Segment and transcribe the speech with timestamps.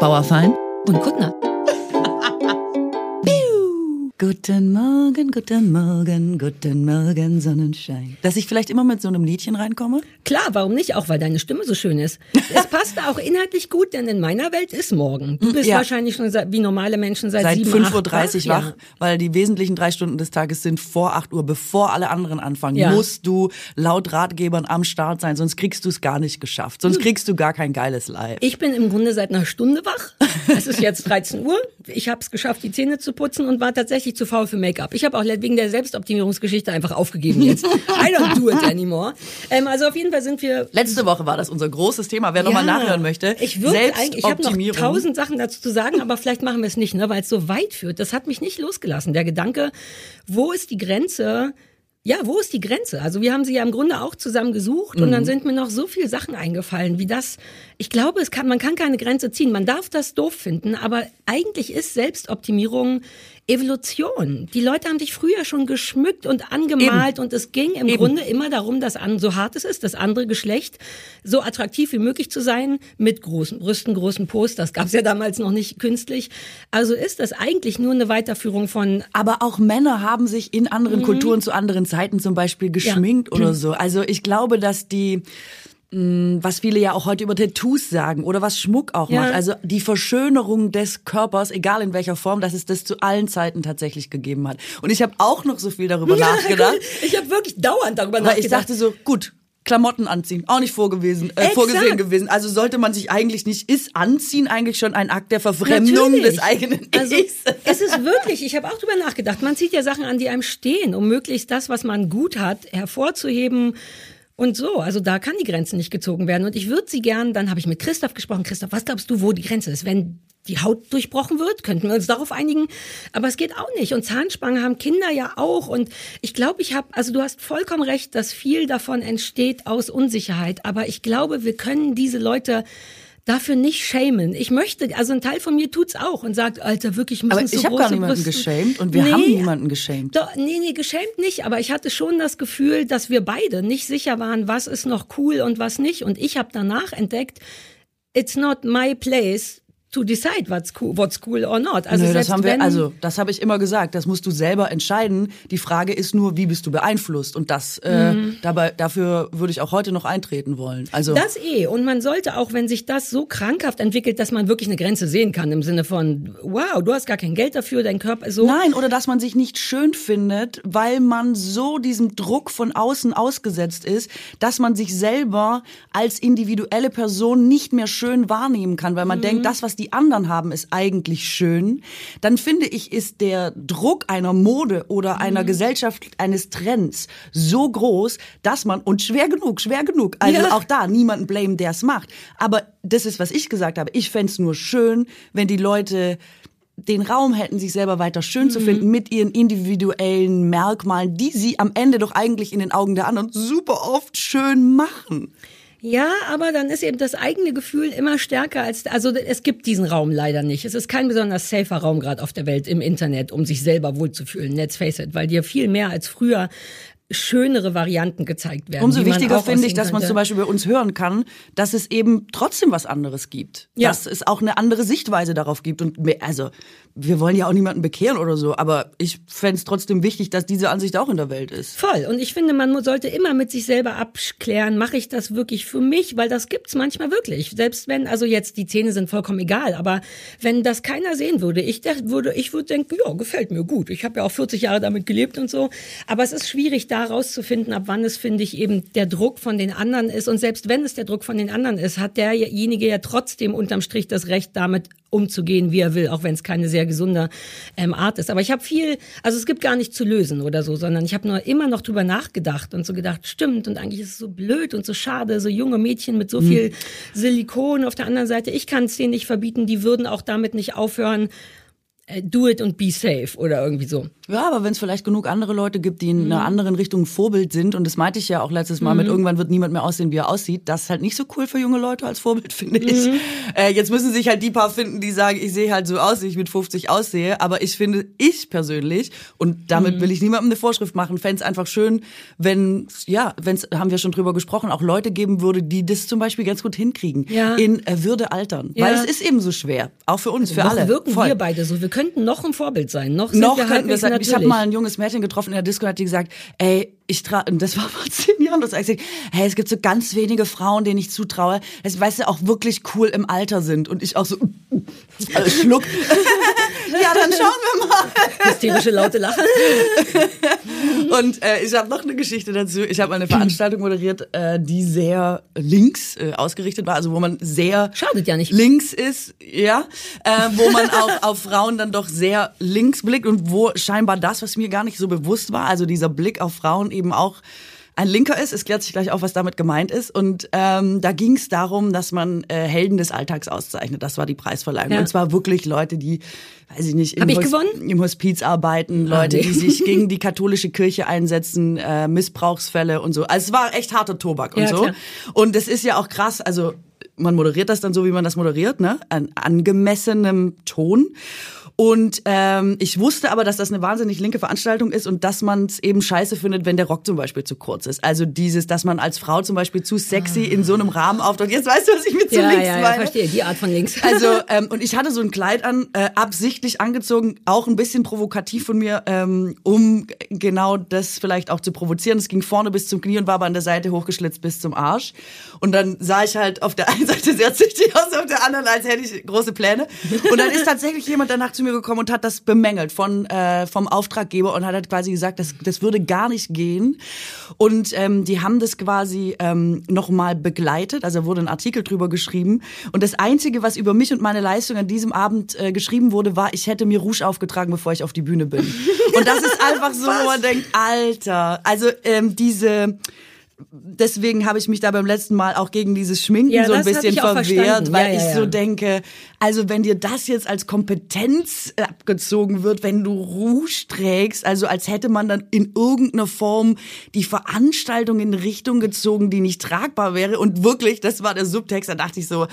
[0.00, 0.56] Bauerfein
[0.88, 1.39] und Kuttner.
[4.20, 8.18] Guten Morgen, guten Morgen, guten Morgen, Sonnenschein.
[8.20, 10.02] Dass ich vielleicht immer mit so einem Liedchen reinkomme?
[10.26, 10.94] Klar, warum nicht?
[10.94, 12.18] Auch weil deine Stimme so schön ist.
[12.54, 15.38] Es passt auch inhaltlich gut, denn in meiner Welt ist morgen.
[15.38, 15.76] Du bist Ja.
[15.76, 19.90] wahrscheinlich schon wie normale Menschen seit, Seit 7, 5.30 Uhr wach, weil die wesentlichen drei
[19.90, 22.76] Stunden des Tages sind vor 8 Uhr, bevor alle anderen anfangen.
[22.76, 22.90] Ja.
[22.90, 26.82] Musst du laut Ratgebern am Start sein, sonst kriegst du es gar nicht geschafft.
[26.82, 28.36] Sonst kriegst du gar kein geiles Live.
[28.40, 30.12] Ich bin im Grunde seit einer Stunde wach.
[30.56, 31.56] Es ist jetzt 13 Uhr.
[31.86, 34.94] Ich habe es geschafft, die Zähne zu putzen und war tatsächlich zu faul für Make-up.
[34.94, 37.64] Ich habe auch wegen der Selbstoptimierungsgeschichte einfach aufgegeben jetzt.
[37.64, 39.14] I don't do it anymore.
[39.50, 42.34] Ähm, also auf jeden Fall sind wir Letzte Woche war das unser großes Thema.
[42.34, 46.00] Wer nochmal nachhören möchte, Ich würde eigentlich, ich habe noch tausend Sachen dazu zu sagen,
[46.00, 47.98] aber vielleicht machen wir es nicht, ne, weil es so weit führt.
[48.00, 49.12] Das hat mich nicht losgelassen.
[49.12, 49.70] Der Gedanke,
[50.26, 51.52] wo ist die Grenze?
[52.02, 53.02] Ja, wo ist die Grenze?
[53.02, 55.12] Also wir haben sie ja im Grunde auch zusammen gesucht und Mhm.
[55.12, 57.36] dann sind mir noch so viele Sachen eingefallen, wie das.
[57.76, 59.52] Ich glaube, es kann, man kann keine Grenze ziehen.
[59.52, 63.02] Man darf das doof finden, aber eigentlich ist Selbstoptimierung
[63.50, 64.48] Evolution.
[64.54, 67.96] Die Leute haben dich früher schon geschmückt und angemalt und es ging im Eben.
[67.96, 70.78] Grunde immer darum, dass an, so hart es ist, das andere Geschlecht
[71.24, 75.02] so attraktiv wie möglich zu sein, mit großen Brüsten, großen Post, das gab es ja
[75.02, 76.30] damals noch nicht künstlich.
[76.70, 81.02] Also ist das eigentlich nur eine Weiterführung von Aber auch Männer haben sich in anderen
[81.02, 83.72] Kulturen zu anderen Zeiten zum Beispiel geschminkt oder so.
[83.72, 85.22] Also ich glaube, dass die
[85.92, 89.22] was viele ja auch heute über Tattoos sagen oder was Schmuck auch Ja.
[89.22, 89.34] macht.
[89.34, 93.62] Also die Verschönerung des Körpers, egal in welcher Form, dass es das zu allen Zeiten
[93.62, 94.58] tatsächlich gegeben hat.
[94.82, 98.22] Und ich habe auch noch so viel darüber nachgedacht, Ich habe wirklich dauernd darüber weil
[98.22, 98.44] nachgedacht.
[98.44, 99.32] ich dachte so, gut,
[99.64, 101.54] Klamotten anziehen, auch nicht vorgewesen, äh, Exakt.
[101.54, 102.28] vorgesehen gewesen.
[102.28, 106.22] Also sollte man sich eigentlich nicht, ist Anziehen eigentlich schon ein Akt der Verfremdung Natürlich.
[106.36, 107.34] des eigenen Also Ichs?
[107.64, 110.42] es ist wirklich, ich habe auch drüber nachgedacht, man zieht ja Sachen an, die einem
[110.42, 113.74] stehen, um möglichst das, was man gut hat, hervorzuheben.
[114.40, 116.46] Und so, also da kann die Grenze nicht gezogen werden.
[116.46, 118.42] Und ich würde sie gern, dann habe ich mit Christoph gesprochen.
[118.42, 119.84] Christoph, was glaubst du, wo die Grenze ist?
[119.84, 122.68] Wenn die Haut durchbrochen wird, könnten wir uns darauf einigen.
[123.12, 123.92] Aber es geht auch nicht.
[123.92, 125.68] Und Zahnspangen haben Kinder ja auch.
[125.68, 125.90] Und
[126.22, 130.64] ich glaube, ich habe, also du hast vollkommen recht, dass viel davon entsteht aus Unsicherheit.
[130.64, 132.64] Aber ich glaube, wir können diese Leute
[133.30, 134.34] dafür nicht schämen.
[134.34, 137.46] Ich möchte, also ein Teil von mir tut's auch und sagt, Alter, wirklich müssen Aber
[137.46, 138.30] so ich habe gar niemanden Brüste.
[138.30, 140.16] geschämt und wir Nee, haben niemanden geschämt.
[140.16, 143.86] Doch, nee, nee, geschämt nicht, aber ich hatte schon das Gefühl, dass wir beide nicht
[143.86, 146.02] sicher waren, was ist noch cool und was nicht.
[146.02, 147.38] Und ich habe danach entdeckt,
[148.14, 149.59] it's not my place
[149.92, 151.86] to decide what's cool, what's cool or not.
[151.88, 153.94] Also Nö, das haben wir, also das habe ich immer gesagt.
[153.94, 155.32] Das musst du selber entscheiden.
[155.50, 157.34] Die Frage ist nur, wie bist du beeinflusst?
[157.34, 160.88] Und das äh, dabei dafür würde ich auch heute noch eintreten wollen.
[160.92, 161.16] Also Mhm.
[161.16, 161.66] Das eh.
[161.66, 165.08] Und man sollte auch, wenn sich das so krankhaft entwickelt, dass man wirklich eine Grenze
[165.08, 168.36] sehen kann, im Sinne von, wow, du hast gar kein Geld dafür, dein Körper ist
[168.36, 168.46] so.
[168.46, 173.12] Nein, oder dass man sich nicht schön findet, weil man so diesem Druck von außen
[173.12, 174.08] ausgesetzt ist,
[174.38, 175.62] dass man sich selber
[175.92, 179.22] als individuelle Person nicht mehr schön wahrnehmen kann, weil man Mhm.
[179.22, 181.82] denkt, das, was die anderen haben, ist eigentlich schön.
[182.20, 185.20] Dann finde ich, ist der Druck einer Mode oder Mhm.
[185.22, 190.52] einer Gesellschaft, eines Trends so groß, dass man, und schwer genug, schwer genug, also Ja.
[190.52, 192.10] auch da niemanden blame, der es macht.
[192.38, 193.90] Aber das ist, was ich gesagt habe.
[193.94, 196.18] Ich fänd's nur schön, wenn die Leute
[196.76, 198.50] den Raum hätten, sich selber weiter schön Mhm.
[198.50, 202.94] zu finden mit ihren individuellen Merkmalen, die sie am Ende doch eigentlich in den Augen
[202.94, 205.32] der anderen super oft schön machen.
[205.82, 209.86] Ja, aber dann ist eben das eigene Gefühl immer stärker als, also es gibt diesen
[209.86, 210.66] Raum leider nicht.
[210.66, 213.96] Es ist kein besonders safer Raum gerade auf der Welt im Internet, um sich selber
[213.96, 214.54] wohlzufühlen.
[214.54, 216.50] Let's face it, weil dir viel mehr als früher
[217.10, 218.84] schönere Varianten gezeigt werden.
[218.84, 220.08] Umso man wichtiger finde ich, dass man könnte.
[220.08, 223.68] zum Beispiel bei uns hören kann, dass es eben trotzdem was anderes gibt.
[223.74, 223.88] Ja.
[223.88, 225.82] Dass es auch eine andere Sichtweise darauf gibt.
[225.82, 226.50] Und also,
[226.94, 230.46] wir wollen ja auch niemanden bekehren oder so, aber ich fände es trotzdem wichtig, dass
[230.46, 231.76] diese Ansicht auch in der Welt ist.
[231.76, 232.06] Voll.
[232.08, 235.80] Und ich finde, man sollte immer mit sich selber abklären, mache ich das wirklich für
[235.80, 236.16] mich?
[236.16, 237.50] Weil das gibt's manchmal wirklich.
[237.50, 240.00] Selbst wenn, also jetzt die Zähne sind vollkommen egal, aber
[240.40, 243.90] wenn das keiner sehen würde, ich würde, ich würde denken, ja, gefällt mir gut.
[243.90, 245.70] Ich habe ja auch 40 Jahre damit gelebt und so.
[246.06, 249.58] Aber es ist schwierig, da rauszufinden, ab wann es, finde ich, eben der Druck von
[249.58, 250.28] den anderen ist.
[250.28, 253.80] Und selbst wenn es der Druck von den anderen ist, hat derjenige ja trotzdem unterm
[253.80, 257.28] Strich das Recht, damit umzugehen, wie er will, auch wenn es keine sehr gesunde
[257.76, 258.30] ähm, Art ist.
[258.30, 261.14] Aber ich habe viel, also es gibt gar nicht zu lösen oder so, sondern ich
[261.14, 264.28] habe nur immer noch drüber nachgedacht und so gedacht, stimmt, und eigentlich ist es so
[264.28, 266.72] blöd und so schade, so junge Mädchen mit so viel
[267.12, 268.50] Silikon auf der anderen Seite.
[268.50, 271.28] Ich kann es denen nicht verbieten, die würden auch damit nicht aufhören.
[272.14, 274.06] Äh, do it und be safe oder irgendwie so.
[274.28, 276.32] Ja, aber wenn es vielleicht genug andere Leute gibt, die in Mhm.
[276.32, 279.38] einer anderen Richtung Vorbild sind, und das meinte ich ja auch letztes Mal mit, irgendwann
[279.38, 281.78] wird niemand mehr aussehen, wie er aussieht, das ist halt nicht so cool für junge
[281.78, 283.08] Leute als Vorbild, finde ich.
[283.08, 283.14] Mhm.
[283.56, 286.22] Äh, jetzt müssen sich halt die paar finden, die sagen, ich sehe halt so aus,
[286.22, 290.00] wie ich mit 50 aussehe, aber ich finde, ich persönlich, und damit Mhm.
[290.02, 292.02] will ich niemandem eine Vorschrift machen, fände es einfach schön,
[292.38, 296.06] wenn, ja, wenn es, haben wir schon drüber gesprochen, auch Leute geben würde, die das
[296.06, 297.56] zum Beispiel ganz gut hinkriegen, Ja.
[297.56, 298.70] in äh, Würde altern.
[298.74, 298.86] Ja.
[298.86, 300.86] Weil es ist eben so schwer, auch für uns, für noch alle.
[300.88, 301.26] wirken Voll.
[301.26, 301.80] wir beide so.
[301.80, 303.14] Wir könnten noch ein Vorbild sein.
[303.14, 305.62] Noch Noch wir könnten wir sagen, ich habe mal ein junges Mädchen getroffen in der
[305.62, 308.96] Disco, hat die gesagt, ey, ich tra und das war vor zehn Jahren, das sie
[308.96, 309.00] gesagt,
[309.32, 312.82] hey, es gibt so ganz wenige Frauen, denen ich zutraue, dass, weißt du, auch wirklich
[312.94, 313.88] cool im Alter sind.
[313.88, 315.84] Und ich auch so, äh, Schluck.
[316.92, 318.50] ja, dann schauen wir mal.
[318.50, 319.40] Hysterische laute Lache.
[321.10, 322.80] Und äh, ich habe noch eine Geschichte dazu.
[322.80, 327.20] Ich habe mal eine Veranstaltung moderiert, äh, die sehr links äh, ausgerichtet war, also wo
[327.20, 328.52] man sehr Schadet ja nicht.
[328.52, 329.86] links ist, ja,
[330.24, 334.42] äh, wo man auch auf Frauen dann doch sehr links blickt und wo scheinbar das,
[334.42, 337.36] was mir gar nicht so bewusst war, also dieser Blick auf Frauen eben auch
[338.00, 338.54] ein Linker ist.
[338.54, 340.10] Es klärt sich gleich auf, was damit gemeint ist.
[340.10, 344.02] Und ähm, da ging es darum, dass man äh, Helden des Alltags auszeichnet.
[344.02, 344.92] Das war die Preisverleihung.
[344.92, 345.00] Ja.
[345.00, 346.20] Und zwar wirklich Leute, die,
[346.74, 347.90] weiß ich nicht, im, ich gewonnen?
[347.90, 349.42] im Hospiz arbeiten, Leute, nee.
[349.42, 353.24] die sich gegen die katholische Kirche einsetzen, äh, Missbrauchsfälle und so.
[353.24, 354.82] Also es war echt harter Tobak und Ja, so.
[354.82, 354.94] klar.
[355.34, 356.72] Und es ist ja auch krass, also
[357.16, 358.98] man moderiert das dann so, wie man das moderiert, ne?
[359.10, 361.08] An angemessenem Ton.
[361.80, 365.64] Und ähm, ich wusste aber, dass das eine wahnsinnig linke Veranstaltung ist und dass man
[365.64, 368.04] es eben scheiße findet, wenn der Rock zum Beispiel zu kurz ist.
[368.04, 371.50] Also dieses, dass man als Frau zum Beispiel zu sexy in so einem Rahmen auftritt.
[371.50, 372.96] Jetzt weißt du, was ich mit zu ja, links ja, ja, meine.
[372.96, 373.28] verstehe.
[373.28, 373.94] Die Art von links.
[374.02, 378.02] Also, ähm, und ich hatte so ein Kleid an, äh, absichtlich angezogen, auch ein bisschen
[378.02, 382.18] provokativ von mir, ähm, um genau das vielleicht auch zu provozieren.
[382.18, 384.74] Es ging vorne bis zum Knie und war aber an der Seite hochgeschlitzt bis zum
[384.74, 385.14] Arsch.
[385.60, 388.66] Und dann sah ich halt auf der einen Seite sehr züchtig aus, auf der anderen,
[388.66, 389.86] als hätte ich große Pläne.
[390.30, 393.66] Und dann ist tatsächlich jemand danach zu mir gekommen und hat das bemängelt von, äh,
[393.66, 396.98] vom Auftraggeber und hat halt quasi gesagt, das, das würde gar nicht gehen.
[397.56, 402.62] Und ähm, die haben das quasi ähm, nochmal begleitet, also wurde ein Artikel drüber geschrieben.
[402.92, 406.36] Und das Einzige, was über mich und meine Leistung an diesem Abend äh, geschrieben wurde,
[406.36, 408.60] war, ich hätte mir Rouge aufgetragen, bevor ich auf die Bühne bin.
[409.14, 412.98] Und das ist einfach so, wo man denkt, Alter, also ähm, diese
[413.70, 416.84] deswegen habe ich mich da beim letzten Mal auch gegen dieses Schminken Ja, so ein
[416.84, 419.02] bisschen verwehrt, weil Ja, ja, ich so denke,
[419.38, 424.88] also wenn dir das jetzt als Kompetenz abgezogen wird, wenn du Rouge trägst, also als
[424.88, 426.76] hätte man dann in irgendeiner Form
[427.14, 431.88] die Veranstaltung in Richtung gezogen, die nicht tragbar wäre und wirklich, das war der Subtext,
[431.88, 432.46] da dachte ich so,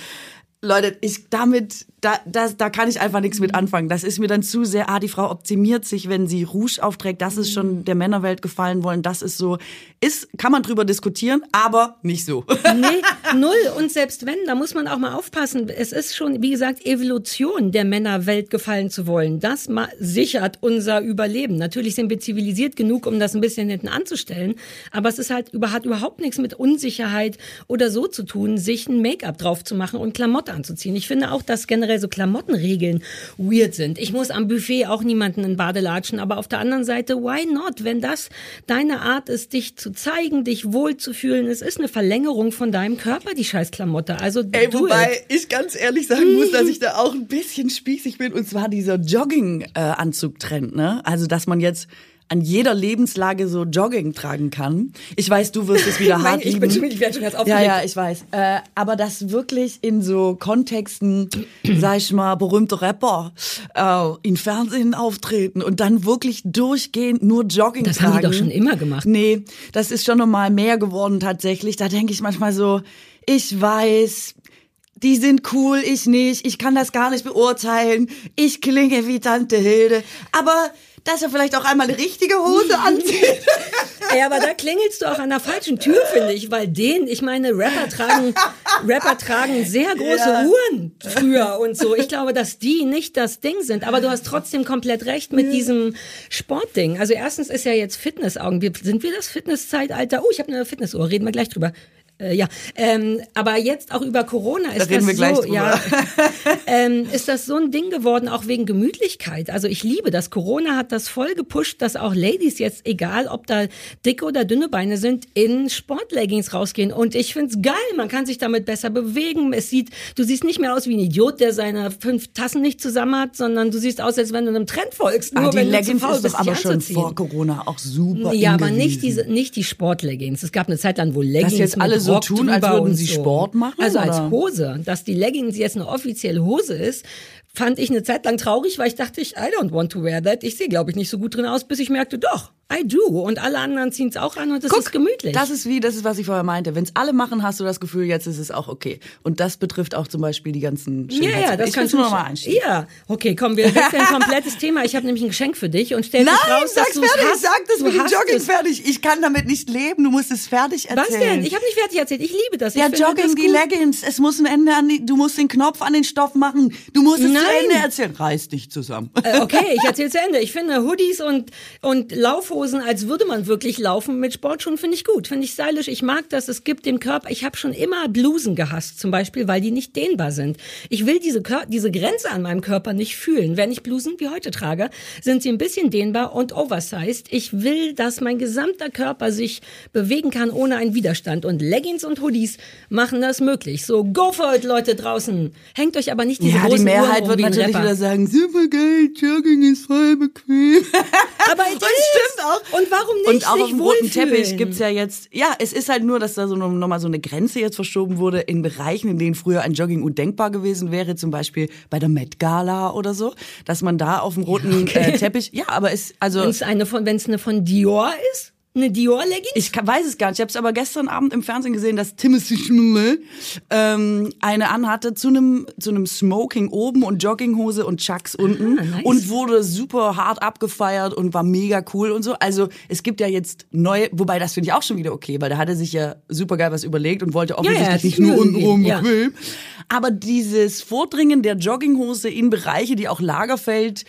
[0.61, 3.89] Leute, ich damit, da, das, da kann ich einfach nichts mit anfangen.
[3.89, 7.23] Das ist mir dann zu sehr, ah, die Frau optimiert sich, wenn sie Rouge aufträgt.
[7.23, 9.01] Das ist schon der Männerwelt gefallen wollen.
[9.01, 9.57] Das ist so,
[9.99, 12.45] ist, kann man drüber diskutieren, aber nicht so.
[12.77, 13.01] Nee,
[13.33, 13.55] null.
[13.77, 15.69] Und selbst wenn, da muss man auch mal aufpassen.
[15.69, 19.39] Es ist schon, wie gesagt, Evolution der Männerwelt gefallen zu wollen.
[19.39, 19.67] Das
[19.99, 21.55] sichert unser Überleben.
[21.55, 24.55] Natürlich sind wir zivilisiert genug, um das ein bisschen hinten anzustellen.
[24.91, 29.01] Aber es ist halt, hat überhaupt nichts mit Unsicherheit oder so zu tun, sich ein
[29.01, 30.95] Make-up drauf zu machen und Klamotte anzuziehen.
[30.95, 33.03] Ich finde auch, dass generell so Klamottenregeln
[33.37, 33.97] weird sind.
[33.97, 37.83] Ich muss am Buffet auch niemanden in Badelatschen, aber auf der anderen Seite, why not?
[37.83, 38.29] Wenn das
[38.65, 43.33] deine Art ist, dich zu zeigen, dich wohlzufühlen, es ist eine Verlängerung von deinem Körper,
[43.33, 44.19] die scheiß Klamotte.
[44.19, 45.35] Also Ey, wobei it.
[45.35, 48.33] ich ganz ehrlich sagen muss, dass ich da auch ein bisschen spießig bin.
[48.33, 51.01] Und zwar dieser Jogging-Anzug-Trend, ne?
[51.05, 51.87] Also, dass man jetzt
[52.29, 54.93] an jeder Lebenslage so Jogging tragen kann.
[55.15, 56.59] Ich weiß, du wirst es wieder hart ich lieben.
[56.61, 57.65] bin schon, ich werde schon ganz ja, aufgeregt.
[57.65, 58.25] ja, ich weiß.
[58.31, 61.29] Äh, aber das wirklich in so Kontexten,
[61.77, 63.33] sag ich mal, berühmte Rapper
[63.75, 68.13] äh, in Fernsehen auftreten und dann wirklich durchgehend nur Jogging Das tragen.
[68.13, 69.05] haben die doch schon immer gemacht.
[69.05, 71.75] Nee, das ist schon nochmal mehr geworden tatsächlich.
[71.75, 72.81] Da denke ich manchmal so,
[73.25, 74.35] ich weiß,
[74.95, 79.57] die sind cool, ich nicht, ich kann das gar nicht beurteilen, ich klinge wie Tante
[79.57, 80.71] Hilde, aber
[81.03, 83.41] dass er vielleicht auch einmal eine richtige Hose anzieht.
[84.13, 87.21] Ey, aber da klingelst du auch an der falschen Tür, finde ich, weil den, ich
[87.21, 88.33] meine, Rapper tragen,
[88.87, 90.45] Rapper tragen sehr große Ja.
[90.45, 91.95] Uhren früher und so.
[91.95, 95.51] Ich glaube, dass die nicht das Ding sind, aber du hast trotzdem komplett recht mit
[95.51, 95.95] diesem
[96.29, 96.99] Sportding.
[96.99, 98.61] Also erstens ist ja jetzt Fitnessaugen.
[98.81, 100.21] Sind wir das Fitnesszeitalter?
[100.23, 101.73] Oh, ich habe eine Fitnessuhr, reden wir gleich drüber.
[102.19, 105.79] Äh, ja, ähm, aber jetzt auch über Corona ist reden das so, ja,
[106.65, 109.51] ähm, ist das so ein Ding geworden, auch wegen Gemütlichkeit.
[109.51, 110.31] Also ich liebe das.
[110.31, 113.67] Corona hat das voll gepusht, dass auch Ladies jetzt, egal ob da
[114.05, 116.91] dicke oder dünne Beine sind, in Sportleggings rausgehen.
[116.91, 117.75] Und ich find's geil.
[117.95, 119.53] Man kann sich damit besser bewegen.
[119.53, 122.81] Es sieht, du siehst nicht mehr aus wie ein Idiot, der seine fünf Tassen nicht
[122.81, 125.35] zusammen hat, sondern du siehst aus, als wenn du einem Trend folgst.
[125.35, 127.77] Nur Ah, die wenn du zu Leggings faul ist bist, aber schon vor Corona auch
[127.77, 130.41] super Ja, aber nicht diese, nicht die Sportleggings.
[130.41, 133.07] Es gab eine Zeit lang, wo Leggings jetzt alle so tun, als würden sie.
[133.07, 134.29] Sport machen, Also als oder?
[134.31, 137.05] Hose, dass die Leggings jetzt eine offizielle Hose ist,
[137.53, 140.21] fand ich eine Zeit lang traurig, weil ich dachte, ich, I don't want to wear
[140.23, 140.43] that.
[140.43, 143.05] Ich sehe, glaube ich, nicht so gut drin aus, bis ich merkte, doch, I do.
[143.21, 145.33] Und alle anderen ziehen es auch an und das Guck, ist gemütlich.
[145.33, 146.75] Das ist wie, das ist, was ich vorher meinte.
[146.75, 148.99] Wenn es alle machen, hast du das Gefühl, jetzt ist es auch okay.
[149.23, 152.05] Und das betrifft auch zum Beispiel die ganzen ja, ja, das ich kannst du nur
[152.07, 152.59] noch mal nicht- einschieben.
[152.65, 154.83] Ja, okay, komm, wir wechseln ein komplettes Thema.
[154.83, 157.25] Ich habe nämlich ein Geschenk für dich und stell Nein, dich raus, dass du fertig,
[157.31, 157.41] hast.
[157.41, 158.45] sag das mit dem Jogging es.
[158.45, 158.83] fertig.
[158.85, 161.35] Ich kann damit nicht leben, du musst es fertig Was erzählen.
[161.37, 161.45] denn?
[161.45, 162.21] Ich habe nicht fertig erzählt.
[162.21, 162.75] Ich liebe das.
[162.75, 163.47] Ja, Jogging, die.
[163.47, 166.73] Leggings, es muss ein Ende an die, du musst den Knopf an den Stoff machen.
[166.93, 167.41] Du musst es Nein.
[167.43, 168.11] zu Ende erzählen.
[168.13, 169.09] Reiß dich zusammen.
[169.23, 170.39] Äh, Okay, ich erzähle zu Ende.
[170.39, 175.03] Ich finde Hoodies und, und Laufhosen, als würde man wirklich laufen mit Sportschuhen, finde ich
[175.03, 175.27] gut.
[175.27, 175.87] Finde ich stylisch.
[175.87, 176.47] Ich mag das.
[176.47, 179.95] Es gibt dem Körper, ich habe schon immer Blusen gehasst, zum Beispiel, weil die nicht
[179.95, 180.57] dehnbar sind.
[180.89, 183.57] Ich will diese, Kör diese Grenze an meinem Körper nicht fühlen.
[183.57, 184.89] Wenn ich Blusen wie heute trage,
[185.21, 187.27] sind sie ein bisschen dehnbar und oversized.
[187.31, 189.61] Ich will, dass mein gesamter Körper sich
[189.93, 191.45] bewegen kann ohne einen Widerstand.
[191.45, 192.57] Und Leggings und Hoodies
[192.89, 193.85] machen das möglich.
[193.85, 195.53] So, go for it, Leute draußen.
[195.75, 197.81] Hängt euch aber nicht diese Ja, großen die Mehrheit Ohren um wird natürlich Rapper.
[197.83, 200.83] wieder sagen, super geil, Jogging ist voll bequem.
[201.49, 202.79] Aber es stimmt auch.
[202.79, 204.11] Und warum nicht Und auch auf dem roten?
[204.11, 207.19] Teppich gibt's ja jetzt, ja, es ist halt nur, dass da so nochmal so eine
[207.19, 211.31] Grenze jetzt verschoben wurde in Bereichen, in denen früher ein Jogging undenkbar gewesen wäre, zum
[211.31, 213.33] Beispiel bei der Met Gala oder so,
[213.65, 216.85] dass man da auf dem roten äh, Teppich, ja, aber es, also Wenn es eine
[216.85, 219.51] von, wenn es eine von Dior ist, eine Dior Leggings.
[219.55, 220.37] ich kann, weiß es gar nicht.
[220.39, 223.19] Ich habe es aber gestern Abend im Fernsehen gesehen, dass Timothy Chalamet
[223.69, 228.83] ähm, eine anhatte zu einem zu einem Smoking oben und Jogginghose und Chucks unten Ah,
[228.83, 229.05] nice.
[229.05, 232.33] und wurde super hart abgefeiert und war mega cool und so.
[232.39, 235.49] Also es gibt ja jetzt neue, wobei das finde ich auch schon wieder okay, weil
[235.49, 238.19] da hat er sich ja super geil was überlegt und wollte ja, offensichtlich hat sich
[238.19, 238.99] nicht nur untenrum ja.
[239.01, 239.33] bequem.
[239.89, 244.03] Aber dieses Vordringen der Jogginghose in Bereiche, die auch Lagerfeld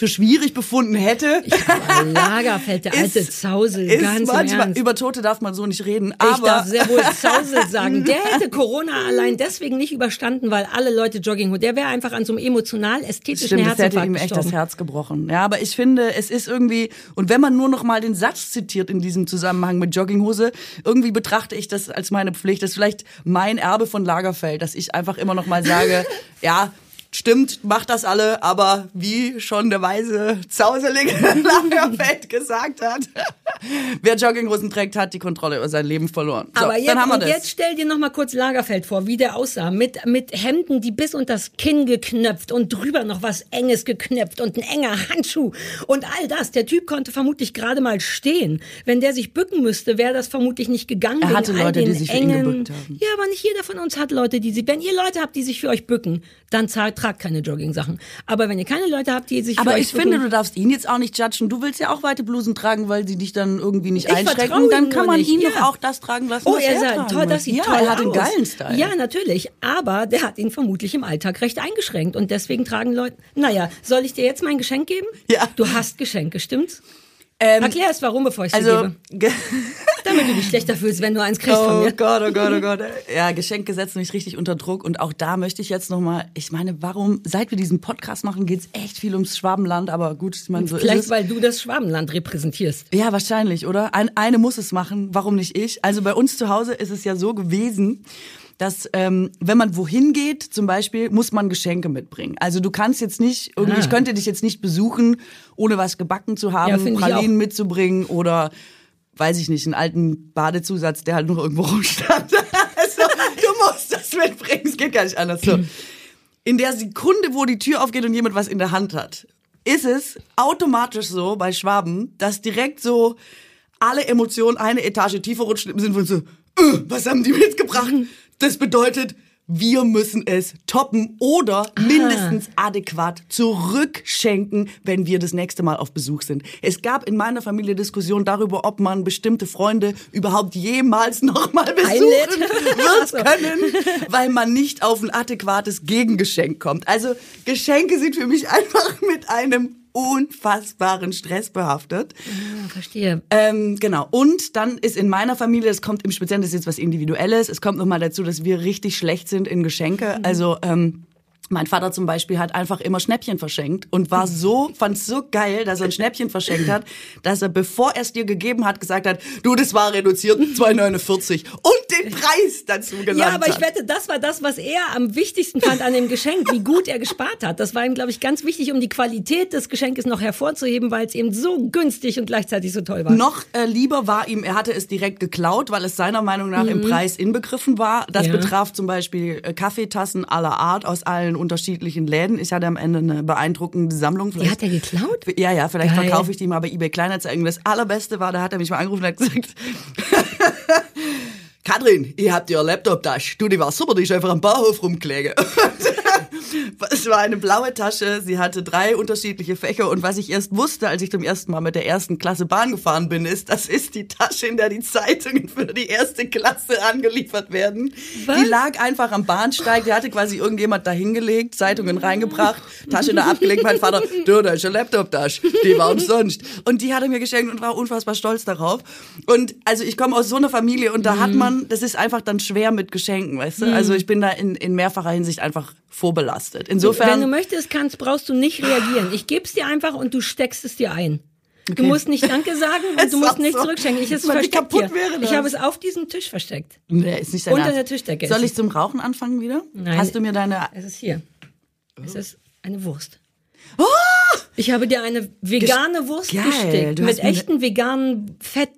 [0.00, 1.42] für schwierig befunden hätte.
[1.68, 4.80] Aber Lagerfeld, der alte Ist- Zausel, ist ganz manchmal, Ernst.
[4.80, 8.06] über Tote darf man so nicht reden, ich aber darf sehr wohl Zausel sagen.
[8.06, 12.24] Der hätte Corona allein deswegen nicht überstanden, weil alle Leute Jogging Der wäre einfach an
[12.24, 14.50] so einem emotional ästhetischen Stimmt, das hätte Herzinfarkt ihm echt das gestorben.
[14.56, 15.28] Herz gebrochen.
[15.28, 18.50] Ja, aber ich finde, es ist irgendwie, und wenn man nur noch mal den Satz
[18.52, 20.50] zitiert in diesem Zusammenhang mit Jogginghose,
[20.82, 22.62] irgendwie betrachte ich das als meine Pflicht.
[22.62, 26.06] Das ist vielleicht mein Erbe von Lagerfeld, dass ich einfach immer noch mal sage,
[26.40, 26.72] ja,
[27.12, 31.10] Stimmt, macht das alle, aber wie schon der weise Zauselige
[31.42, 33.00] Lagerfeld gesagt hat,
[34.02, 36.52] wer Jogginghosen trägt, hat die Kontrolle über sein Leben verloren.
[36.56, 39.72] So, Aber jetzt, jetzt stell dir noch mal kurz Lagerfeld vor, wie der aussah.
[39.72, 44.40] Mit, mit Hemden, die bis unter das Kinn geknöpft und drüber noch was Enges geknöpft
[44.40, 45.50] und ein enger Handschuh
[45.88, 46.52] und all das.
[46.52, 48.62] Der Typ konnte vermutlich gerade mal stehen.
[48.84, 51.22] Wenn der sich bücken müsste, wäre das vermutlich nicht gegangen.
[51.22, 52.98] Er hatte Leute, die sich für ihn engen, gebückt haben.
[53.00, 55.42] Ja, aber nicht jeder von uns hat Leute, die sich, wenn ihr Leute habt, die
[55.42, 57.98] sich für euch bücken, dann zahlt, tragt keine Jogging-Sachen.
[58.26, 60.88] Aber wenn ihr keine Leute habt, die sich Aber ich finde, du darfst ihn jetzt
[60.88, 61.48] auch nicht judgen.
[61.48, 64.68] Du willst ja auch weite Blusen tragen, weil sie dich dann irgendwie nicht Ich einschränken.
[64.70, 65.50] Dann kann man ihn ja.
[65.50, 67.64] doch auch das tragen lassen, Oh, was er er sagt, tragen toll, das sieht ja,
[67.64, 68.04] toll er hat aus.
[68.04, 68.76] einen geilen Style.
[68.76, 69.50] Ja, natürlich.
[69.60, 72.16] Aber der hat ihn vermutlich im Alltag recht eingeschränkt.
[72.16, 73.16] Und deswegen tragen Leute.
[73.34, 75.06] Naja, soll ich dir jetzt mein Geschenk geben?
[75.30, 75.48] Ja.
[75.56, 76.82] Du hast Geschenke, stimmt's?
[77.42, 79.32] Ähm, Erklär es warum, bevor ich es also, gebe.
[80.04, 81.92] Damit du dich schlechter fühlst, wenn du eins kriegst von Oh mir.
[81.92, 82.80] Gott, oh Gott, oh Gott.
[83.14, 84.84] Ja, Geschenke setzen mich richtig unter Druck.
[84.84, 88.44] Und auch da möchte ich jetzt nochmal, ich meine, warum, seit wir diesen Podcast machen,
[88.44, 89.88] geht's echt viel ums Schwabenland.
[89.88, 91.10] Aber gut, ich meine, so ist Vielleicht, es.
[91.10, 92.88] weil du das Schwabenland repräsentierst.
[92.92, 93.94] Ja, wahrscheinlich, oder?
[93.94, 95.82] Ein, eine muss es machen, warum nicht ich?
[95.82, 98.04] Also bei uns zu Hause ist es ja so gewesen,
[98.60, 102.36] dass ähm, wenn man wohin geht, zum Beispiel, muss man Geschenke mitbringen.
[102.40, 103.80] Also du kannst jetzt nicht, irgendwie, Ah.
[103.80, 105.16] ich könnte dich jetzt nicht besuchen,
[105.56, 108.50] ohne was gebacken zu Ja, haben, ich Pralinen mitzubringen oder
[109.16, 112.34] weiß ich nicht, einen alten Badezusatz, der halt noch irgendwo rumstand.
[112.76, 113.02] also,
[113.36, 115.40] du musst das mitbringen, es geht gar nicht anders.
[115.40, 115.58] So.
[116.44, 119.26] In der Sekunde, wo die Tür aufgeht und jemand was in der Hand hat,
[119.64, 123.16] ist es automatisch so bei Schwaben, dass direkt so
[123.78, 127.92] alle Emotionen eine Etage tiefer rutschen im Sinne von so, äh, was haben die mitgebracht?
[128.40, 129.14] Das bedeutet,
[129.46, 136.22] wir müssen es toppen oder mindestens adäquat zurückschenken, wenn wir das nächste Mal auf Besuch
[136.22, 136.42] sind.
[136.62, 142.40] Es gab in meiner Familie Diskussionen darüber, ob man bestimmte Freunde überhaupt jemals nochmal besuchen
[142.40, 143.60] wird können,
[144.08, 146.88] weil man nicht auf ein adäquates Gegengeschenk kommt.
[146.88, 152.14] Also Geschenke sind für mich einfach mit einem unfassbaren Stress behaftet.
[152.26, 153.22] Ja, verstehe.
[153.30, 154.06] Ähm, genau.
[154.10, 157.48] Und dann ist in meiner Familie, das kommt im Speziellen, das ist jetzt was Individuelles,
[157.48, 160.20] es kommt nochmal dazu, dass wir richtig schlecht sind in Geschenke.
[160.24, 161.04] Also ähm,
[161.48, 165.24] mein Vater zum Beispiel hat einfach immer Schnäppchen verschenkt und war so, fand es so
[165.30, 166.84] geil, dass er ein Schnäppchen verschenkt hat,
[167.24, 171.44] dass er, bevor er es dir gegeben hat, gesagt hat, du, das war reduziert, 2,49
[171.54, 175.14] und den Preis dazu genannt Ja, aber ich wette, das war das, was er am
[175.16, 177.58] wichtigsten fand an dem Geschenk, wie gut er gespart hat.
[177.60, 181.06] Das war ihm, glaube ich, ganz wichtig, um die Qualität des Geschenkes noch hervorzuheben, weil
[181.06, 183.12] es eben so günstig und gleichzeitig so toll war.
[183.12, 186.66] Noch äh, lieber war ihm, er hatte es direkt geklaut, weil es seiner Meinung nach
[186.66, 188.06] im Preis inbegriffen war.
[188.10, 188.34] Das Mhm.
[188.34, 188.38] Ja.
[188.38, 192.38] betraf zum Beispiel äh, Kaffeetassen aller Art aus allen unterschiedlichen Läden.
[192.38, 194.30] Ich hatte am Ende eine beeindruckende Sammlung.
[194.30, 195.24] Die hat er geklaut?
[195.38, 196.06] Ja, ja, vielleicht Geil.
[196.06, 197.44] verkaufe ich die mal bei eBay Kleinanzeigen.
[197.44, 199.54] Das allerbeste war, da hat er mich mal angerufen und hat gesagt,
[201.64, 203.36] Katrin, ich hab dir Laptop-Tasche.
[203.38, 205.34] Du, die war super, die ist einfach am Bauhof rumgelegen.
[207.00, 210.86] Es war eine blaue Tasche, sie hatte drei unterschiedliche Fächer und was ich erst wusste,
[210.86, 213.94] als ich zum ersten Mal mit der ersten Klasse Bahn gefahren bin, ist, das ist
[213.94, 217.94] die Tasche, in der die Zeitungen für die erste Klasse angeliefert werden.
[218.26, 218.38] Was?
[218.38, 223.30] Die lag einfach am Bahnsteig, die hatte quasi irgendjemand da hingelegt, Zeitungen reingebracht, Tasche da
[223.30, 226.42] abgelegt, mein Vater, du, da ist eine Laptop-Tasche, die war umsonst.
[226.66, 228.82] Und die hat er mir geschenkt und war unfassbar stolz darauf.
[229.24, 232.20] Und also ich komme aus so einer Familie und da hat man, das ist einfach
[232.20, 233.72] dann schwer mit Geschenken, weißt du?
[233.72, 236.68] Also ich bin da in, in mehrfacher Hinsicht einfach vorbelastet.
[236.68, 236.89] Insofern.
[236.98, 239.10] Wenn du möchtest, kannst, brauchst du nicht reagieren.
[239.12, 241.20] Ich geb's dir einfach und du steckst es dir ein.
[241.66, 241.82] Du Okay.
[241.82, 243.62] musst nicht Danke sagen und du musst auch nichts so.
[243.64, 244.02] zurückschenken.
[244.02, 244.90] Ich es versteckt hier.
[245.20, 246.80] Ich habe es auf diesem Tisch versteckt.
[246.88, 248.44] Nee, ist nicht dein Unter der Tischdecke Soll es.
[248.44, 249.62] ich zum Rauchen anfangen wieder?
[249.72, 249.96] Nein.
[249.98, 250.68] Hast du mir deine.
[250.74, 251.22] Es ist hier.
[252.04, 253.20] Es ist eine Wurst.
[253.78, 253.84] Oh!
[254.56, 258.70] Ich habe dir eine vegane Wurst Geil, gestickt du mit echten veganen Fett.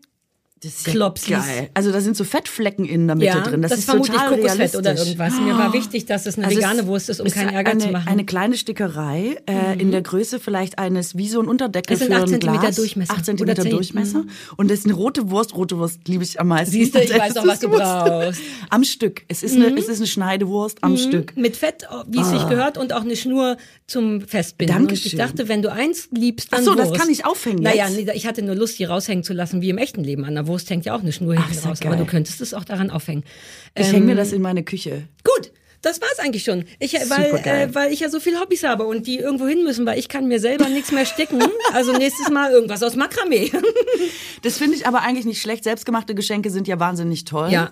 [0.62, 1.28] Das ist Klopsis.
[1.28, 1.71] geil.
[1.75, 3.62] Also da sind so Fettflecken in der Mitte Ja, drin.
[3.62, 5.33] Das, das ist vermute ich total Kokosfett oder irgendwas.
[5.40, 7.73] Mir war wichtig, dass es eine Also vegane es Wurst ist, um ist keinen Ärger
[7.73, 8.04] eine, zu machen.
[8.04, 8.09] Mhm.
[8.12, 12.26] Eine kleine Stickerei äh, in der Größe vielleicht eines, wie so ein Unterdeckel für ein
[12.28, 12.76] Zentimeter Glas.
[12.76, 13.12] Durchmesser.
[13.14, 13.73] 8 Zentimeter Oder zehn.
[13.73, 14.25] Durchmesser.
[14.57, 15.57] Und das ist eine rote Wurst.
[15.57, 16.73] Rote Wurst liebe ich am meisten.
[16.73, 18.40] Siehst du, ich weiß auch, was du brauchst.
[18.71, 19.23] Am Stück.
[19.28, 21.37] Es ist, eine, es ist eine Schneidewurst am Stück.
[21.37, 22.38] Mit Fett, wie es Ah.
[22.38, 23.57] sich gehört, und auch eine Schnur
[23.92, 24.75] zum Festbinden.
[24.76, 25.04] Dankeschön.
[25.04, 27.00] Und ich dachte, wenn du eins liebst, dann Ach so, das Wurst.
[27.00, 29.78] kann ich aufhängen Naja, nee, ich hatte nur Lust, die raushängen zu lassen, wie im
[29.78, 30.25] echten Leben.
[30.25, 31.80] An der Wurst hängt ja auch eine Schnur hinten raus.
[31.80, 31.92] geil.
[31.92, 33.22] Aber du könntest es auch daran aufhängen.
[33.75, 35.02] Ich Ähm, hänge mir das in meine Küche.
[35.25, 35.52] Gut.
[35.82, 36.64] Das war's eigentlich schon.
[36.78, 39.84] Ich, weil, äh, weil ich ja so viele Hobbys habe und die irgendwo hin müssen,
[39.84, 41.42] weil ich kann mir selber nichts mehr sticken.
[41.72, 43.50] Also nächstes Mal irgendwas aus Makramee.
[44.42, 45.62] Das finde ich aber eigentlich nicht schlecht.
[45.62, 47.50] Selbstgemachte Geschenke sind ja wahnsinnig toll.
[47.52, 47.70] Ja.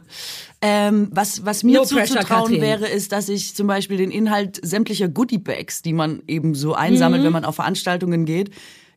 [0.63, 5.09] Ähm, was, was mir No zuzutrauen wäre, ist, dass ich zum Beispiel den Inhalt sämtlicher
[5.09, 7.27] Goodiebags, die man eben so einsammelt, Mhm.
[7.27, 8.51] wenn man auf Veranstaltungen geht,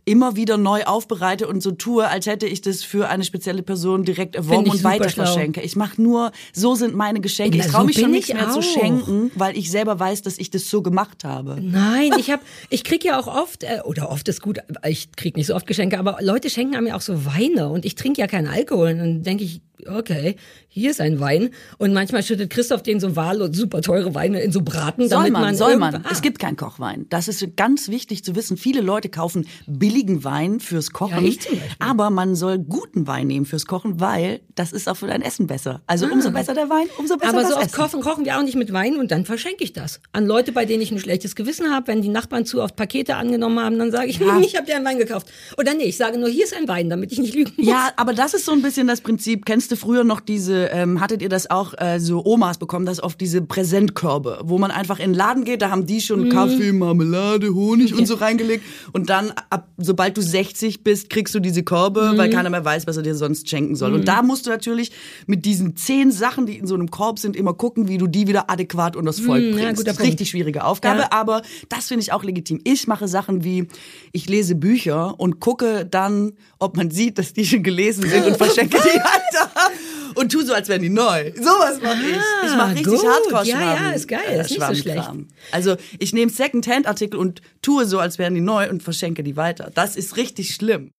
[0.06, 4.04] immer wieder neu aufbereite und so tue, als hätte ich das für eine spezielle Person
[4.04, 5.62] direkt erworben und weiter verschenke.
[5.62, 7.58] Ich mache nur, so sind meine Geschenke.
[7.58, 8.64] Ich traue so mich schon ich mehr zu auch.
[8.64, 11.58] schenken, weil ich selber weiß, dass ich das so gemacht habe.
[11.62, 15.38] Nein, ich hab, ich krieg ja auch oft, äh, oder oft ist gut, ich krieg
[15.38, 18.28] nicht so oft Geschenke, aber Leute schenken mir auch so Weine und ich trinke ja
[18.28, 18.90] keinen Alkohol.
[18.90, 20.36] Und dann denke ich, okay,
[20.68, 21.50] hier ist ein Wein.
[21.78, 25.34] Und manchmal schüttet Christoph den so wahllos super teure Weine in so Braten, Soll damit
[25.34, 25.94] man, man soll man.
[25.94, 26.22] irgendwann- Es Ah.
[26.22, 27.06] gibt keinen Kochwein.
[27.10, 28.58] Das ist ganz wichtig zu wissen.
[28.58, 31.26] Viele Leute kaufen billigen Wein fürs Kochen.
[31.26, 31.32] Ja,
[31.80, 35.48] aber man soll guten Wein nehmen fürs Kochen, weil das ist auch für dein Essen
[35.48, 35.82] besser.
[35.88, 37.34] Also umso besser der Wein, umso besser Ah.
[37.34, 37.76] Aber das so oft Essen.
[37.78, 40.00] kochen, kochen wir auch nicht mit Wein und dann verschenke ich das.
[40.12, 43.16] An Leute, bei denen ich ein schlechtes Gewissen habe, wenn die Nachbarn zu oft Pakete
[43.16, 44.40] angenommen haben, dann sage ich, Ja.
[44.42, 45.28] ich habe dir einen Wein gekauft.
[45.58, 47.68] Oder nee, ich sage nur, hier ist ein Wein, damit ich nicht lügen muss.
[47.68, 49.46] Ja, aber das ist so ein bisschen das Prinzip.
[49.46, 53.02] Kennst du früher noch diese, ähm, hattet ihr das auch äh, so Omas bekommen, das
[53.02, 56.00] oft diese Präsentkörbe, wo man einfach in den Laden geht, da haben die Mhm.
[56.00, 58.64] schon Kaffee, Marmelade, Honig und so reingelegt.
[58.92, 62.18] Und dann, ab, sobald du 60 bist, kriegst du diese Körbe, Mhm.
[62.18, 63.94] weil keiner mehr weiß, was er dir sonst schenken soll.
[63.94, 64.92] Und da musst du natürlich
[65.28, 68.28] mit diesen zehn Sachen, die in so einem Korb sind, immer gucken, wie du die
[68.28, 69.76] wieder adäquat unters Volk Mhm, ja, bringst.
[69.78, 71.08] guter das ist richtig schwierige Aufgabe, Ja.
[71.12, 72.62] aber das finde ich auch legitim.
[72.64, 73.68] Ich mache Sachen wie,
[74.12, 78.38] ich lese Bücher und gucke dann, ob man sieht, dass die schon gelesen sind und
[78.38, 79.52] verschenke die weiter.
[80.16, 81.32] Und tu so, als wären die neu.
[81.36, 82.18] Sowas mache ich.
[82.50, 84.22] Ich mache richtig hardcore Ja, ja, ist geil.
[84.28, 85.28] Äh, Ist nicht so Schwammkram.
[85.52, 89.72] Also ich nehme Second-Hand-Artikel und tue so, als wären die neu und verschenke die weiter.
[89.74, 90.92] Das ist richtig schlimm.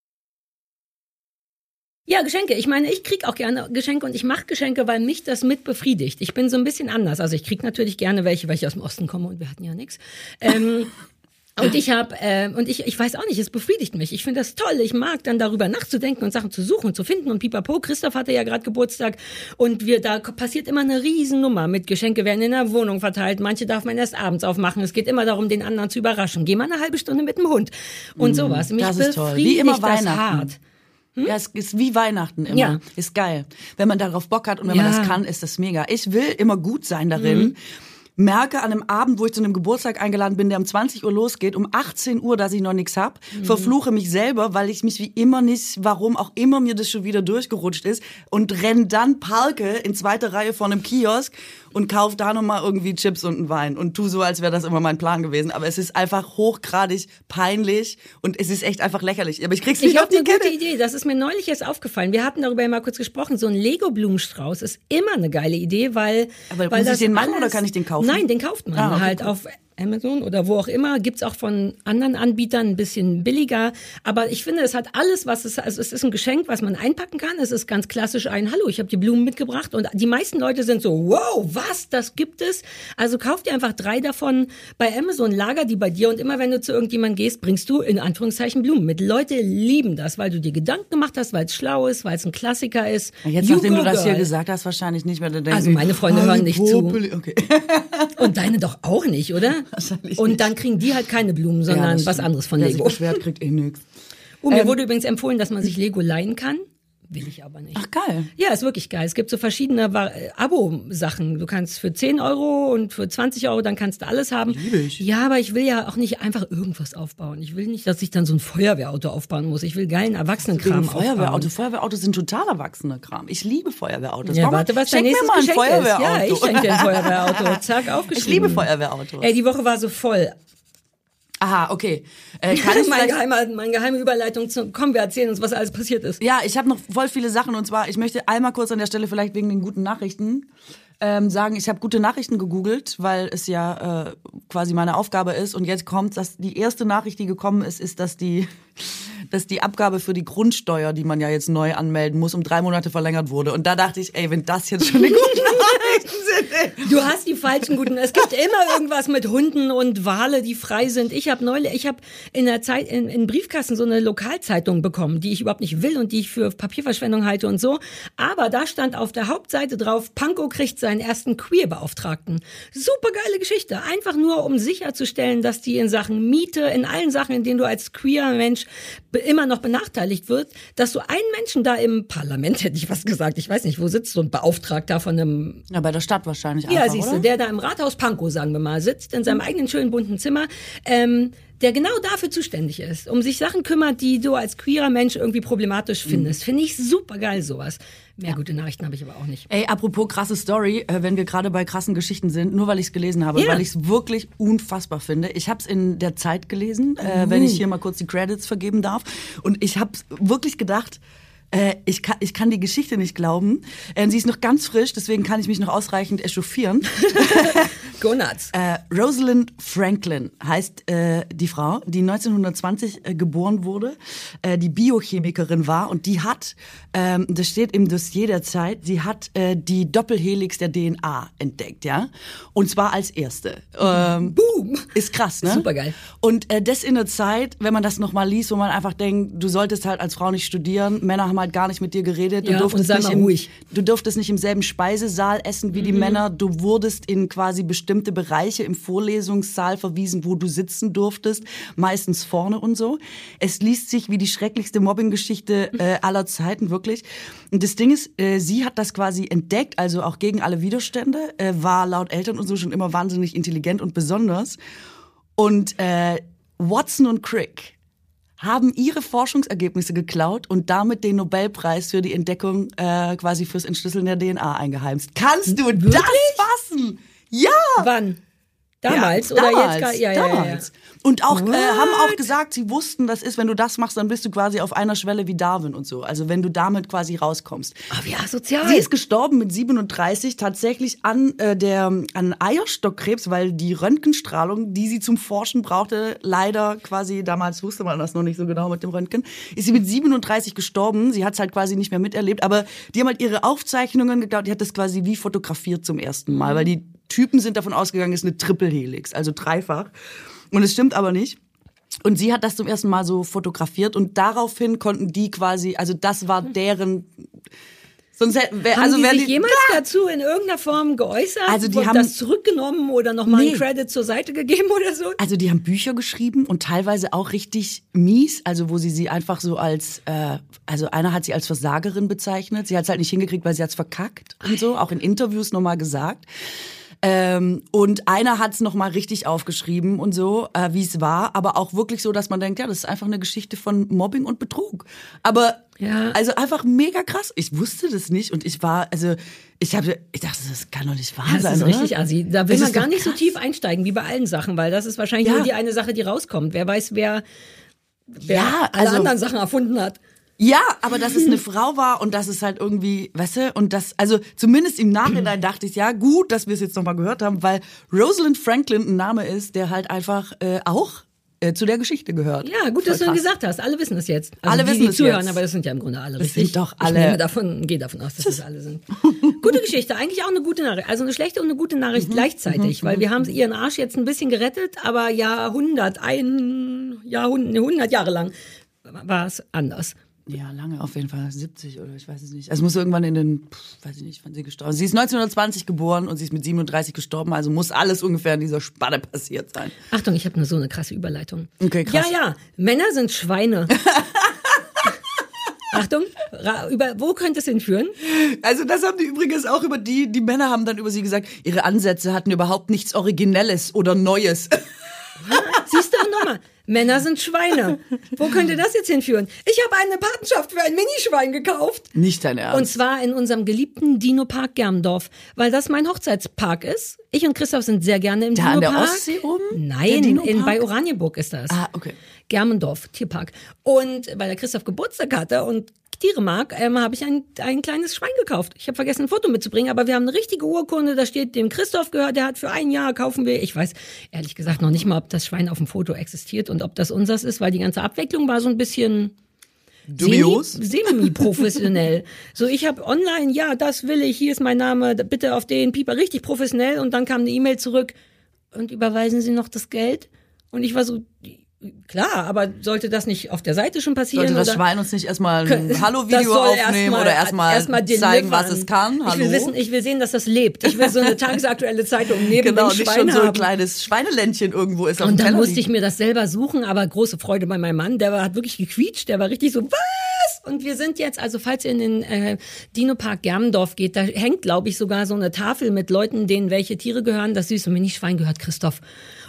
[2.06, 2.54] Ja, Geschenke.
[2.54, 5.64] Ich meine, ich krieg auch gerne Geschenke und ich mache Geschenke, weil mich das mit
[5.64, 6.20] befriedigt.
[6.20, 7.18] Ich bin so ein bisschen anders.
[7.18, 9.64] Also ich krieg natürlich gerne welche, weil ich aus dem Osten komme und wir hatten
[9.64, 9.98] ja nichts.
[10.40, 10.90] Ähm,
[11.60, 14.12] und ich habe äh, und ich ich weiß auch nicht, es befriedigt mich.
[14.12, 14.80] Ich finde das toll.
[14.80, 17.78] Ich mag dann darüber nachzudenken und Sachen zu suchen und zu finden und pipapo.
[17.80, 19.16] Christoph hatte ja gerade Geburtstag
[19.56, 23.38] und wir da passiert immer eine Riesennummer mit Geschenke werden in der Wohnung verteilt.
[23.38, 24.82] Manche darf man erst abends aufmachen.
[24.82, 26.44] Es geht immer darum, den anderen zu überraschen.
[26.44, 27.70] Geh mal eine halbe Stunde mit dem Hund
[28.16, 28.70] und sowas.
[28.70, 29.36] Mich Mm, das ist toll.
[29.36, 30.18] Wie immer das Weihnachten.
[30.20, 30.50] hart.
[31.16, 32.58] Ja, es ist wie Weihnachten immer.
[32.58, 32.80] Ja.
[32.96, 33.44] Ist geil.
[33.76, 34.82] Wenn man darauf Bock hat und wenn Ja.
[34.82, 35.86] man das kann, ist das mega.
[35.88, 37.54] Ich will immer gut sein darin.
[38.16, 41.12] Merke an einem Abend, wo ich zu einem Geburtstag eingeladen bin, der um 20 Uhr
[41.12, 45.00] losgeht, um 18 Uhr, dass ich noch nichts hab, verfluche mich selber, weil ich mich
[45.00, 49.18] wie immer nicht, warum auch immer mir das schon wieder durchgerutscht ist und renn dann
[49.18, 51.32] parke in zweiter Reihe vor einem Kiosk
[51.74, 54.64] und kauf da nochmal irgendwie Chips und einen Wein und tu so, als wäre das
[54.64, 55.50] immer mein Plan gewesen.
[55.50, 59.44] Aber es ist einfach hochgradig peinlich und es ist echt einfach lächerlich.
[59.44, 60.48] Aber ich krieg's nicht Ich auf habe die eine gute.
[60.48, 60.76] Idee.
[60.76, 62.12] Das ist mir neulich erst aufgefallen.
[62.12, 63.36] Wir hatten darüber ja mal kurz gesprochen.
[63.36, 66.28] So ein Lego-Blumenstrauß ist immer eine geile Idee, weil.
[66.50, 68.06] Aber weil muss ich den machen oder kann ich den kaufen?
[68.06, 69.26] Nein, den kauft man Ah, okay, halt cool.
[69.28, 69.46] auf
[69.80, 73.72] Amazon oder wo auch immer, gibt's auch von anderen Anbietern ein bisschen billiger.
[74.04, 76.76] Aber ich finde, es hat alles, was es, also es ist ein Geschenk, was man
[76.76, 77.36] einpacken kann.
[77.40, 79.74] Es ist ganz klassisch ein Hallo, ich habe die Blumen mitgebracht.
[79.74, 82.62] Und die meisten Leute sind so, wow, was, das gibt es.
[82.96, 84.46] Also kauf dir einfach drei davon
[84.78, 87.80] bei Amazon, lager die bei dir und immer wenn du zu irgendjemandem gehst, bringst du
[87.80, 89.00] in Anführungszeichen Blumen mit.
[89.00, 92.24] Leute lieben das, weil du dir Gedanken gemacht hast, weil es schlau ist, weil es
[92.24, 93.12] ein Klassiker ist.
[93.24, 95.94] Jetzt, You nachdem du das hier gesagt hast, wahrscheinlich nicht, weil du denkst, Also meine
[95.94, 96.78] Freunde hören nicht zu.
[96.80, 97.34] Popeli- Okay.
[98.18, 99.63] Und deine doch auch nicht, oder?
[99.70, 100.40] Wahrscheinlich Und nicht.
[100.40, 102.84] dann kriegen die halt keine Blumen, Ja, sondern das was anderes von Wer sich Lego.
[102.84, 103.80] beschwert, kriegt eh nix.
[104.42, 106.58] Oh, mir Ähm, wurde übrigens empfohlen, dass man sich Lego leihen kann.
[107.10, 107.76] Will ich aber nicht.
[107.78, 108.24] Ach, geil.
[108.36, 109.04] Ja, ist wirklich geil.
[109.04, 109.82] Es gibt so verschiedene
[110.14, 111.38] äh, Abo-Sachen.
[111.38, 114.52] Du kannst für 10 Euro und für 20 Euro, dann kannst du alles haben.
[114.52, 114.98] Liebe ich.
[115.00, 117.40] Ja, aber ich will ja auch nicht einfach irgendwas aufbauen.
[117.42, 119.62] Ich will nicht, dass ich dann so ein Feuerwehrauto aufbauen muss.
[119.62, 121.34] Ich will geilen Erwachsenenkram Wegen Feuerwehrauto.
[121.36, 121.50] aufbauen.
[121.50, 123.26] Feuerwehrautos sind total erwachsener Kram.
[123.28, 124.36] Ich liebe Feuerwehrautos.
[124.36, 126.02] Ja, Warum- warte, was dein Schenk mir nächstes mal ein Geschenk Feuerwehrauto.
[126.02, 126.30] ist.
[126.30, 127.60] Ja, ich schenke dir ein Feuerwehrauto.
[127.60, 128.16] Zack, aufgeschrieben.
[128.16, 129.18] Ich liebe Feuerwehrautos.
[129.22, 130.32] Ey, die Woche war so voll.
[131.44, 132.04] Aha, okay.
[132.40, 135.52] Äh, kann ich meine, vielleicht geheime, meine geheime Überleitung zu, komm, wir erzählen uns, was
[135.52, 136.22] alles passiert ist.
[136.22, 138.86] Ja, ich habe noch voll viele Sachen und zwar, ich möchte einmal kurz an der
[138.86, 140.46] Stelle vielleicht wegen den guten Nachrichten
[141.00, 144.12] ähm, sagen, ich habe gute Nachrichten gegoogelt, weil es ja äh,
[144.48, 148.00] quasi meine Aufgabe ist und jetzt kommt, dass die erste Nachricht, die gekommen ist, ist,
[148.00, 148.48] dass die
[149.30, 152.62] dass die Abgabe für die Grundsteuer, die man ja jetzt neu anmelden muss, um drei
[152.62, 153.52] Monate verlängert wurde.
[153.52, 156.88] Und da dachte ich, ey, wenn das jetzt schon eine gute Nachrichten sind, ey.
[156.90, 157.96] Du hast die falschen guten.
[157.96, 161.12] Es gibt immer irgendwas mit Hunden und Wale, die frei sind.
[161.12, 161.98] Ich habe neulich, ich habe
[162.32, 165.98] in der Zeit in, in Briefkasten so eine Lokalzeitung bekommen, die ich überhaupt nicht will
[165.98, 167.78] und die ich für Papierverschwendung halte und so.
[168.16, 172.40] Aber da stand auf der Hauptseite drauf, Pankow kriegt seinen ersten Queer-Beauftragten.
[172.72, 173.82] Super geile Geschichte.
[173.82, 177.64] Einfach nur, um sicherzustellen, dass die in Sachen Miete, in allen Sachen, in denen du
[177.64, 178.66] als queer Mensch
[179.18, 183.38] immer noch benachteiligt wird, dass du einen Menschen da im Parlament, hätte ich was gesagt,
[183.38, 186.70] ich weiß nicht, wo sitzt so ein Beauftragter von einem Ja, bei der Stadt wahrscheinlich
[186.70, 189.40] ja, einfach, siehst du, der da im Rathaus Pankow, sagen wir mal, sitzt in seinem
[189.40, 190.46] eigenen schönen bunten Zimmer,
[190.84, 195.16] ähm, der genau dafür zuständig ist, um sich Sachen kümmert, die du als queerer Mensch
[195.16, 196.44] irgendwie problematisch findest.
[196.44, 197.78] Finde ich super geil, sowas.
[198.16, 199.46] Mehr gute Nachrichten habe ich aber auch nicht.
[199.48, 202.86] Ey, apropos krasse Story, äh, wenn wir gerade bei krassen Geschichten sind, nur weil ich
[202.86, 203.48] es gelesen habe, Ja.
[203.48, 205.30] weil ich es wirklich unfassbar finde.
[205.30, 208.46] Ich habe es in der Zeit gelesen, äh, wenn ich hier mal kurz die Credits
[208.46, 209.02] vergeben darf.
[209.42, 209.90] Und ich habe
[210.20, 211.00] wirklich gedacht,
[211.54, 213.60] äh, ich, kann, ich kann die Geschichte nicht glauben.
[213.94, 216.82] Äh, sie ist noch ganz frisch, deswegen kann ich mich noch ausreichend echauffieren.
[218.00, 218.50] Go nuts.
[218.52, 223.96] Äh, Rosalind Franklin heißt äh, die Frau, die 1920 äh, geboren wurde,
[224.42, 226.56] äh, die Biochemikerin war und die hat,
[226.92, 232.08] ähm, das steht im Dossier der Zeit, sie hat die Doppelhelix der DNA entdeckt, ja,
[232.52, 233.62] und zwar als erste.
[233.78, 234.78] Ähm, Boom.
[234.94, 235.52] Ist krass, ne?
[235.52, 235.94] Supergeil.
[236.20, 239.48] Und das in der Zeit, wenn man das nochmal liest, wo man einfach denkt, du
[239.48, 242.52] solltest halt als Frau nicht studieren, Männer haben halt gar nicht mit dir geredet, du
[242.52, 243.50] Ja, durftest nicht im, ruhig.
[243.72, 248.12] du durftest nicht im selben Speisesaal essen wie die Männer, du wurdest in quasi bestimmte
[248.12, 251.44] Bereiche im Vorlesungssaal verwiesen, wo du sitzen durftest,
[251.76, 252.98] meistens vorne und so.
[253.38, 257.02] Es liest sich wie die schrecklichste Mobbinggeschichte äh, aller Zeiten, wirklich.
[257.50, 261.18] Und das Ding ist, äh, sie hat das quasi entdeckt, also auch gegen alle Widerstände,
[261.38, 264.56] äh, war laut Eltern und so schon immer wahnsinnig intelligent und besonders.
[265.34, 266.16] Und äh,
[266.58, 267.73] Watson und Crick
[268.38, 274.06] haben ihre Forschungsergebnisse geklaut und damit den Nobelpreis für die Entdeckung äh, quasi fürs Entschlüsseln
[274.06, 275.14] der DNA eingeheimst.
[275.14, 276.02] Kannst du das
[276.36, 276.98] fassen?
[277.30, 277.50] Ja!
[277.82, 278.18] Wann?
[278.84, 280.00] Damals ja, oder damals, jetzt?
[280.00, 280.34] Ja, ja, ja, ja.
[280.34, 280.72] damals.
[281.02, 284.08] Und auch äh, haben auch gesagt, sie wussten, das ist, wenn du das machst, dann
[284.08, 286.02] bist du quasi auf einer Schwelle wie Darwin und so.
[286.02, 287.74] Also wenn du damit quasi rauskommst.
[287.90, 288.68] Ah, wie asozial.
[288.68, 294.88] Sie ist gestorben mit 37 tatsächlich an äh, der an Eierstockkrebs, weil die Röntgenstrahlung, die
[294.88, 298.82] sie zum Forschen brauchte, leider quasi damals wusste man das noch nicht so genau mit
[298.82, 299.24] dem Röntgen,
[299.56, 301.12] ist sie mit 37 gestorben.
[301.12, 304.46] Sie hat es halt quasi nicht mehr miterlebt, aber die haben halt ihre Aufzeichnungen geglaubt,
[304.46, 308.12] die hat das quasi wie fotografiert zum ersten Mal, weil die Typen sind davon ausgegangen,
[308.12, 309.90] es ist eine Triple Helix, also dreifach.
[310.50, 311.38] Und es stimmt aber nicht.
[312.02, 315.94] Und sie hat das zum ersten Mal so fotografiert und daraufhin konnten die quasi, also
[315.94, 317.06] das war deren
[318.16, 321.48] Sonst hätten, wär, Haben also die sich jemals dazu in irgendeiner Form geäußert?
[321.48, 323.48] Also die haben- das zurückgenommen oder nochmal Nee.
[323.50, 325.06] einen Credit zur Seite gegeben oder so?
[325.18, 329.40] Also die haben Bücher geschrieben und teilweise auch richtig mies, also wo sie sie einfach
[329.40, 333.10] so als, äh, also einer hat sie als Versagerin bezeichnet, sie hat es halt nicht
[333.10, 336.24] hingekriegt, weil sie hat's verkackt und so, auch in Interviews nochmal gesagt.
[337.06, 341.58] Ähm, und einer hat's noch mal richtig aufgeschrieben und so, äh, wie es war, aber
[341.58, 344.38] auch wirklich so, dass man denkt, ja, das ist einfach eine Geschichte von Mobbing und
[344.38, 344.86] Betrug.
[345.22, 346.12] Aber Ja.
[346.12, 347.30] also einfach mega krass.
[347.36, 349.16] Ich wusste das nicht und ich war, also
[349.58, 351.54] ich habe, ich dachte, das kann doch nicht wahr Das sein.
[351.56, 351.68] ist oder?
[351.72, 352.26] richtig assi.
[352.28, 353.18] Da will Das man gar nicht so krass.
[353.18, 355.34] tief einsteigen wie bei allen Sachen, weil das ist wahrscheinlich Ja.
[355.34, 356.54] nur die eine Sache, die rauskommt.
[356.54, 357.22] Wer weiß, wer,
[358.06, 360.00] wer Ja, alle also- anderen Sachen erfunden hat.
[360.36, 363.72] Ja, aber dass es eine Frau war und dass es halt irgendwie, weißt du, und
[363.72, 367.22] das, also zumindest im Nachhinein dachte ich, ja, gut, dass wir es jetzt nochmal gehört
[367.22, 367.60] haben, weil
[367.92, 371.04] Rosalind Franklin ein Name ist, der halt einfach äh, auch
[371.38, 372.48] äh, zu der Geschichte gehört.
[372.48, 373.14] Ja, gut, Voll dass du krass.
[373.16, 373.60] gesagt hast.
[373.60, 374.32] Alle wissen es jetzt.
[374.42, 375.28] Also Alle die, wissen die es zuhören, jetzt.
[375.30, 376.46] aber das sind ja im Grunde alle Das richtig.
[376.46, 378.82] sind doch Ich alle- nehme davon, gehe davon aus, dass das alle sind.
[379.42, 380.88] gute Geschichte, eigentlich auch eine gute Nachricht.
[380.88, 383.96] Also eine schlechte und eine gute Nachricht Mhm, gleichzeitig, weil wir haben ihren Arsch jetzt
[383.96, 388.32] ein bisschen gerettet, aber Jahrhundert, ein Jahrhundert, 100 Jahre lang
[388.82, 389.94] war es anders.
[390.26, 392.50] Ja, lange auf jeden Fall, 70 oder ich weiß es nicht.
[392.50, 394.78] Also es muss irgendwann in den, pff, weiß ich nicht, wann sie gestorben ist.
[394.78, 398.40] Sie ist 1920 geboren und sie ist mit 37 gestorben, also muss alles ungefähr in
[398.40, 399.70] dieser Spanne passiert sein.
[399.90, 401.48] Achtung, ich habe nur so eine krasse Überleitung.
[401.62, 402.06] Okay, krass.
[402.10, 403.68] Ja, ja, Männer sind Schweine.
[405.72, 406.04] Achtung,
[406.70, 407.88] über, wo könnte es hinführen?
[408.42, 411.26] Also das haben die übrigens auch über die, die Männer haben dann über sie gesagt,
[411.42, 414.48] ihre Ansätze hatten überhaupt nichts Originelles oder Neues.
[415.66, 417.78] Siehst du nochmal, Männer sind Schweine.
[418.16, 419.28] Wo könnte das jetzt hinführen?
[419.44, 421.94] Ich habe eine Patenschaft für ein Minischwein gekauft.
[421.94, 422.58] Nicht dein Ernst.
[422.58, 426.98] Und zwar in unserem geliebten Dino-Park Germendorf, weil das mein Hochzeitspark ist.
[427.10, 428.84] Ich und Christoph sind sehr gerne im Da an Dino-Park.
[428.86, 429.42] der Ostsee oben?
[429.68, 431.50] Nein, in, bei Oranienburg ist das.
[431.50, 431.92] ah, okay.
[432.28, 433.32] Germendorf, Tierpark.
[433.62, 437.94] Und weil der Christoph Geburtstag hatte und Tiere mag, ähm, habe ich ein, ein kleines
[437.94, 438.54] Schwein gekauft.
[438.58, 441.48] Ich habe vergessen, ein Foto mitzubringen, aber wir haben eine richtige Urkunde, da steht, dem
[441.48, 443.42] Christoph gehört, der hat für ein Jahr, kaufen wir.
[443.42, 443.72] Ich weiß
[444.10, 446.90] ehrlich gesagt noch nicht mal, ob das Schwein auf dem Foto existiert und ob das
[446.90, 449.16] unseres ist, weil die ganze Abwicklung war so ein bisschen
[449.86, 450.52] Dubios?
[450.52, 452.04] Semi-professionell.
[452.34, 455.72] so, ich habe online, ja, das will ich, hier ist mein Name, bitte auf den
[455.72, 456.78] Pieper, richtig professionell.
[456.78, 457.94] Und dann kam eine E-Mail zurück
[458.52, 460.08] und überweisen Sie noch das Geld?
[460.50, 461.02] Und ich war so,
[461.88, 464.26] klar, aber sollte das nicht auf der Seite schon passieren?
[464.26, 464.56] Sollte das oder?
[464.56, 469.04] Schwein uns nicht erstmal ein Hallo-Video aufnehmen erstmal- oder erstmal erstmal zeigen, was es kann?
[469.04, 469.14] Hallo?
[469.14, 470.64] Ich will wissen, ich will sehen, dass das lebt.
[470.64, 473.34] Ich will so eine tagesaktuelle Zeitung neben genau, dem nicht Schwein schon so ein haben.
[473.34, 477.18] kleines Schweineländchen irgendwo ist Und dann Teller musste ich mir das selber suchen, aber große
[477.18, 477.98] Freude bei meinem Mann.
[477.98, 480.40] Der war, hat wirklich gequietscht, der war richtig so, was?
[480.44, 482.36] Und wir sind jetzt, also falls ihr in den äh,
[482.76, 486.76] Dino-Park Germendorf geht, da hängt, glaube ich, sogar so eine Tafel mit Leuten, denen welche
[486.76, 487.34] Tiere gehören.
[487.34, 488.80] Das süße Mini-Schwein gehört Christoph.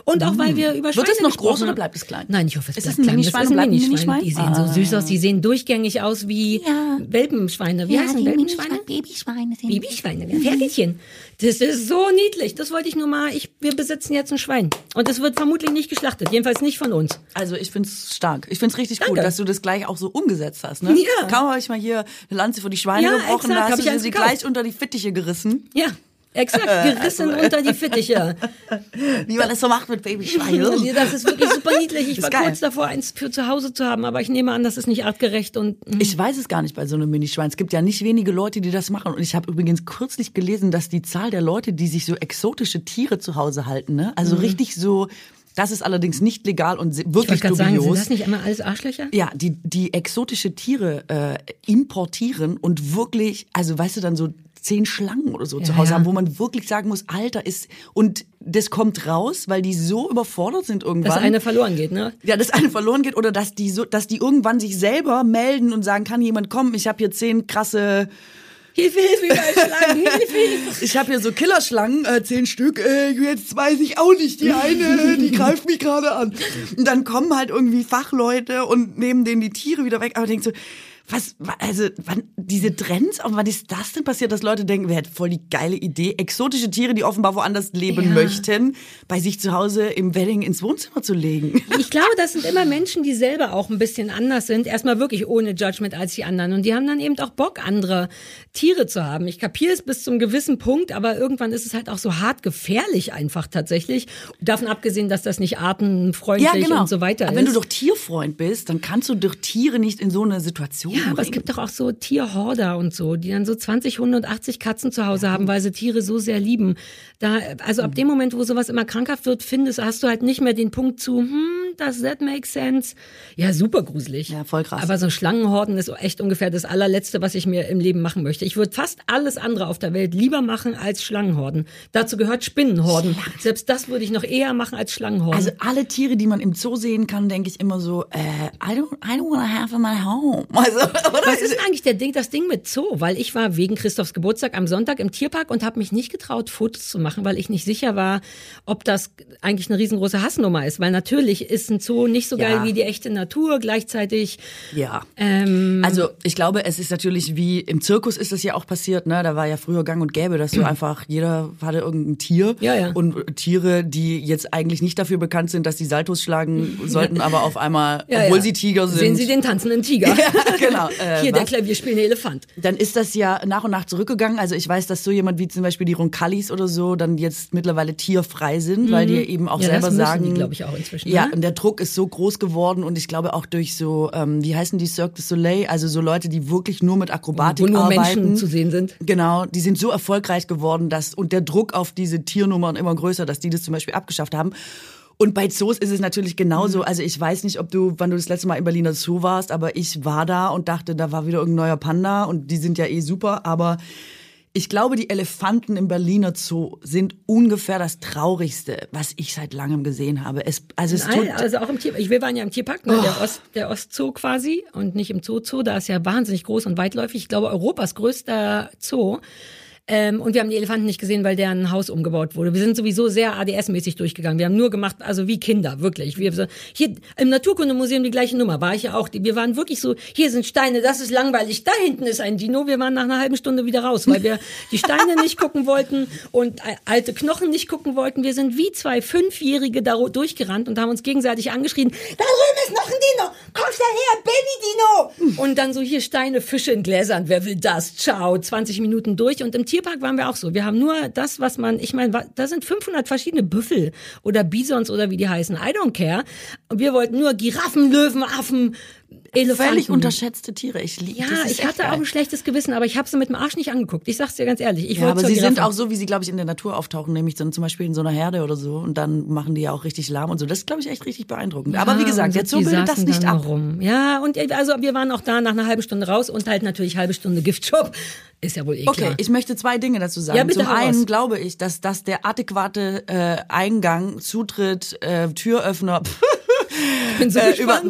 [0.06, 1.08] Und auch weil wir über Schweine Hm.
[1.08, 2.26] Wird es noch groß oder bleibt es klein?
[2.30, 3.16] Nein, ich hoffe, es Ist bleibt klein.
[3.16, 3.90] Minischwein das ist ein Minischwein.
[3.90, 4.24] Minischwein?
[4.24, 5.06] Die sehen so süß aus.
[5.06, 7.00] Die sehen durchgängig aus wie Ja.
[7.08, 7.90] Welpenschweine.
[7.90, 8.80] Wie ja, heißen die Welpenschweine?
[8.86, 9.70] Babyschweine sind.
[9.70, 11.00] Babyschweine, Pferdchen.
[11.42, 12.56] Das ist so niedlich.
[12.56, 13.30] Das wollte ich nur mal.
[13.36, 14.70] Ich, wir besitzen jetzt ein Schwein.
[14.94, 16.32] Und es wird vermutlich nicht geschlachtet.
[16.32, 17.20] Jedenfalls nicht von uns.
[17.34, 18.48] Also ich find's stark.
[18.52, 19.16] Ich find's richtig Danke.
[19.16, 20.84] gut, dass du das gleich auch so umgesetzt hast.
[20.84, 20.96] Ne?
[20.96, 21.28] Ja.
[21.28, 23.72] Kaum habe ich mal hier eine Lanze für die Schweine Ja, gebrochen, exakt, da hab
[23.72, 25.68] hast ich du sie gleich unter die Fittiche gerissen.
[25.74, 25.88] Ja,
[26.36, 26.66] exakt.
[27.00, 28.36] Gerissen unter die Fittiche.
[29.28, 30.66] Wie man das so macht mit Babyschweinen.
[30.66, 32.08] Also, Das ist wirklich super niedlich.
[32.10, 32.44] Ich Ist war geil.
[32.46, 35.06] kurz davor, eins für zu Hause zu haben, aber ich nehme an, das ist nicht
[35.06, 36.00] artgerecht und mm.
[36.00, 37.50] Ich weiß es gar nicht bei so einem Minischwein.
[37.50, 39.14] Es gibt ja nicht wenige Leute, die das machen.
[39.14, 42.84] Und ich habe übrigens kürzlich gelesen, dass die Zahl der Leute, die sich so exotische
[42.86, 44.14] Tiere zu Hause halten, ne?
[44.16, 45.08] also richtig so,
[45.56, 47.00] das ist allerdings nicht legal und Mhm.
[47.00, 48.00] ich wirklich wollte gerade sagen, sind dubios.
[48.00, 49.08] das nicht immer alles Arschlöcher?
[49.14, 51.38] Ja, die, die exotische Tiere äh,
[51.72, 54.30] importieren und wirklich, also weißt du, dann so
[54.66, 55.96] zehn Schlangen oder so zu Hause ja.
[55.96, 60.10] haben, wo man wirklich sagen muss, Alter, ist, und das kommt raus, weil die so
[60.10, 61.12] überfordert sind irgendwann.
[61.12, 62.14] Dass eine verloren geht, ne?
[62.24, 65.72] ja, dass eine verloren geht oder dass die so, dass die irgendwann sich selber melden
[65.72, 66.74] und sagen, kann jemand kommen?
[66.74, 68.10] Ich habe hier zehn krasse,
[68.74, 70.84] Hilfe, Hilfe, überall Schlangen, Hilfe, Hilfe.
[70.86, 72.80] ich habe hier so Killerschlangen, äh, zehn Stück.
[72.80, 76.34] Äh, jetzt weiß ich auch nicht, die eine, die greift mich gerade an.
[76.76, 80.14] Und dann kommen halt irgendwie Fachleute und nehmen denen die Tiere wieder weg.
[80.16, 80.52] Aber denkst so,
[81.08, 84.90] was, wa- also, wann, diese Trends, aber wann ist das denn passiert, dass Leute denken,
[84.90, 88.10] wer hat voll die geile Idee, exotische Tiere, die offenbar woanders leben Ja.
[88.14, 88.76] möchten,
[89.08, 91.62] bei sich zu Hause im Wedding ins Wohnzimmer zu legen?
[91.80, 94.66] Ich glaube, das sind immer Menschen, die selber auch ein bisschen anders sind.
[94.66, 96.54] Erstmal wirklich ohne Judgment als die anderen.
[96.54, 98.10] Und die haben dann eben auch Bock, andere
[98.54, 99.28] Tiere zu haben.
[99.28, 102.42] Ich kapiere es bis zum gewissen Punkt, aber irgendwann ist es halt auch so hart
[102.44, 104.08] gefährlich einfach tatsächlich.
[104.42, 107.32] Davon abgesehen, dass das nicht artenfreundlich und so weiter genau.
[107.32, 107.46] Aber ist.
[107.48, 110.95] wenn du doch Tierfreund bist, dann kannst du doch Tiere nicht in so eine Situation
[110.96, 114.18] ja, aber es gibt doch auch so Tierhorder und so, die dann so 20 Hunde
[114.18, 116.76] und 80 Katzen zu Hause haben, weil sie Tiere so sehr lieben.
[117.20, 120.42] Da, also ab dem Moment, wo sowas immer krankhaft wird, findest, hast du halt nicht
[120.42, 122.96] mehr den Punkt zu, hm, does that make sense?
[123.36, 124.30] Ja, super gruselig.
[124.30, 124.84] Ja, voll krass.
[124.84, 128.46] Aber so Schlangenhorden ist echt ungefähr das allerletzte, was ich mir im Leben machen möchte.
[128.46, 131.66] Ich würde fast alles andere auf der Welt lieber machen als Schlangenhorden.
[131.92, 133.16] Dazu gehört Spinnenhorden.
[133.40, 135.36] Selbst das würde ich noch eher machen als Schlangenhorden.
[135.36, 138.78] Also alle Tiere, die man im Zoo sehen kann, denke ich immer so, äh, I
[138.78, 140.46] don't, I don't wanna have in my home.
[140.54, 140.85] Also?
[141.26, 142.86] Was ist denn eigentlich der Ding, das Ding mit Zoo?
[142.94, 146.50] Weil ich war wegen Christophs Geburtstag am Sonntag im Tierpark und habe mich nicht getraut,
[146.50, 148.22] Fotos zu machen, weil ich nicht sicher war,
[148.66, 150.80] ob das eigentlich eine riesengroße Hassnummer ist.
[150.80, 152.64] Weil natürlich ist ein Zoo nicht so geil Ja.
[152.64, 153.60] wie die echte Natur.
[153.60, 154.38] Gleichzeitig,
[154.74, 155.02] Ja.
[155.18, 159.08] ähm, Also ich glaube, es ist natürlich wie im Zirkus ist das ja auch passiert,
[159.08, 159.22] ne?
[159.24, 162.76] Da war ja früher gang und gäbe, dass du einfach, jeder hatte irgendein Tier Ja,
[162.76, 162.92] ja.
[162.94, 167.44] und Tiere, die jetzt eigentlich nicht dafür bekannt sind, dass sie Saltos schlagen sollten, aber
[167.44, 169.00] auf einmal, obwohl sie Tiger sind.
[169.00, 170.16] Sehen Sie den tanzenden Tiger?
[170.60, 170.90] Ja, genau.
[171.06, 171.50] Äh, Hier der was?
[171.50, 172.48] klavierspielende Elefant.
[172.58, 174.40] dann ist das ja nach und nach zurückgegangen.
[174.40, 177.54] Also ich weiß, dass so jemand wie zum Beispiel die Roncalis oder so dann jetzt
[177.54, 179.64] mittlerweile tierfrei sind, weil die eben auch Mhm.
[179.64, 180.36] Ja, das selber müssen sagen.
[180.36, 181.32] die, ich, auch inzwischen, Ja, ne?
[181.36, 184.56] und der Druck ist so groß geworden und ich glaube auch durch so, ähm, wie
[184.56, 187.84] heißen die Cirque du Soleil, also so Leute, die wirklich nur mit Akrobatik Wo nur
[187.84, 188.02] arbeiten.
[188.22, 188.96] Menschen zu sehen sind.
[189.00, 193.26] Genau, die sind so erfolgreich geworden, dass und der Druck auf diese Tiernummern immer größer,
[193.26, 194.52] dass die das zum Beispiel abgeschafft haben.
[195.18, 196.80] Und bei Zoos ist es natürlich genauso.
[196.80, 196.86] Mhm.
[196.86, 199.52] Also ich weiß nicht, ob du, wann du das letzte Mal im Berliner Zoo warst,
[199.52, 202.78] aber ich war da und dachte, da war wieder irgendein neuer Panda und die sind
[202.78, 203.46] ja eh super.
[203.46, 203.78] Aber
[204.58, 209.84] ich glaube, die Elefanten im Berliner Zoo sind ungefähr das Traurigste, was ich seit langem
[209.84, 210.46] gesehen habe.
[210.46, 212.86] Es, also es tut, Nein, also auch im Tier, ich, wir waren ja im Tierpark,
[212.86, 216.68] ne, der, Ost, der Ostzoo quasi und nicht im Zoo-Zoo, da ist ja wahnsinnig groß
[216.68, 217.24] und weitläufig.
[217.24, 219.20] Ich glaube, Europas größter Zoo.
[219.88, 222.56] Ähm, und wir haben die Elefanten nicht gesehen, weil deren Haus umgebaut wurde.
[222.56, 224.40] Wir sind sowieso sehr ADS-mäßig durchgegangen.
[224.40, 226.18] Wir haben nur gemacht, also wie Kinder, wirklich.
[226.18, 229.10] Wir, so, hier im Naturkundemuseum die gleiche Nummer, war ich ja auch.
[229.12, 232.66] Wir waren wirklich so, hier sind Steine, das ist langweilig, da hinten ist ein Dino.
[232.66, 234.40] Wir waren nach einer halben Stunde wieder raus, weil wir
[234.72, 238.24] die Steine nicht gucken wollten und äh, alte Knochen nicht gucken wollten.
[238.24, 242.74] Wir sind wie zwei Fünfjährige da durchgerannt und haben uns gegenseitig angeschrien, da drüben ist
[242.74, 245.44] noch ein Dino, komm schnell her, Baby-Dino.
[245.44, 247.96] Und dann so hier Steine, Fische in Gläsern, wer will das?
[247.96, 249.44] Ciao, 20 Minuten durch.
[249.44, 250.54] Und im Tierpark waren wir auch so.
[250.54, 253.92] Wir haben nur das, was man, ich meine, da sind 500 verschiedene Büffel
[254.24, 255.58] oder Bisons oder wie die heißen.
[255.58, 256.24] I don't care.
[256.70, 258.78] Und wir wollten nur Giraffen, Löwen, Affen,
[259.36, 259.70] Elefanten.
[259.72, 260.82] völlig unterschätzte Tiere.
[260.82, 261.92] Ich liebe Ja, das ich hatte geil.
[261.92, 264.08] auch ein schlechtes Gewissen, aber ich habe sie mit dem Arsch nicht angeguckt.
[264.08, 264.90] Ich sag's dir ganz ehrlich.
[264.90, 265.66] Ich Ja, aber sie sind Giraffe.
[265.70, 267.94] auch so, wie sie, glaube ich, in der Natur auftauchen, nämlich dann zum Beispiel in
[267.94, 268.78] so einer Herde oder so.
[268.78, 270.46] Und dann machen die ja auch richtig Lärm und so.
[270.46, 271.76] Das ist, glaube ich, echt richtig beeindruckend.
[271.76, 273.46] aber wie Ja, gesagt, Zoo die bildet das nicht ab.
[273.46, 273.82] Rum.
[273.82, 276.64] Ja, und äh, also wir waren auch da nach einer halben Stunde raus und halt
[276.64, 277.92] natürlich halbe Stunde Giftshop.
[278.42, 279.14] Ist ja wohl eh Okay, klar.
[279.18, 280.38] ich möchte zwei Dinge dazu sagen.
[280.38, 281.06] Ja, bitte Zum einen raus.
[281.06, 286.02] glaube ich, dass das der adäquate äh, Eingang, Zutritt, äh, Türöffner
[287.14, 287.82] Ich bin so äh, über,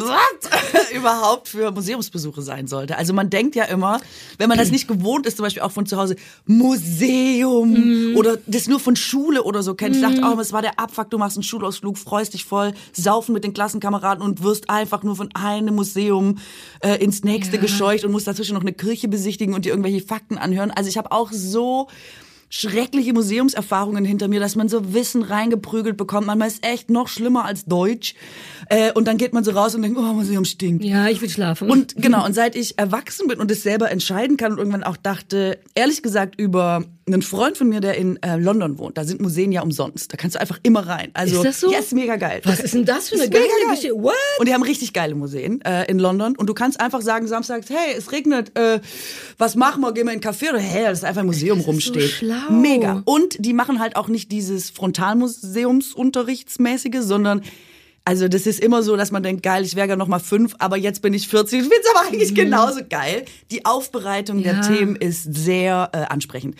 [0.95, 2.97] überhaupt für Museumsbesuche sein sollte.
[2.97, 3.99] Also man denkt ja immer,
[4.37, 8.17] wenn man das nicht gewohnt ist, zum Beispiel auch von zu Hause, Museum Mhm.
[8.17, 9.95] oder das nur von Schule oder so kennt.
[9.95, 13.33] Ich dachte, oh, es war der Abfuck, du machst einen Schulausflug, freust dich voll, saufen
[13.33, 16.37] mit den Klassenkameraden und wirst einfach nur von einem Museum
[16.81, 20.37] äh, ins nächste gescheucht und musst dazwischen noch eine Kirche besichtigen und dir irgendwelche Fakten
[20.37, 20.71] anhören.
[20.71, 21.87] Also ich habe auch so
[22.49, 26.27] schreckliche Museumserfahrungen hinter mir, dass man so Wissen reingeprügelt bekommt.
[26.27, 28.15] Manchmal ist echt noch schlimmer als Deutsch.
[28.69, 30.83] Äh, und dann geht man so raus und denkt, oh, Museum stinkt.
[30.83, 31.69] Ja, ich will schlafen.
[31.69, 34.97] Und genau, und seit ich erwachsen bin und es selber entscheiden kann und irgendwann auch
[34.97, 39.21] dachte, ehrlich gesagt, über einen Freund von mir, der in äh, London wohnt, da sind
[39.21, 40.11] Museen ja umsonst.
[40.11, 41.11] Da kannst du einfach immer rein.
[41.13, 41.71] Also, Ist das so?
[41.71, 42.41] Ja, ist mega geil.
[42.45, 43.51] Was ist denn das für eine geile geil.
[43.75, 43.93] Geschichte?
[43.95, 44.13] What?
[44.39, 46.35] Und die haben richtig geile Museen äh, in London.
[46.35, 48.79] Und du kannst einfach sagen, samstags, hey, es regnet, äh,
[49.37, 49.93] was machen wir?
[49.93, 50.49] Gehen wir in einen Café?
[50.49, 52.09] Oder hey, das ist einfach ein Museum Das ist so rumsteht.
[52.09, 52.49] schlau.
[52.51, 53.03] Mega.
[53.05, 57.43] Und die machen halt auch nicht dieses Frontalmuseumsunterrichtsmäßige, sondern
[58.05, 60.53] also das ist immer so, dass man denkt, geil, ich wäre ja noch mal fünf,
[60.59, 61.61] aber jetzt bin ich 40.
[61.63, 63.25] Ich find's aber eigentlich genauso geil.
[63.51, 64.61] Die Aufbereitung der Mhm.
[64.61, 64.67] Ja.
[64.67, 66.55] Themen ist sehr äh, ansprechend.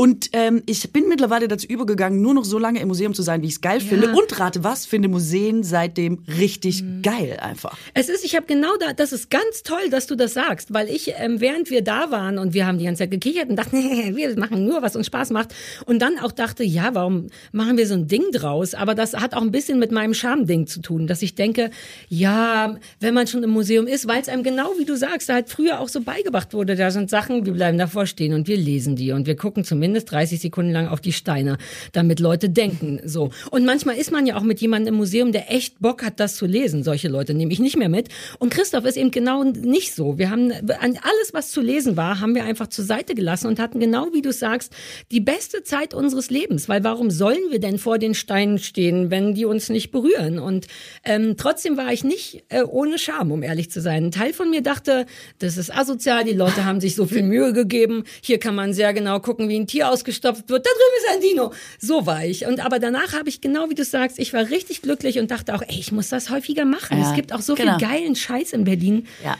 [0.00, 3.42] Und ähm, ich bin mittlerweile dazu übergegangen, nur noch so lange im Museum zu sein,
[3.42, 4.08] wie ich es geil finde.
[4.14, 7.02] Und rate was, finde Museen seitdem richtig Mhm.
[7.02, 7.76] geil einfach.
[7.92, 10.88] Es ist, ich habe genau da, das ist ganz toll, dass du das sagst, weil
[10.88, 13.76] ich, ähm, während wir da waren und wir haben die ganze Zeit gekichert und dachten,
[13.78, 17.76] nee, wir machen nur, was uns Spaß macht und dann auch dachte, ja, warum machen
[17.76, 18.72] wir so ein Ding draus?
[18.72, 21.68] Aber das hat auch ein bisschen mit meinem Charme-Ding zu tun, dass ich denke,
[22.08, 25.34] ja, wenn man schon im Museum ist, weil es einem genau wie du sagst, da
[25.34, 28.56] halt früher auch so beigebracht wurde, da sind Sachen, wir bleiben davor stehen und wir
[28.56, 31.58] lesen die und wir gucken zumindest 30 Sekunden lang auf die Steine,
[31.92, 33.30] damit Leute denken, so.
[33.50, 36.36] Und manchmal ist man ja auch mit jemandem im Museum, der echt Bock hat, das
[36.36, 36.82] zu lesen.
[36.82, 38.08] Solche Leute nehme ich nicht mehr mit.
[38.38, 40.18] Und Christoph ist eben genau nicht so.
[40.18, 43.58] Wir haben an alles, was zu lesen war, haben wir einfach zur Seite gelassen und
[43.58, 44.72] hatten genau, wie du sagst,
[45.10, 46.68] die beste Zeit unseres Lebens.
[46.68, 50.38] Weil warum sollen wir denn vor den Steinen stehen, wenn die uns nicht berühren?
[50.38, 50.66] Und
[51.04, 54.06] ähm, trotzdem war ich nicht äh, ohne Scham, um ehrlich zu sein.
[54.06, 55.06] Ein Teil von mir dachte,
[55.38, 58.04] das ist asozial, die Leute haben sich so viel Mühe gegeben.
[58.22, 60.66] Hier kann man sehr genau gucken, wie ein Tier ausgestopft wird.
[60.66, 61.52] Da drüben ist ein Dino.
[61.78, 62.46] So war ich.
[62.46, 65.54] Und aber danach habe ich genau wie du sagst, ich war richtig glücklich und dachte
[65.54, 66.98] auch, ey, ich muss das häufiger machen.
[66.98, 67.78] Ja, es gibt auch so genau.
[67.78, 69.06] viel geilen Scheiß in Berlin.
[69.24, 69.36] Ja.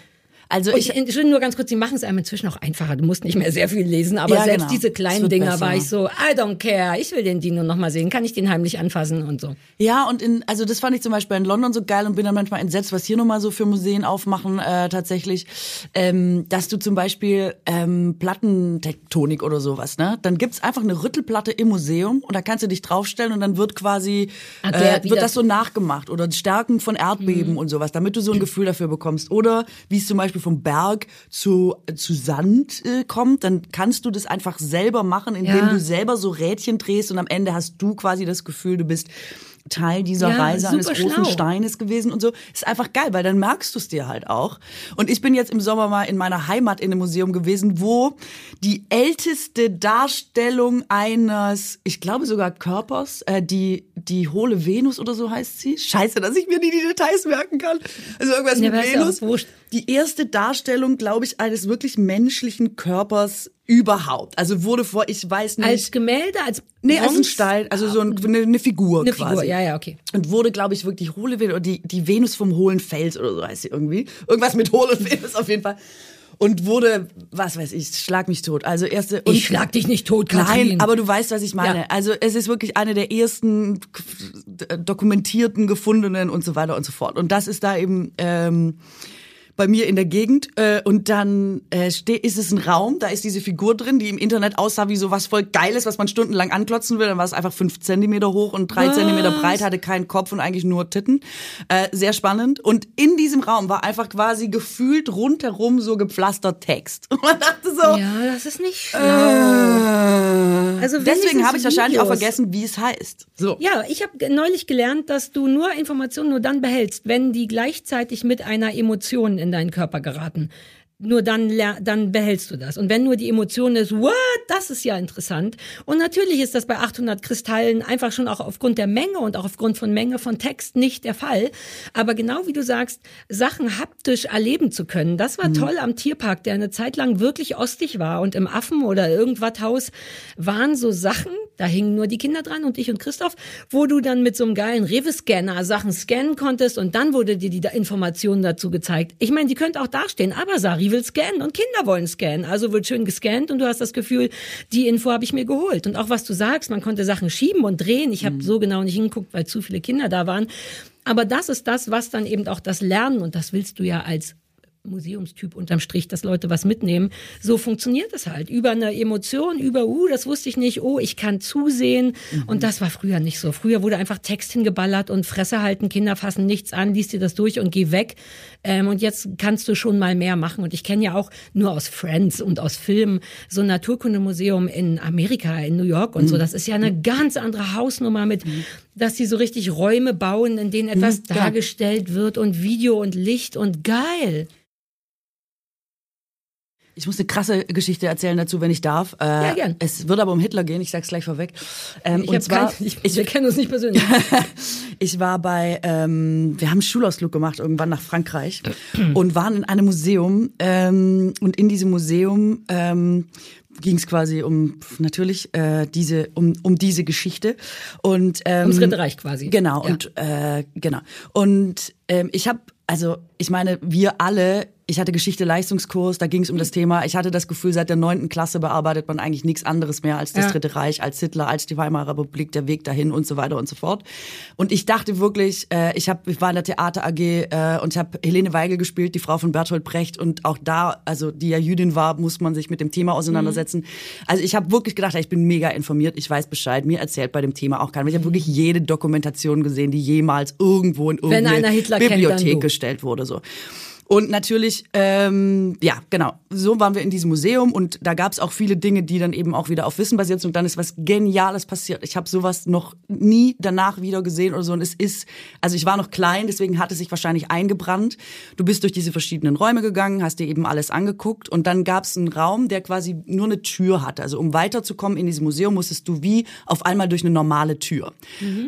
[0.50, 2.96] Also ich, Entschuldigung, nur ganz kurz, sie machen es einem inzwischen auch einfacher.
[2.96, 4.72] Du musst nicht mehr sehr viel lesen, aber Ja, selbst genau.
[4.72, 5.60] diese Es kleinen Dinger besser.
[5.60, 8.32] war ich so, I don't care, ich will den Dino noch mal sehen, kann ich
[8.32, 9.54] den heimlich anfassen und so.
[9.78, 12.24] Ja, und in, also das fand ich zum Beispiel in London so geil und bin
[12.26, 15.46] dann manchmal entsetzt, was hier nochmal so für Museen aufmachen, äh, tatsächlich,
[15.94, 20.18] ähm, dass du zum Beispiel ähm, Plattentektonik oder sowas, ne?
[20.22, 23.56] Dann gibt's einfach eine Rüttelplatte im Museum und da kannst du dich draufstellen und dann
[23.56, 24.28] wird quasi,
[24.62, 28.32] Erklärt, äh, wird das- so nachgemacht oder Stärken von Erdbeben und sowas, damit du so
[28.32, 29.30] ein Gefühl dafür bekommst.
[29.30, 34.10] Oder wie es zum Beispiel vom Berg zu, zu Sand äh, kommt, dann kannst du
[34.10, 35.68] das einfach selber machen, indem Ja.
[35.70, 39.08] du selber so Rädchen drehst und am Ende hast du quasi das Gefühl, du bist
[39.68, 41.24] Teil dieser Ja, Reise eines großen schlau.
[41.24, 42.32] Steines gewesen und so.
[42.52, 44.58] Ist einfach geil, weil dann merkst du es dir halt auch.
[44.96, 48.16] Und ich bin jetzt im Sommer mal in meiner Heimat in einem Museum gewesen, wo
[48.64, 55.30] die älteste Darstellung eines, ich glaube sogar Körpers, äh, die die hohle Venus oder so
[55.30, 55.76] heißt sie.
[55.76, 57.78] Scheiße, dass ich mir nie die Details merken kann.
[58.18, 59.46] Also irgendwas Ja, mit Venus.
[59.72, 64.36] Die erste Darstellung, glaube ich, eines wirklich menschlichen Körpers überhaupt.
[64.36, 65.66] Also wurde vor, ich weiß nicht.
[65.66, 67.24] Als Gemälde, als Nee, als ein?
[67.24, 69.30] Stein, also so ein, eine, eine Figur Eine quasi.
[69.30, 69.96] Figur, ja, ja, okay.
[70.12, 73.32] Und wurde, glaube ich, wirklich hohle Venus, oder die, die Venus vom hohlen Fels oder
[73.32, 74.06] so heißt sie irgendwie.
[74.26, 75.76] Irgendwas mit hohle Venus auf jeden Fall.
[76.38, 78.64] Und wurde, was weiß ich, schlag mich tot.
[78.64, 79.22] Also erste.
[79.26, 80.68] Ich schlag dich nicht tot, Katrin.
[80.68, 81.80] Nein, aber du weißt, was ich meine.
[81.80, 81.86] Ja.
[81.90, 83.78] Also es ist wirklich eine der ersten
[84.78, 87.18] dokumentierten, gefundenen und so weiter und so fort.
[87.18, 88.78] Und das ist da eben ähm,
[89.60, 90.48] bei mir in der Gegend.
[90.56, 94.16] Äh, und dann äh, ist es ein Raum, da ist diese Figur drin, die im
[94.16, 97.06] Internet aussah wie so was voll Geiles, was man stundenlang anklotzen will.
[97.08, 98.94] Dann war es einfach fünf Zentimeter hoch und drei Was?
[98.96, 101.20] Zentimeter breit, hatte keinen Kopf und eigentlich nur Titten.
[101.68, 102.60] Äh, sehr spannend.
[102.60, 107.08] Und in diesem Raum war einfach quasi gefühlt rundherum so gepflastert Text.
[107.10, 108.98] Und man dachte so, Ja, das ist nicht schlau.
[108.98, 112.18] äh, Also Deswegen habe ich wahrscheinlich auch Videos.
[112.18, 113.26] vergessen, wie es heißt.
[113.36, 113.56] So.
[113.60, 118.24] Ja, ich habe neulich gelernt, dass du nur Informationen nur dann behältst, wenn die gleichzeitig
[118.24, 120.50] mit einer Emotion in deinen Körper geraten.
[121.02, 122.76] Nur dann, dann behältst du das.
[122.76, 124.12] Und wenn nur die Emotion ist, what,
[124.48, 125.56] das ist ja interessant.
[125.86, 129.46] Und natürlich ist das bei 800 Kristallen einfach schon auch aufgrund der Menge und auch
[129.46, 131.50] aufgrund von Menge von Text nicht der Fall.
[131.94, 136.44] Aber genau wie du sagst, Sachen haptisch erleben zu können, das war toll am Tierpark,
[136.44, 138.20] der eine Zeit lang wirklich ostig war.
[138.20, 139.92] Und im Affen- oder irgendwas Haus
[140.36, 143.36] waren so Sachen, da hingen nur die Kinder dran und ich und Christoph,
[143.70, 147.48] wo du dann mit so einem geilen Rewe-Scanner Sachen scannen konntest und dann wurde dir
[147.48, 149.14] die Informationen dazu gezeigt.
[149.18, 152.44] Ich meine, die könnte auch dastehen, aber Sari will scannen und Kinder wollen scannen.
[152.44, 154.30] Also wird schön gescannt und du hast das Gefühl,
[154.72, 155.86] die Info habe ich mir geholt.
[155.86, 158.12] Und auch was du sagst, man konnte Sachen schieben und drehen.
[158.12, 160.46] Ich habe so genau nicht hingeguckt, weil zu viele Kinder da waren.
[161.04, 164.02] Aber das ist das, was dann eben auch das Lernen, und das willst du ja
[164.02, 164.36] als
[164.84, 167.10] Museumstyp unterm Strich, dass Leute was mitnehmen.
[167.40, 168.48] So funktioniert es halt.
[168.48, 172.14] Über eine Emotion, über, uh, das wusste ich nicht, oh, ich kann zusehen.
[172.46, 173.52] Und das war früher nicht so.
[173.52, 177.34] Früher wurde einfach Text hingeballert und Fresse halten, Kinder fassen nichts an, liest dir das
[177.34, 178.16] durch und geh weg.
[178.64, 180.64] Ähm, und jetzt kannst du schon mal mehr machen.
[180.64, 184.98] Und ich kenne ja auch nur aus Friends und aus Filmen so ein Naturkundemuseum in
[184.98, 186.38] Amerika, in New York und so.
[186.38, 188.44] Das ist ja eine ganz andere Hausnummer mit,
[188.94, 191.34] dass die so richtig Räume bauen, in denen etwas ja.
[191.36, 194.48] dargestellt wird und Video und Licht und geil.
[196.94, 199.14] Ich muss eine krasse Geschichte erzählen dazu, wenn ich darf.
[199.20, 199.76] Äh, Ja, gern.
[199.78, 201.52] Es wird aber um Hitler gehen, ich sag's gleich vorweg.
[202.04, 204.02] Ähm, Ich, und zwar, kein, ich, wir kennen uns nicht persönlich.
[204.98, 208.62] ich war bei, ähm, wir haben einen Schulausflug gemacht irgendwann nach Frankreich
[209.14, 213.28] und waren in einem Museum ähm, und in diesem Museum ähm,
[213.80, 217.56] ging es quasi um natürlich äh, diese um um diese Geschichte
[218.02, 219.48] und ähm, Ums Dritte Reich quasi.
[219.48, 219.90] Genau Ja.
[219.92, 220.98] und äh, genau
[221.32, 226.42] und ähm, ich habe also ich meine wir alle ich hatte Geschichte Leistungskurs, da ging
[226.42, 227.04] es um das Thema.
[227.04, 230.32] Ich hatte das Gefühl, seit der neunten Klasse bearbeitet man eigentlich nichts anderes mehr als
[230.32, 230.50] das Ja.
[230.50, 233.68] Dritte Reich, als Hitler, als die Weimarer Republik, der Weg dahin und so weiter und
[233.68, 234.02] so fort.
[234.56, 237.94] Und ich dachte wirklich, äh, ich, hab, ich war in der Theater AG äh, und
[237.94, 240.18] ich habe Helene Weigel gespielt, die Frau von Bertolt Brecht.
[240.18, 243.84] Und auch da, also die ja Jüdin war, muss man sich mit dem Thema auseinandersetzen.
[244.26, 247.40] Also ich habe wirklich gedacht, ich bin mega informiert, ich weiß Bescheid, mir erzählt bei
[247.40, 248.08] dem Thema auch keiner.
[248.08, 252.58] Ich habe wirklich jede Dokumentation gesehen, die jemals irgendwo in irgendeine kennt, Bibliothek du.
[252.58, 253.24] gestellt wurde.
[253.30, 253.40] So.
[254.12, 258.40] Und natürlich, ähm, ja, genau, so waren wir in diesem Museum und da gab es
[258.40, 260.48] auch viele Dinge, die dann eben auch wieder auf Wissen basiert sind.
[260.48, 262.02] Und dann ist was Geniales passiert.
[262.02, 264.72] Ich habe sowas noch nie danach wieder gesehen oder so.
[264.72, 265.28] Und es ist,
[265.60, 268.16] also ich war noch klein, deswegen hat es sich wahrscheinlich eingebrannt.
[268.56, 272.02] Du bist durch diese verschiedenen Räume gegangen, hast dir eben alles angeguckt und dann gab
[272.02, 274.24] es einen Raum, der quasi nur eine Tür hatte.
[274.24, 278.12] Also um weiterzukommen in diesem Museum, musstest du wie auf einmal durch eine normale Tür.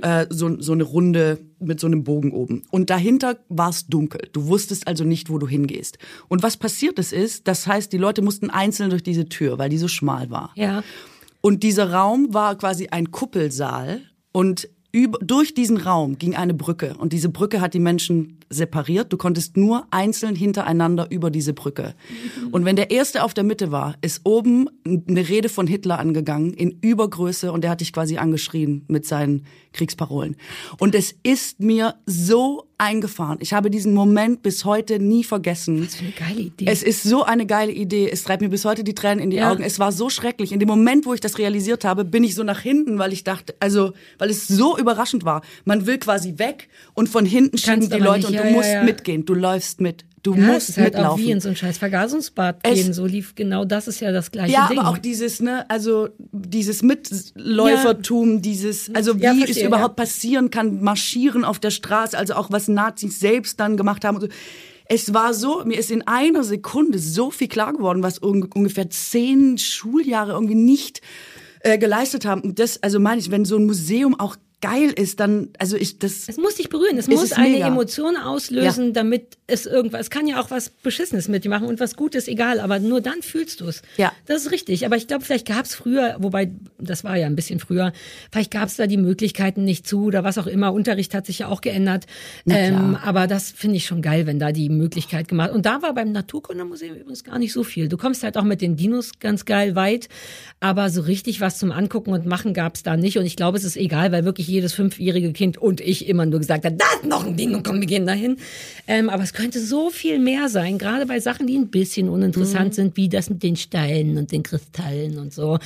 [0.02, 2.62] Äh, so, so eine runde mit so einem Bogen oben.
[2.70, 4.28] Und dahinter war es dunkel.
[4.32, 5.98] Du wusstest also nicht, wo du hingehst.
[6.28, 9.70] Und was passiert ist, ist, das heißt, die Leute mussten einzeln durch diese Tür, weil
[9.70, 10.52] die so schmal war.
[10.54, 10.82] Ja.
[11.40, 16.94] Und dieser Raum war quasi ein Kuppelsaal und über, durch diesen Raum ging eine Brücke
[16.98, 19.12] und diese Brücke hat die Menschen separiert.
[19.12, 21.94] Du konntest nur einzeln hintereinander über diese Brücke.
[22.50, 26.52] Und wenn der erste auf der Mitte war, ist oben eine Rede von Hitler angegangen
[26.52, 30.36] in Übergröße und der hat dich quasi angeschrien mit seinen Kriegsparolen.
[30.78, 33.38] Und es ist mir so eingefahren.
[33.40, 35.84] Ich habe diesen Moment bis heute nie vergessen.
[35.84, 36.64] Was für eine geile Idee.
[36.68, 38.10] Es ist so eine geile Idee.
[38.10, 39.50] Es treibt mir bis heute die Tränen in die Ja.
[39.52, 39.62] Augen.
[39.62, 40.52] Es war so schrecklich.
[40.52, 43.24] In dem Moment, wo ich das realisiert habe, bin ich so nach hinten, weil ich
[43.24, 45.42] dachte, also, weil es so überraschend war.
[45.64, 48.28] Man will quasi weg und von hinten schieben die Leute nicht.
[48.28, 48.82] und Ja, du musst ja.
[48.82, 49.24] mitgehen.
[49.24, 50.04] Du läufst mit.
[50.24, 51.24] Du ja, es musst ist halt auch mitlaufen.
[51.24, 52.92] wie in so ein scheiß Vergasungsbad Es- gehen.
[52.92, 54.78] So lief genau das ist ja das gleiche Ja, Ding.
[54.78, 60.04] aber auch dieses, ne, also dieses Mitläufertum, dieses, also wie Ja, es verstehe, überhaupt ja.
[60.04, 64.16] passieren kann, marschieren auf der Straße, also auch was Nazis selbst dann gemacht haben.
[64.16, 64.28] Und so.
[64.86, 68.90] Es war so, mir ist in einer Sekunde so viel klar geworden, was un ungefähr
[68.90, 71.00] zehn Schuljahre irgendwie nicht
[71.60, 72.42] äh, geleistet haben.
[72.42, 75.98] Und das, also meine ich, wenn so ein Museum auch geil ist, dann, also ich,
[75.98, 77.58] das, Es muss dich berühren, es Es muss ist eine.
[77.58, 81.80] Emotion auslösen, damit es irgendwas, es kann ja auch was Beschissenes mit dir machen und
[81.80, 83.82] was Gutes, egal, aber nur dann fühlst du es.
[83.96, 84.12] Ja.
[84.26, 87.36] Das ist richtig, aber ich glaube, vielleicht gab es früher, wobei, das war ja ein
[87.36, 87.92] bisschen früher,
[88.30, 91.40] vielleicht gab es da die Möglichkeiten nicht zu oder was auch immer, Unterricht hat sich
[91.40, 92.06] ja auch geändert,
[92.48, 95.94] ähm, aber das finde ich schon geil, wenn da die Möglichkeit gemacht und da war
[95.94, 97.88] beim Naturkundemuseum übrigens gar nicht so viel.
[97.88, 100.08] Du kommst halt auch mit den Dinos ganz geil weit,
[100.60, 103.58] aber so richtig was zum Angucken und Machen gab es da nicht und ich glaube,
[103.58, 106.86] es ist egal, weil wirklich jedes fünfjährige Kind und ich immer nur gesagt hat, da
[106.94, 108.36] ist noch ein Ding und komm, wir gehen dahin.
[108.86, 112.68] Ähm, aber es könnte so viel mehr sein, gerade bei Sachen, die ein bisschen uninteressant
[112.68, 112.72] Mhm.
[112.72, 115.58] sind, wie das mit den Steinen und den Kristallen und so.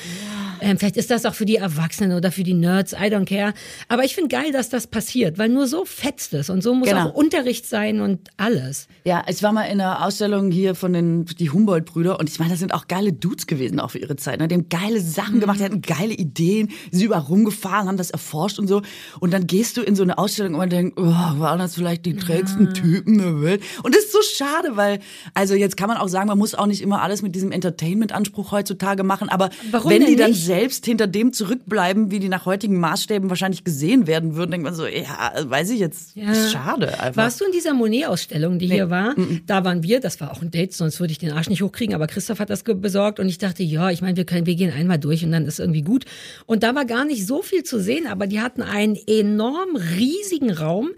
[0.62, 3.53] Ähm, vielleicht ist das auch für die Erwachsenen oder für die Nerds, I don't care.
[3.89, 6.89] Aber ich finde geil, dass das passiert, weil nur so fetzt es und so muss
[6.89, 7.09] Genau.
[7.11, 8.89] auch Unterricht sein und alles.
[9.05, 12.53] Ja, ich war mal in einer Ausstellung hier von den die Humboldt-Brüder und ich meine,
[12.53, 14.41] das sind auch geile Dudes gewesen auch für ihre Zeit.
[14.41, 14.49] Ne?
[14.49, 18.11] Die haben geile Sachen gemacht, die hatten geile Ideen, die sind überall rumgefahren, haben das
[18.11, 18.81] erforscht und so.
[19.20, 22.07] Und dann gehst du in so eine Ausstellung und man denkt, oh, waren das vielleicht
[22.07, 23.62] die trägsten Typen der Welt?
[23.83, 25.01] Und das ist so schade, weil,
[25.35, 28.53] also jetzt kann man auch sagen, man muss auch nicht immer alles mit diesem Entertainment-Anspruch
[28.53, 30.45] heutzutage machen, aber Warum wenn die dann nicht?
[30.45, 34.75] selbst hinter dem zurückbleiben, wie die nach heutigen Maßstäben wahrscheinlich gesehen werden würden, denkt man
[34.75, 36.31] so, ja, weiß ich jetzt, Ja.
[36.31, 37.23] ist schade einfach.
[37.23, 39.14] Warst du in dieser Monet-Ausstellung, die hier war?
[39.47, 41.95] Da waren wir, das war auch ein Date, sonst würde ich den Arsch nicht hochkriegen,
[41.95, 44.73] aber Christoph hat das besorgt und ich dachte, ja, ich meine, wir können, wir gehen
[44.73, 46.05] einmal durch und dann ist irgendwie gut.
[46.47, 50.51] Und da war gar nicht so viel zu sehen, aber die hatten einen enorm riesigen
[50.53, 50.91] Raum,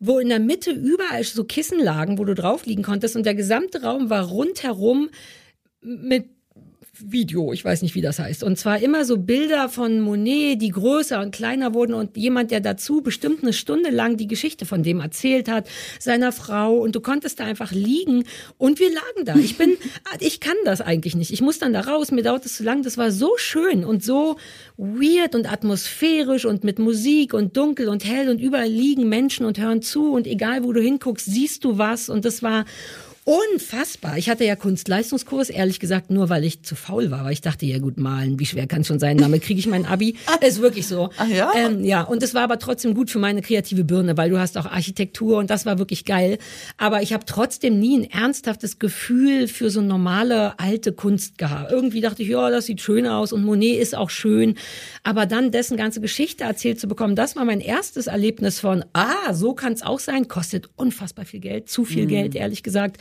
[0.00, 3.16] wo in der Mitte überall so Kissen lagen, wo du drauf liegen konntest.
[3.16, 5.10] Und der gesamte Raum war rundherum
[5.80, 6.37] mit
[7.04, 8.42] Video, ich weiß nicht, wie das heißt.
[8.42, 12.60] Und zwar immer so Bilder von Monet, die größer und kleiner wurden und jemand, der
[12.60, 15.68] dazu bestimmt eine Stunde lang die Geschichte von dem erzählt hat,
[15.98, 18.24] seiner Frau und du konntest da einfach liegen
[18.56, 19.36] und wir lagen da.
[19.36, 19.76] Ich bin,
[20.20, 21.32] ich kann das eigentlich nicht.
[21.32, 22.82] Ich muss dann da raus, mir dauert es zu lang.
[22.82, 24.36] Das war so schön und so
[24.76, 29.58] weird und atmosphärisch und mit Musik und dunkel und hell und überall liegen Menschen und
[29.58, 32.64] hören zu und egal wo du hinguckst, siehst du was und das war
[33.28, 34.16] Unfassbar.
[34.16, 37.26] Ich hatte ja Kunstleistungskurs, ehrlich gesagt, nur weil ich zu faul war.
[37.26, 39.18] Weil ich dachte, ja gut, malen, wie schwer kann schon sein?
[39.18, 40.16] Damit kriege ich mein Abi.
[40.40, 41.10] ist wirklich so.
[41.18, 41.52] Ach ja?
[41.54, 44.56] Ähm, ja, und es war aber trotzdem gut für meine kreative Birne, weil du hast
[44.56, 46.38] auch Architektur und das war wirklich geil.
[46.78, 51.70] Aber ich habe trotzdem nie ein ernsthaftes Gefühl für so normale alte Kunst gehabt.
[51.70, 54.54] Irgendwie dachte ich, ja, das sieht schön aus und Monet ist auch schön.
[55.02, 59.34] Aber dann dessen ganze Geschichte erzählt zu bekommen, das war mein erstes Erlebnis von, ah,
[59.34, 62.96] so kann es auch sein, kostet unfassbar viel Geld, zu viel Geld, ehrlich gesagt.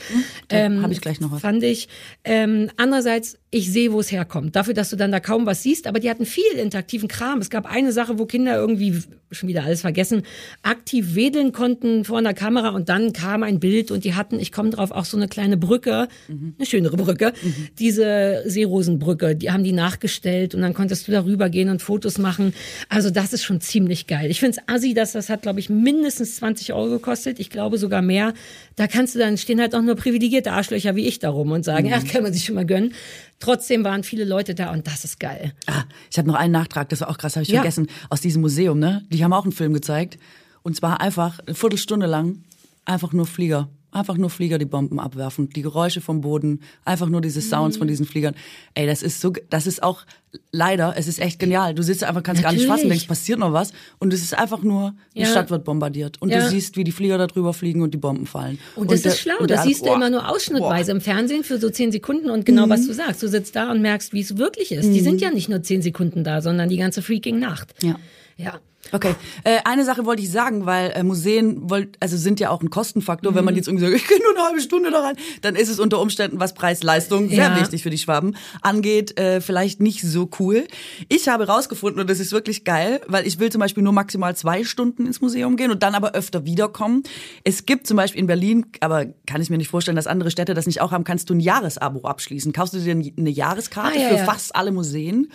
[0.49, 1.41] Ähm, hab ich gleich noch was.
[1.41, 1.87] Fand ich.
[2.23, 4.57] Ähm, andererseits, ich sehe, wo es herkommt.
[4.57, 7.39] Dafür, dass du dann da kaum was siehst, aber die hatten viel interaktiven Kram.
[7.39, 10.23] Es gab eine Sache, wo Kinder irgendwie, schon wieder alles vergessen,
[10.63, 14.51] aktiv wedeln konnten vor einer Kamera und dann kam ein Bild und die hatten, ich
[14.51, 17.31] komme drauf, auch so eine kleine Brücke, eine schönere Brücke,
[17.79, 22.53] diese Seerosenbrücke, die haben die nachgestellt und dann konntest du darüber gehen und Fotos machen.
[22.89, 24.29] Also das ist schon ziemlich geil.
[24.29, 27.39] Ich finde es assi, dass das hat, glaube ich, mindestens 20 Euro gekostet.
[27.39, 28.33] Ich glaube sogar mehr.
[28.75, 31.87] Da kannst du dann, stehen halt auch nur privilegierte Arschlöcher wie ich darum und sagen,
[31.87, 32.93] ja, kann man sich schon mal gönnen.
[33.39, 35.53] Trotzdem waren viele Leute da und das ist geil.
[35.67, 37.61] Ah, ich habe noch einen Nachtrag, das war auch krass, habe ich Ja.
[37.61, 39.05] vergessen, aus diesem Museum, ne?
[39.09, 40.17] Die haben auch einen Film gezeigt.
[40.63, 42.43] Und zwar einfach eine Viertelstunde lang
[42.85, 43.69] einfach nur Flieger.
[43.97, 47.79] Einfach nur Flieger, die Bomben abwerfen, die Geräusche vom Boden, einfach nur diese Sounds Mhm.
[47.79, 48.35] von diesen Fliegern.
[48.75, 50.05] Ey, das ist so, das ist auch
[50.51, 51.73] leider, es ist echt genial.
[51.73, 52.79] Du sitzt einfach, kannst gar nicht Natürlich.
[52.81, 53.71] fassen, denkst, passiert noch was.
[53.97, 55.25] Und es ist einfach nur, die Ja.
[55.27, 56.21] Stadt wird bombardiert.
[56.21, 56.41] Und Ja.
[56.41, 58.59] du siehst, wie die Flieger da drüber fliegen und die Bomben fallen.
[58.75, 59.33] Und das der- ist schlau.
[59.39, 62.69] und Das siehst du immer nur ausschnittweise im Fernsehen für so zehn Sekunden und genau
[62.69, 63.23] was du sagst.
[63.23, 64.87] Du sitzt da und merkst, wie es wirklich ist.
[64.93, 67.73] Die sind ja nicht nur zehn Sekunden da, sondern die ganze freaking Nacht.
[67.81, 67.95] Ja.
[68.37, 68.59] Ja.
[68.91, 72.61] Okay, äh, eine Sache wollte ich sagen, weil äh, Museen wollt, also sind ja auch
[72.61, 73.35] ein Kostenfaktor.
[73.35, 75.69] Wenn man jetzt irgendwie sagt, ich gehe nur eine halbe Stunde da rein, dann ist
[75.69, 77.59] es unter Umständen, was Preis-Leistung, sehr Ja.
[77.59, 80.65] wichtig für die Schwaben, angeht, äh, vielleicht nicht so cool.
[81.09, 84.35] Ich habe rausgefunden, und das ist wirklich geil, weil ich will zum Beispiel nur maximal
[84.35, 87.03] zwei Stunden ins Museum gehen und dann aber öfter wiederkommen.
[87.43, 90.53] Es gibt zum Beispiel in Berlin, aber kann ich mir nicht vorstellen, dass andere Städte
[90.53, 92.53] das nicht auch haben, kannst du ein Jahresabo abschließen.
[92.53, 94.25] Kaufst du dir eine Jahreskarte Ah, ja, für ja.
[94.25, 95.31] fast alle Museen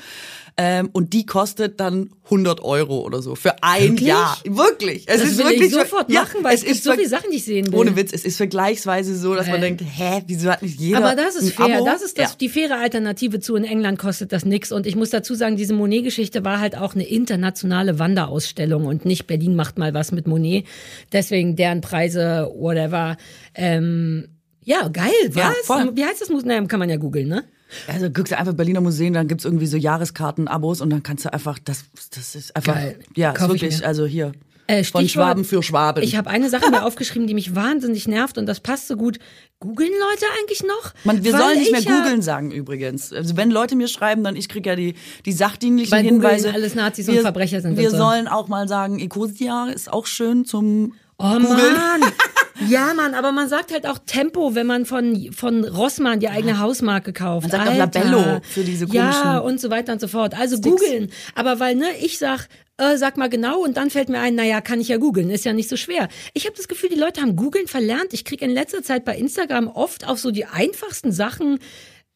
[0.56, 4.08] ähm, und die kostet dann 100 Euro oder so für ein Wirklich?
[4.08, 4.38] Jahr.
[4.44, 5.04] Wirklich.
[5.08, 7.30] Es Das ist will wirklich ich sofort ja, machen, weil es gibt so viele Sachen,
[7.30, 7.78] die ich sehen will.
[7.78, 9.60] Ohne Witz, es ist vergleichsweise so, dass man Äh.
[9.60, 11.76] denkt, hä, wieso hat nicht jeder Aber das ist fair.
[11.76, 11.84] Abo?
[11.86, 12.36] Das ist das, Ja.
[12.40, 13.56] die faire Alternative zu.
[13.56, 14.72] In England kostet das nix.
[14.72, 19.26] Und ich muss dazu sagen, diese Monet-Geschichte war halt auch eine internationale Wanderausstellung und nicht
[19.26, 20.66] Berlin macht mal was mit Monet.
[21.12, 23.16] Deswegen deren Preise, whatever.
[23.54, 24.28] Ähm,
[24.64, 25.68] ja, geil, was?
[25.68, 25.90] Ja.
[25.94, 26.68] Wie heißt das Museum?
[26.68, 27.44] Kann man ja googeln, ne?
[27.88, 31.32] Also guckst du einfach Berliner Museen, dann gibt's irgendwie so Jahreskarten-Abos und dann kannst du
[31.32, 32.98] einfach, das, das ist einfach, Geil.
[33.16, 34.32] ja, ist wirklich, also hier,
[34.68, 36.02] Äh, von Schwaben für Schwaben.
[36.04, 39.18] Ich habe eine Sache mir aufgeschrieben, die mich wahnsinnig nervt und das passt so gut.
[39.58, 40.92] Googeln Leute eigentlich noch?
[41.04, 43.12] Man, wir Weil sollen nicht mehr ich ja- googeln sagen übrigens.
[43.12, 44.94] Also wenn Leute mir schreiben, dann ich krieg ja die,
[45.26, 46.52] die sachdienlichen Weil Googeln Hinweise.
[46.52, 47.96] alles Nazis und wir, Verbrecher sind Wir und so.
[47.98, 51.48] sollen auch mal sagen, Ecosia ist auch schön zum Oh Googeln.
[51.48, 52.02] Mann.
[52.68, 56.58] Ja, Mann, aber man sagt halt auch Tempo, wenn man von, von Rossmann die eigene
[56.58, 57.44] Hausmarke kauft.
[57.44, 58.04] Man sagt auch Alter.
[58.04, 60.38] Labello für diese Ja, komischen und so weiter und so fort.
[60.38, 61.10] Also googeln.
[61.34, 64.60] Aber weil, ne, ich sag, äh, sag mal genau und dann fällt mir ein, naja,
[64.60, 66.08] kann ich ja googeln, ist ja nicht so schwer.
[66.34, 68.12] Ich habe das Gefühl, die Leute haben googeln verlernt.
[68.12, 71.58] Ich krieg in letzter Zeit bei Instagram oft auf so die einfachsten Sachen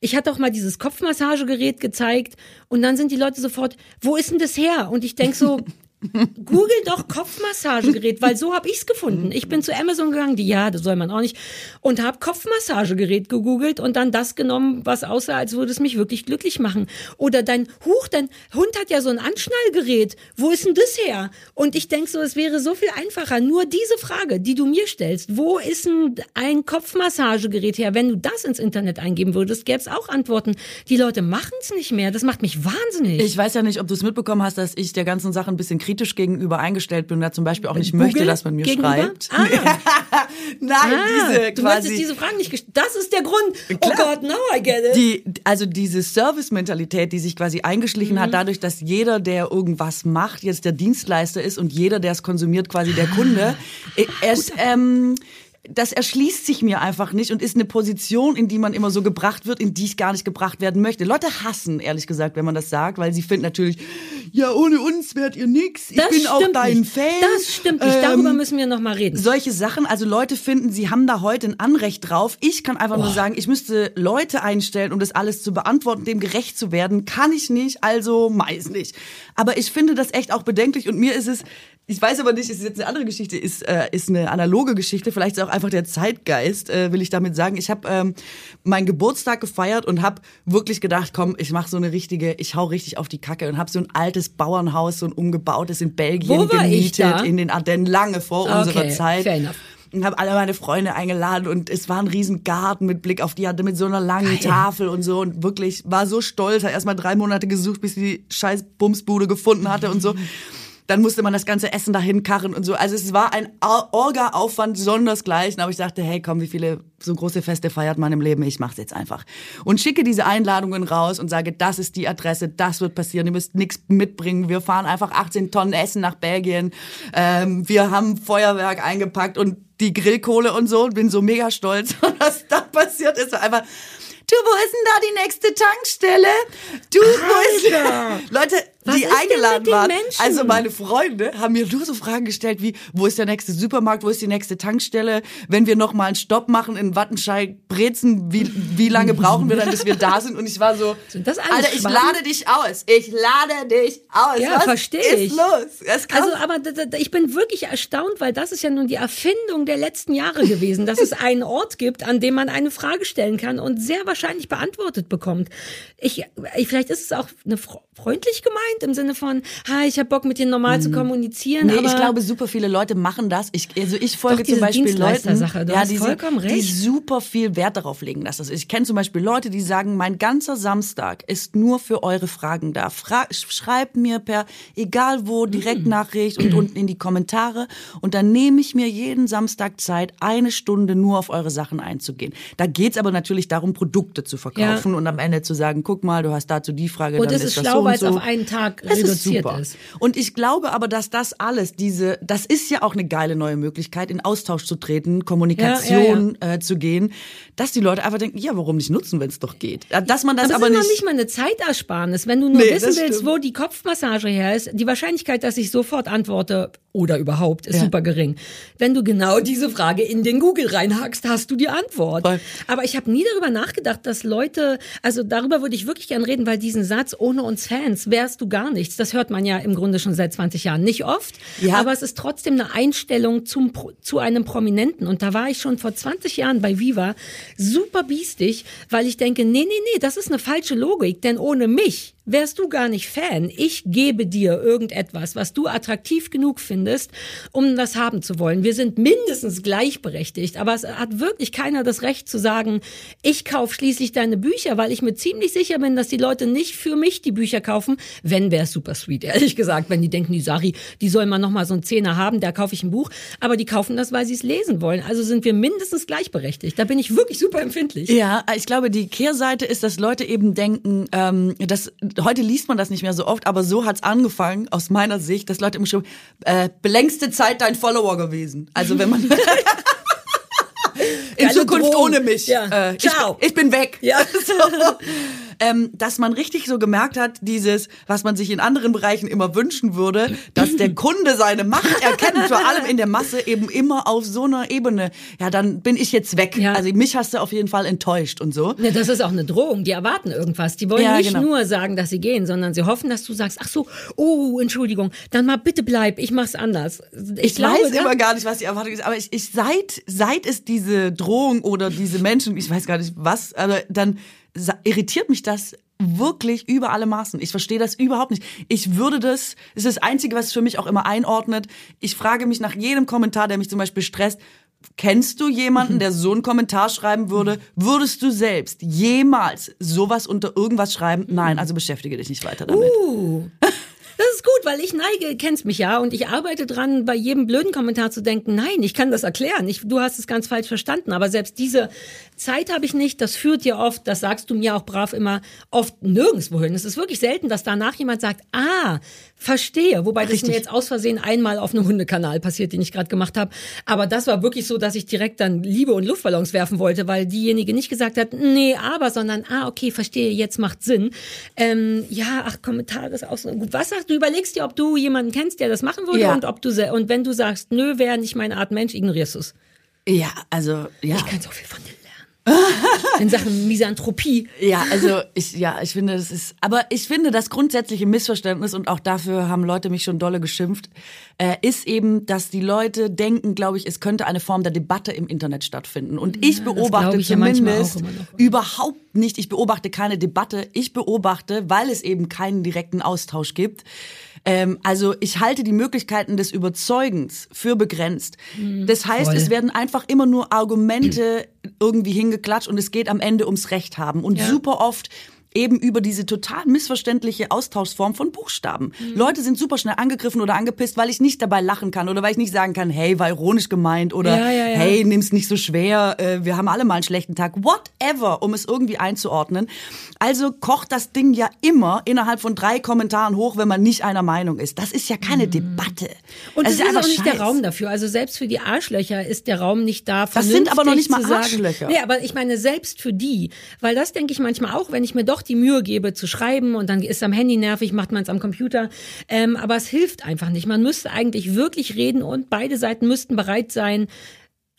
[0.01, 2.35] ich hatte auch mal dieses Kopfmassagegerät gezeigt
[2.69, 4.91] und dann sind die Leute sofort, wo ist denn das her?
[4.93, 5.61] Und ich denk so,
[6.13, 9.31] Google doch Kopfmassagegerät, weil so habe ich's gefunden.
[9.33, 11.37] Ich bin zu Amazon gegangen, die ja, das soll man auch nicht,
[11.81, 16.27] und habe Kopfmassagegerät gegoogelt und dann das genommen, was aussah, als würde es mich wirklich
[16.27, 16.87] glücklich machen.
[17.17, 20.17] Oder dein Huch, dein Hund hat ja so ein Anschnallgerät.
[20.37, 21.31] Wo ist denn das her?
[21.55, 23.41] Und ich denk so, es wäre so viel einfacher.
[23.41, 27.95] Nur diese Frage, die du mir stellst, wo ist denn ein Kopfmassagegerät her?
[27.95, 30.57] Wenn du das ins Internet eingeben würdest, gäbe es auch Antworten.
[30.89, 32.11] Die Leute machen's nicht mehr.
[32.11, 33.21] Das macht mich wahnsinnig.
[33.23, 35.57] Ich weiß ja nicht, ob du es mitbekommen hast, dass ich der ganzen Sache ein
[35.57, 38.55] bisschen kritisch gegenüber eingestellt bin und da zum Beispiel auch nicht Google möchte, dass man
[38.55, 38.95] mir gegenüber?
[38.95, 39.29] schreibt.
[39.33, 39.47] Ah.
[40.61, 41.63] Nein, Ah, diese du quasi.
[41.63, 42.71] möchtest diese Fragen nicht gestellt.
[42.75, 43.35] Das ist der Grund.
[43.83, 43.97] Oh Klar.
[44.17, 44.97] Gott, now I get it.
[44.97, 48.21] die, also diese Service-Mentalität, die sich quasi eingeschlichen Mhm.
[48.21, 52.23] hat, dadurch, dass jeder, der irgendwas macht, jetzt der Dienstleister ist und jeder, der es
[52.23, 53.55] konsumiert, quasi der Kunde.
[53.57, 55.15] Ah, Es, ähm,
[55.71, 59.03] das erschließt sich mir einfach nicht und ist eine Position, in die man immer so
[59.03, 61.05] gebracht wird, in die ich gar nicht gebracht werden möchte.
[61.05, 63.79] Leute hassen, ehrlich gesagt, wenn man das sagt, weil sie finden natürlich,
[64.33, 65.91] ja, ohne uns wärt ihr nix.
[65.91, 66.93] Ich das bin auch dein nicht.
[66.93, 67.05] Fan.
[67.21, 67.97] Das stimmt nicht.
[68.03, 69.17] Darüber Ähm, müssen wir noch mal reden.
[69.17, 72.37] solche Sachen, also Leute finden, sie haben da heute ein Anrecht drauf.
[72.41, 76.21] Ich kann einfach nur sagen, ich müsste Leute einstellen, um das alles zu beantworten, dem
[76.21, 77.05] gerecht zu werden.
[77.05, 78.95] Kann ich nicht, also meist nicht.
[79.35, 81.41] Aber ich finde das echt auch bedenklich und mir ist es,
[81.89, 84.75] ich weiß aber nicht, es ist jetzt eine andere Geschichte, ist, äh, ist eine analoge
[84.75, 87.57] Geschichte, vielleicht ist auch einfach der Zeitgeist, äh, will ich damit sagen.
[87.57, 88.15] Ich habe ähm,
[88.65, 92.65] meinen Geburtstag gefeiert und habe wirklich gedacht, komm, ich mache so eine richtige, ich hau
[92.65, 96.43] richtig auf die Kacke und habe so ein altes Bauernhaus, so ein umgebautes in Belgien
[96.43, 99.55] ich gemietet, in den Ardennen, lange vor Okay, unserer Zeit fair enough.
[99.93, 103.37] und habe alle meine Freunde eingeladen und es war ein riesen Garten mit Blick auf
[103.37, 104.51] die Hatte mit so einer langen Geil.
[104.51, 107.95] Tafel und so und wirklich war so stolz, hat erst mal drei Monate gesucht, bis
[107.95, 110.17] sie die scheiß Bumsbude gefunden hatte und so.
[110.87, 112.75] Dann musste man das ganze Essen dahin karren und so.
[112.75, 117.15] Also es war ein Or- Orga-Aufwand sondersgleichen, aber ich dachte, hey, komm, wie viele so
[117.15, 118.43] große Feste feiert man im Leben?
[118.43, 119.25] Ich mach's jetzt einfach.
[119.65, 123.33] Und schicke diese Einladungen raus und sage, das ist die Adresse, das wird passieren, ihr
[123.33, 124.49] müsst nichts mitbringen.
[124.49, 126.73] Wir fahren einfach 18 Tonnen Essen nach Belgien.
[127.13, 130.89] Ähm, wir haben Feuerwerk eingepackt und die Grillkohle und so.
[130.89, 131.95] Bin so mega stolz.
[132.01, 133.63] Und was da passiert ist, einfach...
[134.29, 136.27] Du, wo ist denn da die nächste Tankstelle?
[136.93, 138.19] Du, wo Alter!
[138.25, 138.31] ist...
[138.33, 138.57] Leute,
[138.87, 139.89] Was die eingeladen waren.
[139.89, 140.21] Menschen?
[140.21, 144.03] Also meine Freunde haben mir nur so Fragen gestellt wie, wo ist der nächste Supermarkt,
[144.03, 145.23] wo ist die nächste Tankstelle?
[145.49, 149.57] Wenn wir noch mal einen Stopp machen in Wattenscheid, Brezen, wie, wie lange brauchen wir
[149.57, 150.37] dann, bis wir da sind?
[150.37, 152.85] Und ich war so, Alter, ich lade dich aus.
[152.87, 154.39] Ich lade dich aus.
[154.41, 155.31] Ja, Was versteh ist ich.
[155.33, 156.07] los?
[156.13, 156.57] Also, aber
[156.99, 160.87] ich bin wirklich erstaunt, weil das ist ja nun die Erfindung der letzten Jahre gewesen,
[160.87, 164.49] dass es einen Ort gibt, an dem man eine Frage stellen kann und sehr wahrscheinlich
[164.49, 165.49] beantwortet bekommt.
[165.99, 166.25] Ich,
[166.57, 170.09] ich vielleicht ist es auch eine fre- freundlich gemeint im Sinne von, hi, ich habe
[170.09, 171.67] Bock mit dir normal zu kommunizieren.
[171.67, 171.73] Mhm.
[171.73, 173.49] Nee, aber ich glaube, super viele Leute machen das.
[173.53, 178.25] Ich, also ich folge zum Beispiel Leuten, hast die, die super viel Wert darauf legen,
[178.25, 178.61] dass das ist.
[178.63, 182.73] Ich kenne zum Beispiel Leute, die sagen, mein ganzer Samstag ist nur für eure Fragen
[182.73, 182.91] da.
[182.91, 185.51] Fra schreibt mir per, egal wo, Mm.
[185.51, 187.69] Direktnachricht und unten in die Kommentare.
[188.01, 192.33] Und dann nehme ich mir jeden Samstag Zeit, eine Stunde nur auf eure Sachen einzugehen.
[192.57, 196.23] Da geht's aber natürlich darum, Produkte zu verkaufen und am Ende zu sagen, guck mal,
[196.23, 198.09] du hast dazu die Frage, und dann das ist ist das schlau, so und so.
[198.09, 199.59] auf einen Tag stark Das ist reduziert super.
[199.61, 199.77] ist.
[199.99, 203.57] Und ich glaube aber, dass das alles, diese, das ist ja auch eine geile neue
[203.57, 207.13] Möglichkeit, in Austausch zu treten, Kommunikation Äh, zu gehen,
[207.57, 209.87] dass die Leute einfach denken, ja, warum nicht nutzen, wenn es doch geht.
[210.07, 210.91] Dass man das Aber, aber, es ist nicht.
[210.91, 212.27] nicht mal eine Zeitersparnis.
[212.27, 213.31] Wenn du nur Nee, wissen das willst, stimmt.
[213.31, 217.83] wo die Kopfmassage her ist, die Wahrscheinlichkeit, dass ich sofort antworte oder überhaupt, ist Ja.
[217.85, 218.37] super gering.
[218.79, 222.27] Wenn du genau diese Frage in den Google reinhackst, hast du die Antwort.
[222.27, 222.41] Voll.
[222.67, 226.47] Aber ich habe nie darüber nachgedacht, dass Leute, also darüber würde ich wirklich gern reden,
[226.47, 229.75] weil diesen Satz, ohne uns Fans wärst du gar nichts, das hört man ja im
[229.75, 230.83] Grunde schon seit 20 Jahren.
[230.83, 231.75] Nicht oft, Ja.
[231.77, 235.07] aber es ist trotzdem eine Einstellung zum, zu einem Prominenten.
[235.07, 237.15] Und da war ich schon vor 20 Jahren bei Viva
[237.59, 241.69] super biestig, weil ich denke, nee, nee, nee, das ist eine falsche Logik, denn ohne
[241.69, 243.51] mich wärst du gar nicht Fan.
[243.57, 247.13] Ich gebe dir irgendetwas, was du attraktiv genug findest,
[247.53, 248.65] um das haben zu wollen.
[248.65, 252.81] Wir sind mindestens gleichberechtigt, aber es hat wirklich keiner das Recht zu sagen,
[253.23, 256.77] ich kaufe schließlich deine Bücher, weil ich mir ziemlich sicher bin, dass die Leute nicht
[256.77, 257.97] für mich die Bücher kaufen.
[258.23, 261.51] Wenn, wäre super sweet, ehrlich gesagt, wenn die denken, die Sari, die soll mal noch
[261.51, 263.11] mal so einen Zehner haben, da kaufe ich ein Buch.
[263.41, 265.03] Aber die kaufen das, weil sie es lesen wollen.
[265.07, 266.79] Also sind wir mindestens gleichberechtigt.
[266.79, 268.09] Da bin ich wirklich super empfindlich.
[268.11, 271.93] Ja, ich glaube, die Kehrseite ist, dass Leute eben denken, ähm, dass
[272.23, 275.51] heute liest man das nicht mehr so oft, aber so hat's angefangen aus meiner Sicht,
[275.51, 276.05] dass Leute immer schon
[276.45, 278.71] äh, längste Zeit dein Follower gewesen.
[278.75, 279.23] Also wenn man
[281.37, 282.05] in Zukunft Drohung.
[282.05, 282.47] ohne mich.
[282.47, 282.91] Ja.
[282.91, 283.37] Äh, Ciao.
[283.41, 283.99] Ich, ich bin weg.
[284.01, 284.21] Ja.
[284.47, 284.53] So.
[285.59, 289.55] Ähm, dass man richtig so gemerkt hat, dieses, was man sich in anderen Bereichen immer
[289.55, 294.07] wünschen würde, dass der Kunde seine Macht erkennt, vor allem in der Masse eben immer
[294.07, 295.11] auf so einer Ebene.
[295.41, 296.57] Ja, dann bin ich jetzt weg.
[296.59, 296.75] Ja.
[296.75, 298.75] Also mich hast du auf jeden Fall enttäuscht und so.
[298.79, 299.85] Ne, das ist auch eine Drohung.
[299.85, 300.77] Die erwarten irgendwas.
[300.77, 301.41] Die wollen Ja, nicht genau.
[301.43, 303.87] nur sagen, dass sie gehen, sondern sie hoffen, dass du sagst, ach so,
[304.17, 307.03] oh, Entschuldigung, dann mal bitte bleib, ich mach's anders.
[307.37, 309.51] Ich, Ich glaube, weiß da- immer gar nicht, was die Erwartung ist, aber ich, ich
[309.53, 314.19] seit seit es diese Drohung oder diese Menschen, ich weiß gar nicht was, aber dann
[314.85, 317.41] irritiert mich das wirklich über alle Maßen.
[317.41, 318.43] Ich verstehe das überhaupt nicht.
[318.69, 321.67] Ich würde das, das ist das Einzige, was es für mich auch immer einordnet.
[322.01, 324.39] Ich frage mich nach jedem Kommentar, der mich zum Beispiel stresst,
[324.97, 327.59] kennst du jemanden, der so einen Kommentar schreiben würde?
[327.75, 331.25] Würdest du selbst jemals sowas unter irgendwas schreiben?
[331.29, 332.91] Nein, also beschäftige dich nicht weiter damit.
[333.03, 333.49] Uh,
[334.17, 337.47] das ist gut, weil ich neige, kennst mich ja, und ich arbeite dran, bei jedem
[337.47, 339.69] blöden Kommentar zu denken, nein, ich kann das erklären.
[339.69, 341.13] Ich, du hast es ganz falsch verstanden.
[341.13, 341.91] Aber selbst diese
[342.37, 343.21] Zeit habe ich nicht.
[343.21, 346.75] Das führt ja oft, das sagst du mir auch brav immer, oft nirgendwo hin.
[346.75, 349.01] Es ist wirklich selten, dass danach jemand sagt, ah,
[349.35, 350.07] verstehe.
[350.07, 350.49] Wobei das Richtig.
[350.49, 353.51] mir jetzt aus Versehen einmal auf einem Hundekanal passiert, den ich gerade gemacht habe.
[353.85, 357.27] Aber das war wirklich so, dass ich direkt dann Liebe und Luftballons werfen wollte, weil
[357.27, 361.11] diejenige nicht gesagt hat, nee, aber, sondern, ah, okay, verstehe, jetzt macht Sinn.
[361.57, 363.73] Ähm, ja, ach, Kommentare ist auch so gut.
[363.73, 364.15] Was sagst du?
[364.15, 366.35] Überlegst dir, ob du jemanden kennst, der das machen würde Ja.
[366.35, 369.39] und ob du, und wenn du sagst, nö, wäre nicht meine Art Mensch, ignorierst du
[369.41, 369.55] es.
[370.09, 371.17] Ja, also ja.
[371.17, 371.93] Ich kann so viel von dir.
[373.21, 374.49] In Sachen Misanthropie.
[374.61, 378.89] Ja, also ich, ja, ich finde, das ist, aber ich finde, das grundsätzliche Missverständnis und
[378.89, 380.89] auch dafür haben Leute mich schon dolle geschimpft,
[381.39, 385.13] äh, ist eben, dass die Leute denken, glaube ich, es könnte eine Form der Debatte
[385.13, 386.19] im Internet stattfinden.
[386.19, 388.11] Und ich glaub beobachte ich ja zumindest noch.
[388.37, 393.83] überhaupt nicht, ich beobachte keine Debatte, ich beobachte, weil es eben keinen direkten Austausch gibt.
[394.47, 398.37] Ähm, also ich halte die Möglichkeiten des Überzeugens für begrenzt.
[398.87, 399.37] Das heißt, voll.
[399.37, 401.49] es werden einfach immer nur Argumente
[401.81, 404.23] irgendwie hingeklatscht und es geht am Ende ums Recht haben.
[404.23, 404.47] Und Ja.
[404.49, 405.11] super oft
[405.57, 408.93] eben über diese total missverständliche Austauschform von Buchstaben.
[408.99, 409.17] Mhm.
[409.17, 412.33] Leute sind super schnell angegriffen oder angepisst, weil ich nicht dabei lachen kann oder weil
[412.33, 414.77] ich nicht sagen kann, hey, war ironisch gemeint oder Ja, ja, ja.
[414.77, 418.55] hey, nimm's nicht so schwer, äh, wir haben alle mal einen schlechten Tag, whatever, um
[418.55, 419.69] es irgendwie einzuordnen.
[420.19, 424.23] Also kocht das Ding ja immer innerhalb von drei Kommentaren hoch, wenn man nicht einer
[424.23, 424.79] Meinung ist.
[424.79, 426.05] Das ist ja keine Debatte.
[426.05, 426.53] Mhm.
[426.55, 427.41] Und Das es ist einfach auch nicht der Scheiß.
[427.41, 427.89] Raum dafür.
[427.91, 430.27] Also selbst für die Arschlöcher ist der Raum nicht da.
[430.27, 431.25] Das sind aber noch nicht mal.
[431.25, 431.89] Arschlöcher.
[431.89, 433.51] Nee, aber ich meine selbst für die,
[433.81, 436.75] weil das denke ich manchmal auch, wenn ich mir doch die Mühe gebe zu schreiben
[436.75, 438.89] und dann ist am Handy nervig, macht man es am Computer.
[439.29, 440.67] Ähm, aber es hilft einfach nicht.
[440.67, 444.07] Man müsste eigentlich wirklich reden und beide Seiten müssten bereit sein,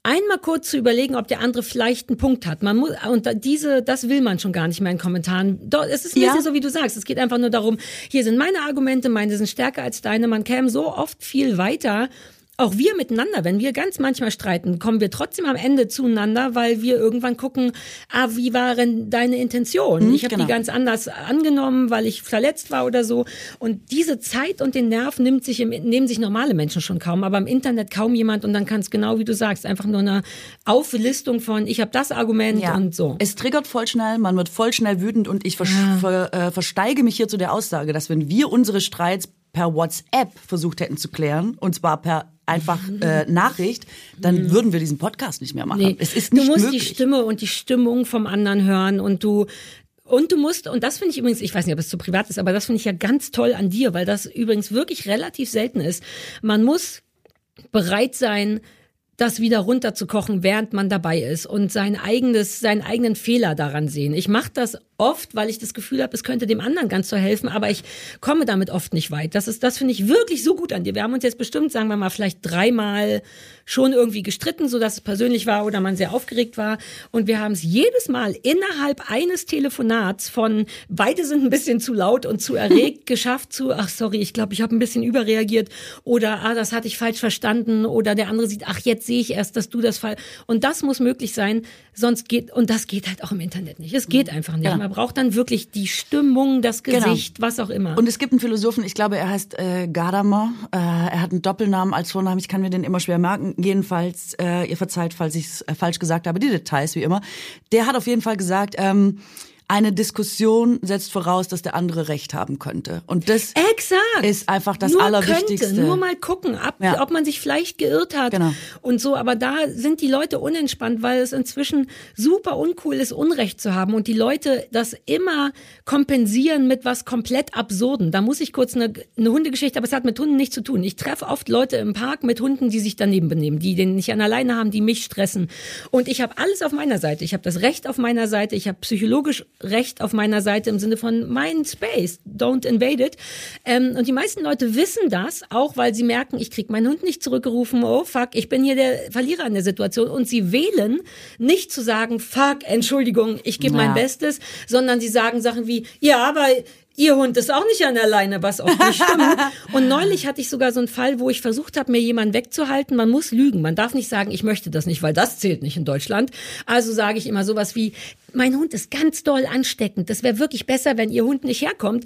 [0.03, 2.63] einmal kurz zu überlegen, ob der andere vielleicht einen Punkt hat.
[2.63, 5.59] Man muss und diese, das will man schon gar nicht mehr in Kommentaren.
[5.70, 6.28] Doch, es ist ein Ja.
[6.30, 6.95] bisschen so, wie du sagst.
[6.95, 7.78] Es geht einfach nur darum,
[8.09, 10.28] hier sind meine Argumente, meine sind stärker als deine.
[10.30, 12.07] Man käme so oft viel weiter.
[12.59, 16.81] Auch wir miteinander, wenn wir ganz manchmal streiten, kommen wir trotzdem am Ende zueinander, weil
[16.81, 17.71] wir irgendwann gucken,
[18.11, 20.11] ah, wie waren deine Intentionen?
[20.11, 20.45] ich habe genau.
[20.45, 23.25] die ganz anders angenommen, weil ich verletzt war oder so.
[23.59, 27.23] Und diese Zeit und den Nerv nimmt sich im, nehmen sich normale Menschen schon kaum,
[27.23, 29.99] aber im Internet kaum jemand und dann kann es genau wie du sagst, einfach nur
[29.99, 30.23] eine
[30.65, 33.17] Auflistung von, ich habe das Argument und so.
[33.19, 35.69] Es triggert voll schnell, man wird voll schnell wütend und ich vers
[36.01, 40.31] ver äh, versteige mich hier zu der Aussage, dass wenn wir unsere Streits per WhatsApp
[40.47, 43.85] versucht hätten zu klären, und zwar per einfach äh, Nachricht,
[44.19, 45.81] dann würden wir diesen Podcast nicht mehr machen.
[45.81, 45.87] Mhm.
[45.89, 46.83] Nee, Es ist du nicht musst möglich.
[46.87, 49.45] die Stimme und die Stimmung vom anderen hören und du
[50.03, 52.29] Und du musst, und das finde ich übrigens, ich weiß nicht, ob es zu privat
[52.29, 55.49] ist, aber das finde ich ja ganz toll an dir, weil das übrigens wirklich relativ
[55.49, 56.01] selten ist.
[56.41, 57.01] Man muss
[57.73, 58.61] bereit sein,
[59.17, 64.13] das wieder runterzukochen, während man dabei ist und sein eigenes, seinen eigenen Fehler daran sehen.
[64.13, 67.17] Ich mache das oft, weil ich das Gefühl habe, es könnte dem anderen ganz so
[67.17, 67.83] helfen, aber ich
[68.19, 69.35] komme damit oft nicht weit.
[69.35, 70.95] Das ist, das finde ich wirklich so gut an dir.
[70.95, 73.21] Wir haben uns jetzt bestimmt, sagen wir mal, vielleicht dreimal
[73.65, 76.77] schon irgendwie gestritten, so dass es persönlich war oder man sehr aufgeregt war.
[77.11, 81.93] Und wir haben es jedes Mal innerhalb eines Telefonats von beide sind ein bisschen zu
[81.93, 85.69] laut und zu erregt geschafft zu, ach sorry, ich glaube, ich habe ein bisschen überreagiert
[86.05, 89.31] oder ah, das hatte ich falsch verstanden oder der andere sieht, ach jetzt sehe ich
[89.31, 90.15] erst, dass du das fall.
[90.45, 93.93] Und das muss möglich sein, sonst geht und das geht halt auch im Internet nicht.
[93.93, 94.65] Es geht einfach nicht.
[94.65, 94.86] Ja.
[94.88, 97.09] Man braucht dann wirklich die Stimmung, das genau.
[97.09, 97.47] Gesicht, genau.
[97.47, 97.97] was auch immer.
[97.97, 100.53] Und es gibt einen Philosophen, ich glaube, er heißt äh, Gadamer.
[100.71, 102.39] Äh, er hat einen Doppelnamen als Vornamen.
[102.39, 103.53] Ich kann mir den immer schwer merken.
[103.57, 107.21] Jedenfalls, äh, ihr verzeiht, falls ich es äh, falsch gesagt habe, die Details wie immer.
[107.73, 109.19] Der hat auf jeden Fall gesagt, ähm,
[109.70, 113.01] eine Diskussion setzt voraus, dass der andere Recht haben könnte.
[113.05, 114.24] Und das Exakt.
[114.24, 115.68] ist einfach das nur Allerwichtigste.
[115.68, 117.01] Könnte, nur mal gucken, ab, ja.
[117.01, 118.53] ob man sich vielleicht geirrt hat genau.
[118.82, 119.18] und so.
[119.18, 123.93] Aber da sind die Leute unentspannt, weil es inzwischen super uncool ist, Unrecht zu haben
[123.93, 125.51] und die Leute das immer
[125.84, 128.11] kompensieren mit was komplett Absurden.
[128.11, 130.82] Da muss ich kurz eine, eine Hundegeschichte, aber es hat mit Hunden nichts zu tun.
[130.82, 134.13] Ich treffe oft Leute im Park mit Hunden, die sich daneben benehmen, die den nicht
[134.13, 135.49] an alleine haben, die mich stressen.
[135.91, 137.26] Und ich habe alles auf meiner Seite.
[137.26, 138.55] Ich habe das Recht auf meiner Seite.
[138.55, 143.17] Ich habe psychologisch Recht auf meiner Seite im Sinne von mein Space, don't invade it.
[143.65, 147.03] Ähm, und die meisten Leute wissen das, auch weil sie merken, ich krieg meinen Hund
[147.03, 150.09] nicht zurückgerufen, oh fuck, ich bin hier der Verlierer in der Situation.
[150.09, 151.01] Und sie wählen
[151.37, 153.85] nicht zu sagen, fuck, Entschuldigung, ich gebe ja.
[153.85, 156.45] mein Bestes, sondern sie sagen Sachen wie, ja, aber
[156.99, 159.37] Ihr Hund ist auch nicht an der Leine, was auch nicht stimmt.
[159.71, 162.97] Und neulich hatte ich sogar so einen Fall, wo ich versucht habe, mir jemanden wegzuhalten.
[162.97, 163.61] Man muss lügen.
[163.61, 166.31] Man darf nicht sagen, ich möchte das nicht, weil das zählt nicht in Deutschland.
[166.65, 167.93] Also sage ich immer sowas wie,
[168.33, 170.09] mein Hund ist ganz doll ansteckend.
[170.09, 172.05] Das wäre wirklich besser, wenn Ihr Hund nicht herkommt.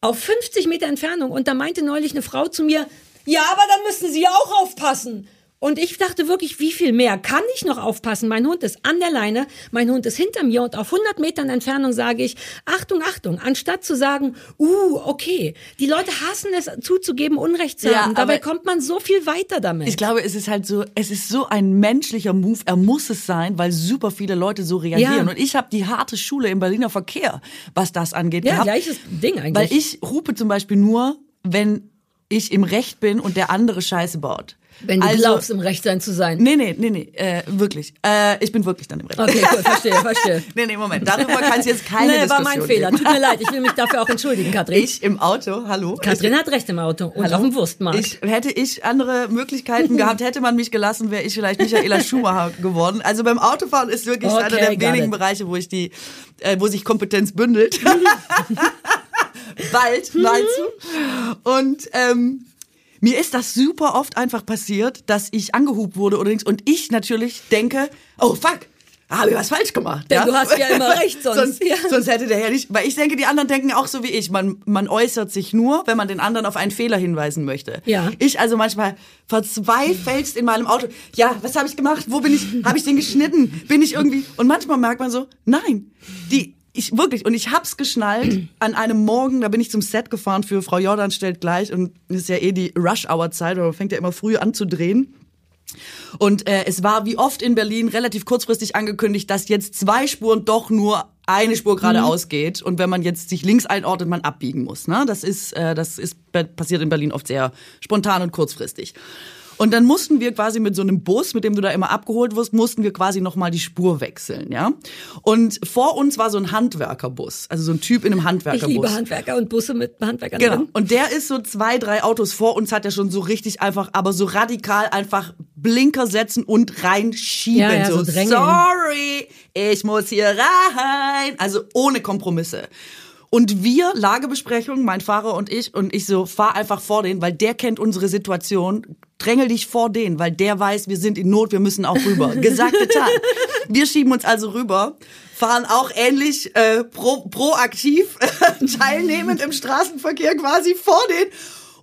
[0.00, 1.32] Auf 50 Meter Entfernung.
[1.32, 2.86] Und da meinte neulich eine Frau zu mir,
[3.24, 5.26] ja, aber dann müssen Sie auch aufpassen.
[5.60, 8.28] Und ich dachte wirklich, wie viel mehr kann ich noch aufpassen?
[8.28, 11.48] Mein Hund ist an der Leine, mein Hund ist hinter mir und auf 100 Metern
[11.48, 15.54] Entfernung sage ich, Achtung, Achtung, anstatt zu sagen, uh, okay.
[15.80, 18.10] Die Leute hassen es zuzugeben, Unrecht zu haben.
[18.10, 19.88] Ja, Dabei kommt man so viel weiter damit.
[19.88, 22.60] Ich glaube, es ist halt so, es ist so ein menschlicher Move.
[22.64, 25.26] Er muss es sein, weil super viele Leute so reagieren.
[25.26, 25.30] Ja.
[25.32, 27.40] Und ich habe die harte Schule im Berliner Verkehr,
[27.74, 28.44] was das angeht.
[28.44, 29.54] Ja, gehabt, gleiches Ding eigentlich.
[29.56, 31.90] Weil ich rufe zum Beispiel nur, wenn
[32.28, 34.56] ich im Recht bin und der andere Scheiße baut.
[34.80, 36.38] Wenn du also, glaubst, im Recht sein zu sein.
[36.38, 37.94] Nee, nee, nee, nee, äh, wirklich.
[38.06, 39.18] Äh, ich bin wirklich dann im Recht.
[39.18, 40.42] Okay, cool, verstehe, verstehe.
[40.54, 42.90] nee, nee, Moment, darüber kann es jetzt keine nee, Diskussion war mein Fehler.
[42.90, 44.82] Tut mir leid, ich will mich dafür auch entschuldigen, Katrin.
[44.82, 45.96] Ich im Auto, hallo.
[45.96, 47.36] Katrin hat recht im Auto und hallo.
[47.36, 47.98] auf dem Wurstmarkt.
[47.98, 52.52] Ich, hätte ich andere Möglichkeiten gehabt, hätte man mich gelassen, wäre ich vielleicht Michaela Schumacher
[52.62, 53.00] geworden.
[53.02, 55.10] Also beim Autofahren ist wirklich okay, einer der wenigen it.
[55.10, 55.90] Bereiche, wo ich die,
[56.40, 57.80] äh, wo sich Kompetenz bündelt.
[59.72, 61.50] Bald, meinst du?
[61.50, 62.44] Und ähm,
[63.00, 66.90] mir ist das super oft einfach passiert, dass ich angehubt wurde oder nichts und ich
[66.90, 67.88] natürlich denke,
[68.18, 68.60] oh fuck,
[69.10, 70.10] habe ich was falsch gemacht.
[70.10, 70.24] Denn ja?
[70.26, 71.38] du hast ja immer recht sonst.
[71.38, 71.76] sonst, ja.
[71.88, 74.30] sonst hätte der Herr nicht, weil ich denke, die anderen denken auch so wie ich.
[74.30, 77.80] Man, man äußert sich nur, wenn man den anderen auf einen Fehler hinweisen möchte.
[77.86, 78.10] Ja.
[78.18, 78.96] Ich also manchmal
[79.26, 80.88] verzweifelst in meinem Auto.
[81.16, 82.06] Ja, was habe ich gemacht?
[82.08, 82.64] Wo bin ich?
[82.64, 83.62] Habe ich den geschnitten?
[83.66, 84.24] Bin ich irgendwie?
[84.36, 85.90] Und manchmal merkt man so, nein,
[86.30, 90.10] die ich wirklich, und ich hab's geschnallt an einem Morgen, da bin ich zum Set
[90.10, 93.98] gefahren für Frau Jordan stellt gleich und ist ja eh die Rush-Hour-Zeit, oder fängt ja
[93.98, 95.14] immer früh an zu drehen.
[96.18, 100.46] Und äh, es war wie oft in Berlin relativ kurzfristig angekündigt, dass jetzt zwei Spuren
[100.46, 102.28] doch nur eine Spur geradeaus mhm.
[102.30, 104.88] geht und wenn man jetzt sich links einordnet, man abbiegen muss.
[104.88, 105.04] Ne?
[105.06, 106.16] Das ist, äh, das ist
[106.56, 108.94] passiert in Berlin oft sehr spontan und kurzfristig.
[109.58, 112.34] Und dann mussten wir quasi mit so einem Bus, mit dem du da immer abgeholt
[112.36, 114.72] wirst, mussten wir quasi nochmal die Spur wechseln, ja.
[115.22, 118.68] Und vor uns war so ein Handwerkerbus, also so ein Typ in einem Handwerkerbus.
[118.68, 120.56] Ich liebe Handwerker und Busse mit Handwerkern genau.
[120.56, 120.68] drin.
[120.72, 123.90] Und der ist so zwei, drei Autos vor uns, hat er schon so richtig einfach,
[123.92, 127.60] aber so radikal einfach Blinker setzen und reinschieben.
[127.60, 131.34] Ja, ja, so, so sorry, ich muss hier rein.
[131.38, 132.68] Also ohne Kompromisse.
[133.30, 137.32] Und wir, Lagebesprechung, mein Fahrer und ich, und ich so, fahr einfach vor den, weil
[137.32, 138.96] der kennt unsere Situation.
[139.18, 142.34] Drängel dich vor den, weil der weiß, wir sind in Not, wir müssen auch rüber.
[142.40, 143.08] Gesagt, getan.
[143.68, 144.96] Wir schieben uns also rüber,
[145.34, 148.16] fahren auch ähnlich äh, pro, proaktiv,
[148.78, 151.30] teilnehmend im Straßenverkehr quasi vor den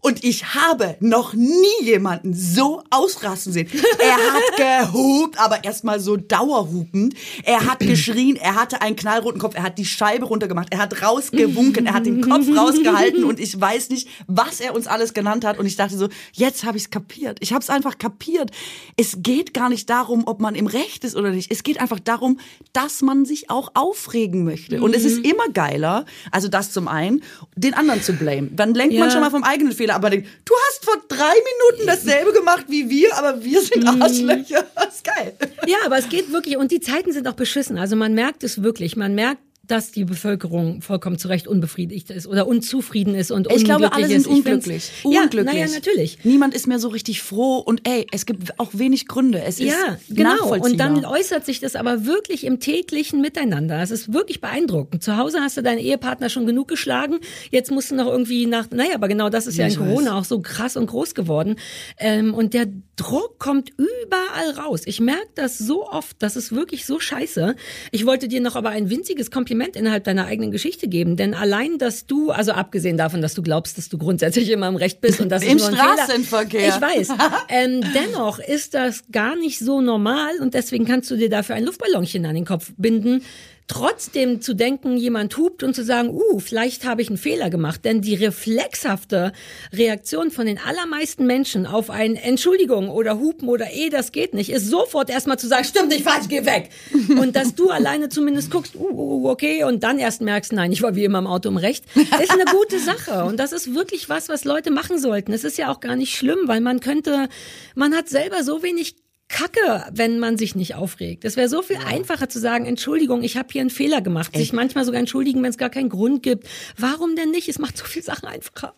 [0.06, 3.68] Und ich habe noch nie jemanden so ausrasten sehen.
[3.98, 7.16] Er hat gehupt, aber erstmal so dauerhupend.
[7.44, 11.02] Er hat geschrien, er hatte einen knallroten Kopf, er hat die Scheibe runtergemacht, er hat
[11.02, 15.44] rausgewunken, er hat den Kopf rausgehalten und ich weiß nicht, was er uns alles genannt
[15.44, 15.58] hat.
[15.58, 17.40] Und ich dachte so, jetzt habe ich es kapiert.
[17.42, 18.52] Ich habe es einfach kapiert.
[18.98, 21.52] Es geht gar nicht darum, ob man im Recht ist oder nicht.
[21.52, 22.40] Es geht einfach darum,
[22.74, 24.84] dass man sich auch aufregen möchte.
[24.84, 25.32] Und es ist Mhm.
[25.32, 27.24] immer geiler, also das zum einen,
[27.56, 28.56] den anderen zu blamen.
[28.56, 29.12] Dann lenkt man Ja.
[29.12, 32.90] schon mal vom eigenen Fehler, aber denkt, du hast vor drei Minuten dasselbe gemacht wie
[32.90, 34.02] wir, aber wir sind Mhm.
[34.02, 34.66] Arschlöcher.
[34.76, 35.36] Das ist geil.
[35.68, 37.78] Ja, aber es geht wirklich, und die Zeiten sind auch beschissen.
[37.78, 38.96] Also man merkt es wirklich.
[38.96, 43.64] Man merkt, dass die Bevölkerung vollkommen zu Recht unbefriedigt ist oder unzufrieden ist und Ich
[43.64, 44.26] glaube, unglücklich alle sind ist.
[44.28, 44.92] Ich find's- unglücklich.
[45.04, 45.54] Ja, unglücklich.
[45.54, 46.18] naja, natürlich.
[46.24, 49.42] Niemand ist mehr so richtig froh und ey, es gibt auch wenig Gründe.
[49.44, 50.54] Es ist Ja, genau.
[50.56, 53.82] Und dann äußert sich das aber wirklich im täglichen Miteinander.
[53.82, 55.04] Es ist wirklich beeindruckend.
[55.04, 57.20] Zu Hause hast du deinen Ehepartner schon genug geschlagen.
[57.52, 60.18] Jetzt musst du noch irgendwie nach, naja, aber genau das ist ja, Ja, in Corona
[60.18, 61.56] auch so krass und groß geworden.
[61.98, 64.82] Ähm, und der Druck kommt überall raus.
[64.86, 66.16] Ich merke das so oft.
[66.20, 67.56] Das ist wirklich so scheiße.
[67.92, 71.16] Ich wollte dir noch aber ein winziges Kompliment innerhalb deiner eigenen Geschichte geben.
[71.18, 74.76] Denn allein, dass du, also abgesehen davon, dass du glaubst, dass du grundsätzlich immer im
[74.76, 76.04] Recht bist und das Im ist nur ein Fehler.
[76.04, 76.70] Straßenverkehr.
[76.70, 77.10] Ich weiß.
[77.50, 81.64] ähm, dennoch ist das gar nicht so normal und deswegen kannst du dir dafür ein
[81.64, 83.22] Luftballonchen an den Kopf binden.
[83.68, 87.84] Trotzdem zu denken, jemand hupt und zu sagen, uh, vielleicht habe ich einen Fehler gemacht.
[87.84, 89.34] Denn die reflexhafte
[89.74, 94.52] Reaktion von den allermeisten Menschen auf ein Entschuldigung oder Hupen oder eh, das geht nicht,
[94.52, 96.70] ist sofort erstmal zu sagen, stimmt nicht falsch, geh weg.
[97.10, 100.82] Und dass du alleine zumindest guckst, uh, uh, okay, und dann erst merkst, nein, ich
[100.82, 103.26] war wie immer im Auto im Recht, ist eine gute Sache.
[103.26, 105.34] Und das ist wirklich was, was Leute machen sollten.
[105.34, 107.30] Es ist ja auch gar nicht schlimm, weil man könnte,
[107.74, 108.96] man hat selber so wenig
[109.28, 111.26] Kacke, wenn man sich nicht aufregt.
[111.26, 114.36] Es wäre so viel einfacher zu sagen, Entschuldigung, ich habe hier einen Fehler gemacht.
[114.36, 116.48] Sich manchmal sogar entschuldigen, wenn es gar keinen Grund gibt.
[116.78, 117.50] Warum denn nicht?
[117.50, 118.76] Es macht so viel Sachen einfacher.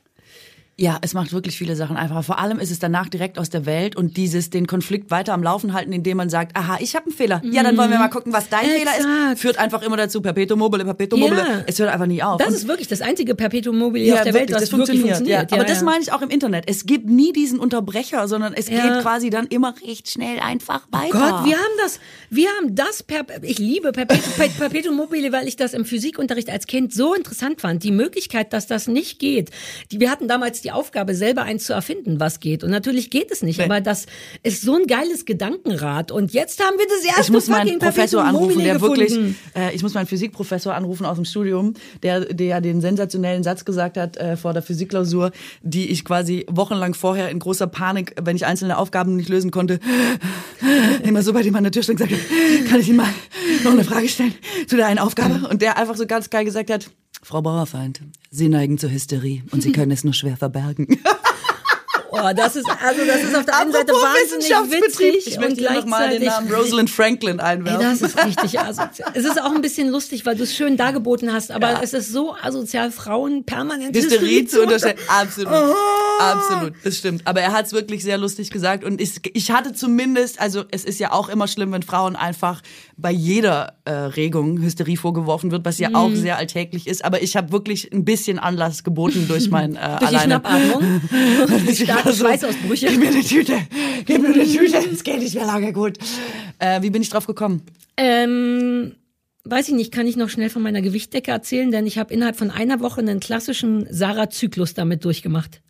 [0.80, 2.22] Ja, es macht wirklich viele Sachen einfacher.
[2.22, 5.42] Vor allem ist es danach direkt aus der Welt und dieses den Konflikt weiter am
[5.42, 7.42] Laufen halten, indem man sagt, aha, ich habe einen Fehler.
[7.44, 9.34] Ja, dann wollen wir mal gucken, was dein Fehler Exakt.
[9.34, 9.42] ist.
[9.42, 11.40] Führt einfach immer dazu, Perpetuum mobile, Perpetuum mobile.
[11.40, 11.64] Ja.
[11.66, 12.38] Es hört einfach nie auf.
[12.38, 15.28] Das Und- ist wirklich das einzige Perpetuum mobile auf der Welt, wirklich, das, wirklich funktioniert.
[15.28, 15.40] Ja.
[15.42, 15.84] Aber Ja, das ja.
[15.86, 16.66] meine ich auch im Internet.
[16.68, 18.84] Es gibt nie diesen Unterbrecher, sondern es Ja.
[18.94, 21.10] geht quasi dann immer recht schnell einfach weiter.
[21.12, 22.00] Gott, wir haben das,
[22.30, 26.52] wir haben das, per, ich liebe Perpetuum, Per- Perpetuum mobile, weil ich das im Physikunterricht
[26.52, 27.84] als Kind so interessant fand.
[27.84, 29.50] Die Möglichkeit, dass das nicht geht.
[29.92, 32.64] Die, wir hatten damals die Aufgabe, selber eins zu erfinden, was geht.
[32.64, 33.66] Und natürlich geht es nicht, Nee.
[33.66, 34.06] aber das
[34.44, 36.12] ist so ein geiles Gedankenrad.
[36.12, 39.18] Und jetzt haben wir das erste ich muss meinen Professor anrufen, der wirklich,
[39.56, 43.66] äh, ich muss meinen Physikprofessor anrufen aus dem Studium, der, der ja den sensationellen Satz
[43.66, 48.36] gesagt hat äh, vor der Physikklausur, die ich quasi wochenlang vorher in großer Panik, wenn
[48.36, 49.80] ich einzelne Aufgaben nicht lösen konnte,
[51.04, 53.10] immer so bei dem an der Tür stand und gesagt habe, kann ich Ihnen mal
[53.64, 54.34] noch eine Frage stellen
[54.68, 55.48] zu der einen Aufgabe?
[55.48, 56.90] Und der einfach so ganz geil gesagt hat,
[57.28, 58.00] Frau Bauerfeind,
[58.32, 60.88] Sie neigen zur Hysterie und Sie können es nur schwer verbergen.
[62.10, 65.72] Oh, das ist, also das ist auf der einen Seite wahnsinnig witzig ich möchte hier
[65.72, 67.82] noch mal den Namen Rosalind Franklin Ey, einwerfen.
[67.82, 69.12] das ist richtig asozial.
[69.14, 71.80] Es ist auch ein bisschen lustig, weil du es schön dargeboten hast, aber Ja.
[71.84, 74.98] es ist so asozial, Frauen permanent Hysterie zu unterstellen.
[75.00, 75.54] unter- Absolut.
[76.20, 76.74] Absolut.
[76.84, 77.22] Das stimmt.
[77.26, 78.84] Aber er hat es wirklich sehr lustig gesagt.
[78.84, 82.62] Und ich, ich hatte zumindest, also es ist ja auch immer schlimm, wenn Frauen einfach
[82.98, 87.06] bei jeder äh, Regung Hysterie vorgeworfen wird, was ja auch sehr alltäglich ist.
[87.06, 90.24] Aber ich habe wirklich ein bisschen Anlass geboten durch mein äh, Durch die alleine.
[90.42, 91.02] Schnappatmung
[91.68, 92.88] die Ich war starken so, Schweißausbrüche.
[92.88, 93.60] Gib mir eine Tüte.
[94.06, 94.78] Gib mir eine Tüte.
[94.78, 95.98] Es geht nicht mehr lange gut.
[96.60, 97.64] Äh, wie bin ich drauf gekommen?
[97.98, 98.96] Ähm,
[99.46, 102.38] weiß ich nicht, kann ich noch schnell von meiner Gewichtdecke erzählen, denn ich habe innerhalb
[102.38, 105.62] von einer Woche einen klassischen Sarah-Zyklus damit durchgemacht.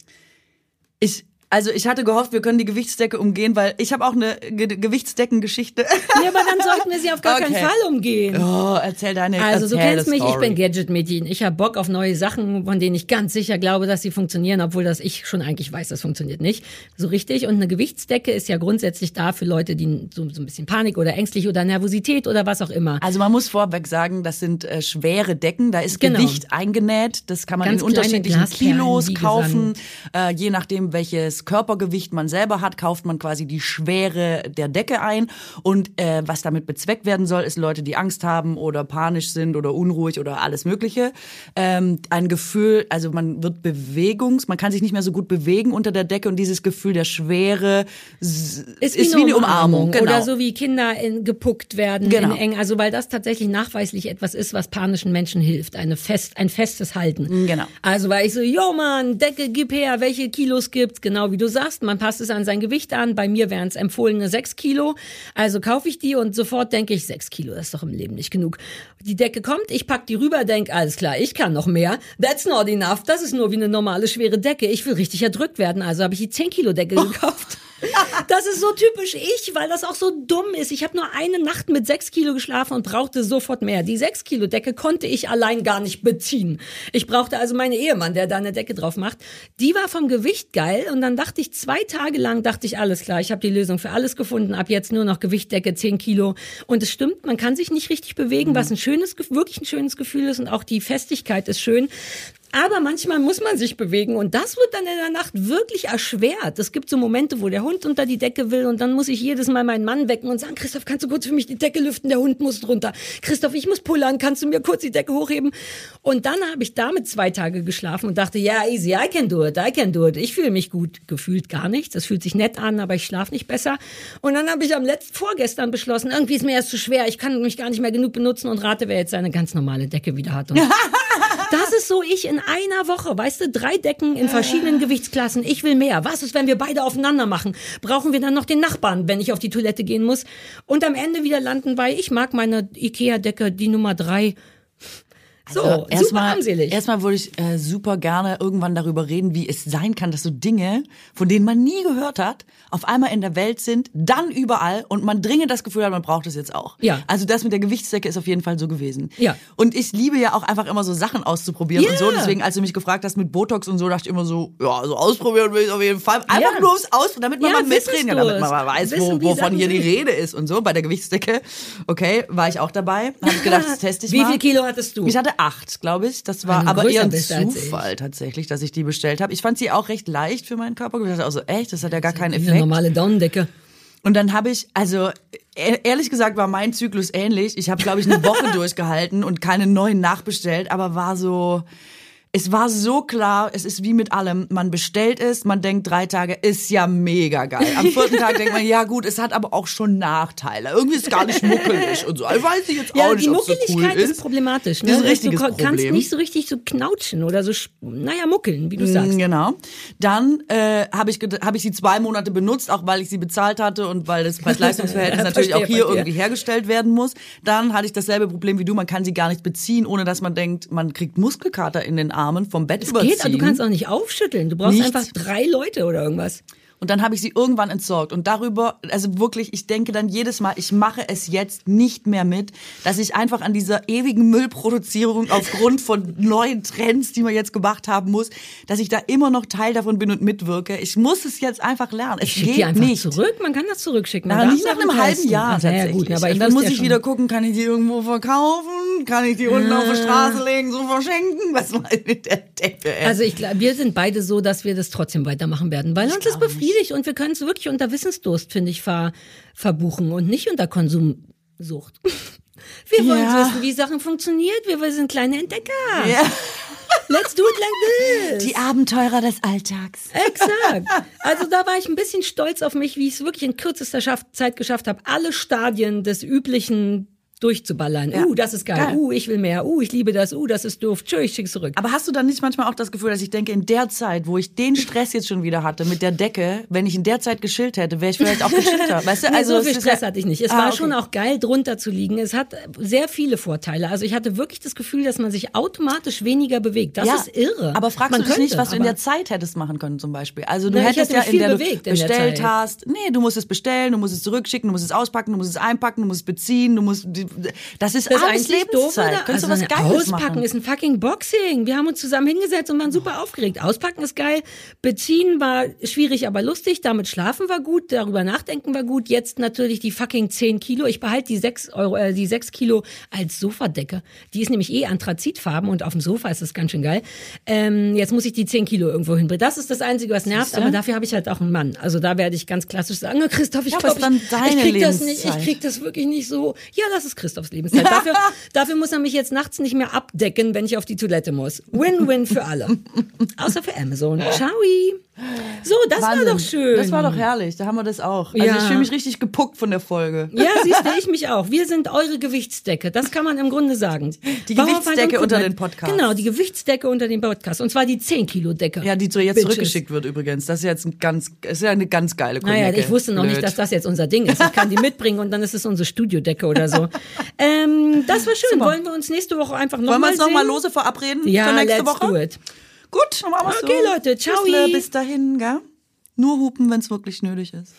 [1.00, 4.38] Ich, also ich hatte gehofft, wir können die Gewichtsdecke umgehen, weil ich habe auch eine
[4.52, 5.86] Ge Gewichtsdeckengeschichte.
[6.24, 7.64] Ja, aber dann sollten wir sie auf gar keinen Okay.
[7.64, 8.36] Fall umgehen.
[8.42, 11.26] Oh, erzähl deine Also du erzähl kennst the mich, ich bin Gadget-Mädchen.
[11.28, 14.62] Ich habe Bock auf neue Sachen, von denen ich ganz sicher glaube, dass sie funktionieren,
[14.62, 16.66] obwohl das ich schon eigentlich weiß, das funktioniert nicht
[16.98, 17.46] so richtig.
[17.46, 20.98] Und eine Gewichtsdecke ist ja grundsätzlich da für Leute, die so, so ein bisschen Panik
[20.98, 22.98] oder ängstlich oder Nervosität oder was auch immer.
[23.04, 26.20] Also man muss vorweg sagen, das sind äh, schwere Decken, da ist Genau.
[26.20, 29.74] Gewicht eingenäht, das kann man Ganz in unterschiedlichen Kilos kaufen.
[30.16, 35.02] Äh, je nachdem, welches Körpergewicht man selber hat, kauft man quasi die Schwere der Decke
[35.02, 35.28] ein.
[35.64, 39.56] Und äh, was damit bezweckt werden soll, ist Leute, die Angst haben oder panisch sind
[39.56, 41.12] oder unruhig oder alles Mögliche.
[41.56, 45.72] Ähm, ein Gefühl, also man wird bewegungs, man kann sich nicht mehr so gut bewegen
[45.72, 47.86] unter der Decke und dieses Gefühl der Schwere
[48.20, 50.04] s- ist wie, eine Umarmung, Genau.
[50.04, 52.32] oder so wie Kinder in, gepuckt werden Genau.
[52.36, 56.38] in eng, also weil das tatsächlich nachweislich etwas ist, was panischen Menschen hilft, eine fest,
[56.38, 57.48] ein festes Halten.
[57.48, 57.66] Genau.
[57.82, 61.02] Also weil ich so, yo Mann, Decke, gib her, welche Kilos gibt's?
[61.02, 63.16] Genau genau wie du sagst, man passt es an sein Gewicht an.
[63.16, 64.96] Bei mir wären es empfohlene sechs Kilo.
[65.36, 68.16] Also kaufe ich die und sofort denke ich, sechs Kilo, das ist doch im Leben
[68.16, 68.58] nicht genug.
[69.02, 72.00] Die Decke kommt, ich pack die rüber, denk, alles klar, ich kann noch mehr.
[72.22, 73.04] That's not enough.
[73.04, 74.68] Das ist nur wie eine normale schwere Decke.
[74.68, 75.82] Ich will richtig erdrückt werden.
[75.82, 77.58] Also habe ich die 10 Kilo Decke gekauft.
[78.28, 80.72] Das ist so typisch ich, weil das auch so dumm ist.
[80.72, 83.84] Ich habe nur eine Nacht mit sechs Kilo geschlafen und brauchte sofort mehr.
[83.84, 86.60] Die sechs Kilo Decke konnte ich allein gar nicht beziehen.
[86.92, 89.20] Ich brauchte also meinen Ehemann, der da eine Decke drauf macht.
[89.60, 93.02] Die war vom Gewicht geil und dann dachte ich zwei Tage lang, dachte ich, alles
[93.02, 94.56] klar, ich habe die Lösung für alles gefunden.
[94.56, 96.36] Ab jetzt nur noch Gewichtdecke, zehn Kilo.
[96.66, 99.96] Und es stimmt, man kann sich nicht richtig bewegen, was ein schönes, wirklich ein schönes
[99.98, 101.90] Gefühl ist und auch die Festigkeit ist schön.
[102.52, 106.58] Aber manchmal muss man sich bewegen und das wird dann in der Nacht wirklich erschwert.
[106.58, 109.22] Es gibt so Momente, wo der Hund unter die Decke will und dann muss ich
[109.22, 111.80] jedes Mal meinen Mann wecken und sagen, Christoph, kannst du kurz für mich die Decke
[111.80, 112.10] lüften?
[112.10, 112.94] Der Hund muss drunter.
[113.22, 115.52] Christoph, ich muss pullern, kannst du mir kurz die Decke hochheben?
[116.02, 119.46] Und dann habe ich damit zwei Tage geschlafen und dachte, ja, easy, I can do
[119.46, 120.18] it, I can do it.
[120.18, 121.00] Ich fühle mich gut.
[121.08, 121.94] Gefühlt gar nichts.
[121.94, 123.78] Das fühlt sich nett an, aber ich schlafe nicht besser.
[124.22, 127.18] Und dann habe ich am letzten, vorgestern beschlossen, irgendwie ist mir erst zu schwer, ich
[127.18, 130.16] kann mich gar nicht mehr genug benutzen und rate, wer jetzt seine ganz normale Decke
[130.16, 130.52] wieder hat.
[131.88, 133.18] Ist so ich in einer Woche.
[133.18, 135.42] Weißt du, drei Decken in verschiedenen Gewichtsklassen.
[135.42, 136.04] Ich will mehr.
[136.04, 137.56] Was ist, wenn wir beide aufeinander machen?
[137.80, 140.26] Brauchen wir dann noch den Nachbarn, wenn ich auf die Toilette gehen muss?
[140.66, 144.36] Und am Ende wieder landen bei, ich mag meine Ikea-Decke, die Nummer drei.
[145.54, 146.72] So, Also super erstmal, armselig.
[146.74, 150.30] erstmal würde ich äh, super gerne irgendwann darüber reden, wie es sein kann, dass so
[150.30, 150.84] Dinge,
[151.14, 155.04] von denen man nie gehört hat, auf einmal in der Welt sind, dann überall und
[155.04, 156.78] man dringend das Gefühl hat, man braucht es jetzt auch.
[156.82, 157.00] Ja.
[157.08, 159.10] Also das mit der Gewichtsdecke ist auf jeden Fall so gewesen.
[159.18, 159.36] Ja.
[159.56, 161.92] Und ich liebe ja auch einfach immer so Sachen auszuprobieren Ja.
[161.92, 162.12] und so.
[162.12, 164.82] Deswegen, als du mich gefragt hast mit Botox und so, dachte ich immer so, ja,
[164.86, 166.20] so ausprobieren will ich auf jeden Fall.
[166.28, 166.60] Einfach Ja.
[166.60, 169.22] nur ums Aus, damit man Ja, mal mitreden kann, damit man mal weiß, wo, Wissen,
[169.22, 169.78] wie wovon hier die.
[169.78, 170.62] Rede ist und so.
[170.62, 171.42] Bei der Gewichtsdecke,
[171.88, 173.14] okay, war ich auch dabei.
[173.22, 174.30] Habe ich gedacht, das teste ich Wie mal.
[174.32, 175.06] viel Kilo hattest du?
[175.08, 176.24] Ich hatte acht, glaube ich.
[176.24, 177.64] Das war aber größer eher ein bist als ich.
[177.64, 179.34] Zufall tatsächlich, dass ich die bestellt habe.
[179.34, 181.00] Ich fand sie auch recht leicht für meinen Körper.
[181.02, 182.60] Ich dachte auch so, echt, das hat ja gar keinen Eine Effekt.
[182.60, 183.48] normale Daunendecke.
[184.04, 185.10] Und dann habe ich, also
[185.56, 187.58] e- ehrlich gesagt war mein Zyklus ähnlich.
[187.58, 191.64] Ich habe, glaube ich, eine Woche durchgehalten und keine neuen nachbestellt, aber war so,
[192.38, 194.46] es war so klar, es ist wie mit allem.
[194.50, 197.66] Man bestellt es, man denkt drei Tage, ist ja mega geil.
[197.78, 200.70] Am vierten Tag denkt man, ja gut, es hat aber auch schon Nachteile.
[200.70, 202.26] Irgendwie ist es gar nicht muckelig und so.
[202.26, 204.12] Ich weiß ich jetzt Ja, auch nicht, die ob es so Muckeligkeit cool ist.
[204.12, 204.22] ist.
[204.22, 204.84] problematisch.
[204.84, 204.90] Ne?
[204.90, 205.94] Das ist ein richtiges du kannst Problem.
[205.96, 209.14] nicht so richtig so knautschen oder so, naja, muckeln, wie du sagst.
[209.14, 209.54] Mm, Genau.
[210.00, 213.60] Dann äh, habe ich, hab ich sie zwei Monate benutzt, auch weil ich sie bezahlt
[213.60, 217.14] hatte und weil das Preis-Leistungs-Verhältnis natürlich auch hier irgendwie hergestellt werden muss.
[217.44, 220.22] Dann hatte ich dasselbe Problem wie du, man kann sie gar nicht beziehen, ohne dass
[220.22, 223.12] man denkt, man kriegt Muskelkater in den Armen vom Bett überziehen.
[223.12, 224.50] Geht, aber du kannst auch nicht aufschütteln.
[224.50, 224.96] Du brauchst Nichts.
[224.96, 226.44] einfach drei Leute oder irgendwas.
[226.80, 228.14] Und dann habe ich sie irgendwann entsorgt.
[228.14, 232.24] Und darüber, also wirklich, ich denke dann jedes Mal, ich mache es jetzt nicht mehr
[232.24, 232.52] mit,
[232.84, 237.88] dass ich einfach an dieser ewigen Müllproduzierung aufgrund von neuen Trends, die man jetzt gemacht
[237.88, 238.30] haben muss,
[238.68, 240.78] dass ich da immer noch Teil davon bin und mitwirke.
[240.78, 242.20] Ich muss es jetzt einfach lernen.
[242.22, 243.02] Es Schick geht die einfach nicht.
[243.02, 243.36] zurück.
[243.42, 244.30] Man kann das zurückschicken.
[244.30, 245.28] Man Na, nicht nach einem halben.
[245.30, 245.98] Jahr Ach, ja, ja, tatsächlich.
[246.08, 246.86] gut, aber ich und dann muss ja ich schon.
[246.86, 249.06] wieder gucken, kann ich die irgendwo verkaufen?
[249.06, 251.54] Kann ich die unten auf die Straße legen, so verschenken?
[251.54, 252.96] Was war mit der Decke?
[252.96, 253.06] ey?
[253.06, 256.24] Also ich glaube, wir sind beide so, dass wir das trotzdem weitermachen werden, weil uns
[256.24, 259.12] das befriedigt und wir können es wirklich unter Wissensdurst, finde ich, ver,
[259.54, 262.00] verbuchen und nicht unter Konsumsucht.
[262.90, 263.46] Wir wollen Ja.
[263.50, 264.66] wissen, wie Sachen funktioniert.
[264.66, 265.72] Wir sind kleine Entdecker.
[266.08, 266.22] ja.
[267.10, 268.44] Let's do it like this.
[268.46, 270.10] Die Abenteurer des Alltags.
[270.12, 270.88] Exakt.
[271.20, 274.00] Also da war ich ein bisschen stolz auf mich, wie ich es wirklich in kürzester
[274.32, 278.12] Zeit geschafft habe, alle Stadien des üblichen durchzuballern.
[278.12, 278.26] Ja.
[278.26, 278.78] Uh, das ist geil.
[278.78, 278.96] Geil.
[278.96, 279.66] Uh, ich will mehr.
[279.66, 280.34] Uh, ich liebe das.
[280.34, 281.04] Uh, das ist doof.
[281.04, 281.74] Tschö, ich schick's zurück.
[281.76, 284.28] Aber hast du dann nicht manchmal auch das Gefühl, dass ich denke, in der Zeit,
[284.28, 287.20] wo ich den Stress jetzt schon wieder hatte mit der Decke, wenn ich in der
[287.20, 289.06] Zeit geschillt hätte, wäre ich vielleicht auch geschillter.
[289.06, 290.42] Weißt du, Nee, also so viel Stress hatte ich nicht.
[290.42, 290.78] Es Ah, war okay.
[290.78, 292.18] schon auch geil, drunter zu liegen.
[292.18, 293.90] Es hat sehr viele Vorteile.
[293.90, 296.98] Also ich hatte wirklich das Gefühl, dass man sich automatisch weniger bewegt.
[296.98, 297.76] Das ja, ist irre.
[297.76, 300.00] Aber fragst man du dich könnte, nicht, was du in der Zeit hättest machen können
[300.00, 300.44] zum Beispiel?
[300.46, 302.46] Also du Na, hättest hätte ja in viel der du bewegt in der bestellt Zeit.
[302.46, 305.38] hast, nee, du musst es bestellen, du musst es zurückschicken, du musst es auspacken, du
[305.38, 307.06] musst es einpacken, du musst es beziehen, du musst,
[307.80, 309.14] das ist Das alles Doofe Lebenszeit.
[309.14, 310.44] da, Könntest also du was Geiles Auspacken machen?
[310.44, 311.66] ist ein fucking Boxing.
[311.66, 313.62] Wir haben uns zusammen hingesetzt und waren super aufgeregt.
[313.62, 314.42] Auspacken ist geil.
[314.82, 316.82] Beziehen war schwierig, aber lustig.
[316.82, 317.92] Damit schlafen war gut.
[317.92, 319.10] Darüber nachdenken war gut.
[319.10, 320.86] Jetzt natürlich die fucking 10 Kilo.
[320.86, 324.04] Ich behalte die 6 Euro, äh, die 6 Kilo als Sofadecke.
[324.34, 327.02] Die ist nämlich eh Anthrazitfarben und auf dem Sofa ist das ganz schön geil.
[327.46, 329.40] Ähm, jetzt muss ich die 10 Kilo irgendwo hinbringen.
[329.40, 330.56] Das ist das Einzige, was nervt.
[330.56, 331.78] Aber dafür habe ich halt auch einen Mann.
[331.82, 334.62] Also da werde ich ganz klassisch sagen, oh, Christoph, ich Ja, glaube, ist ich, ich
[334.62, 335.18] krieg das nicht.
[335.20, 335.44] Ich Lebenszeit.
[335.44, 336.56] krieg das wirklich nicht so.
[336.74, 337.86] Ja, das ist Christophs Lebenszeit.
[337.86, 338.14] Dafür,
[338.54, 341.62] dafür muss er mich jetzt nachts nicht mehr abdecken, wenn ich auf die Toilette muss.
[341.74, 342.68] Win-win für alle.
[343.38, 344.22] Außer für Amazon.
[344.32, 344.50] Ciao.
[345.64, 346.28] So, das Wahnsinn.
[346.28, 346.78] war doch schön.
[346.78, 347.56] Das war doch herrlich.
[347.56, 348.36] Da haben wir das auch.
[348.36, 348.56] Also Ja.
[348.58, 350.30] ich fühle mich richtig gepuckt von der Folge.
[350.32, 351.50] Ja, siehst du, ich mich auch.
[351.50, 352.92] Wir sind eure Gewichtsdecke.
[352.92, 354.16] Das kann man im Grunde sagen.
[354.48, 355.96] Die Bauerfeind Gewichtsdecke unter den Podcasts.
[355.98, 357.62] Genau, die Gewichtsdecke unter den Podcasts.
[357.62, 358.84] Und zwar die 10-Kilo-Decke.
[358.84, 359.50] Ja, die so jetzt Bitches.
[359.56, 360.46] zurückgeschickt wird übrigens.
[360.46, 362.80] Das ist jetzt ein ganz, ist ja eine ganz geile Naja, Konjacke.
[362.82, 363.44] ich wusste noch nicht, Blöd.
[363.44, 364.40] dass das jetzt unser Ding ist.
[364.40, 366.90] Ich kann die mitbringen und dann ist es unsere Studiodecke oder so.
[367.38, 368.60] Ähm, das war schön.
[368.60, 371.54] Wollen wir uns nächste Woche einfach nochmal Wollen wir uns nochmal lose verabreden Ja, für
[371.56, 372.08] nächste let's Woche?
[372.08, 372.40] do it.
[372.92, 373.92] Gut, dann machen wir's Okay, so.
[373.94, 374.36] Leute, ciao.
[374.44, 375.62] Tschüssle, bis dahin, gell?
[376.16, 377.74] Nur hupen, wenn es wirklich nötig ist.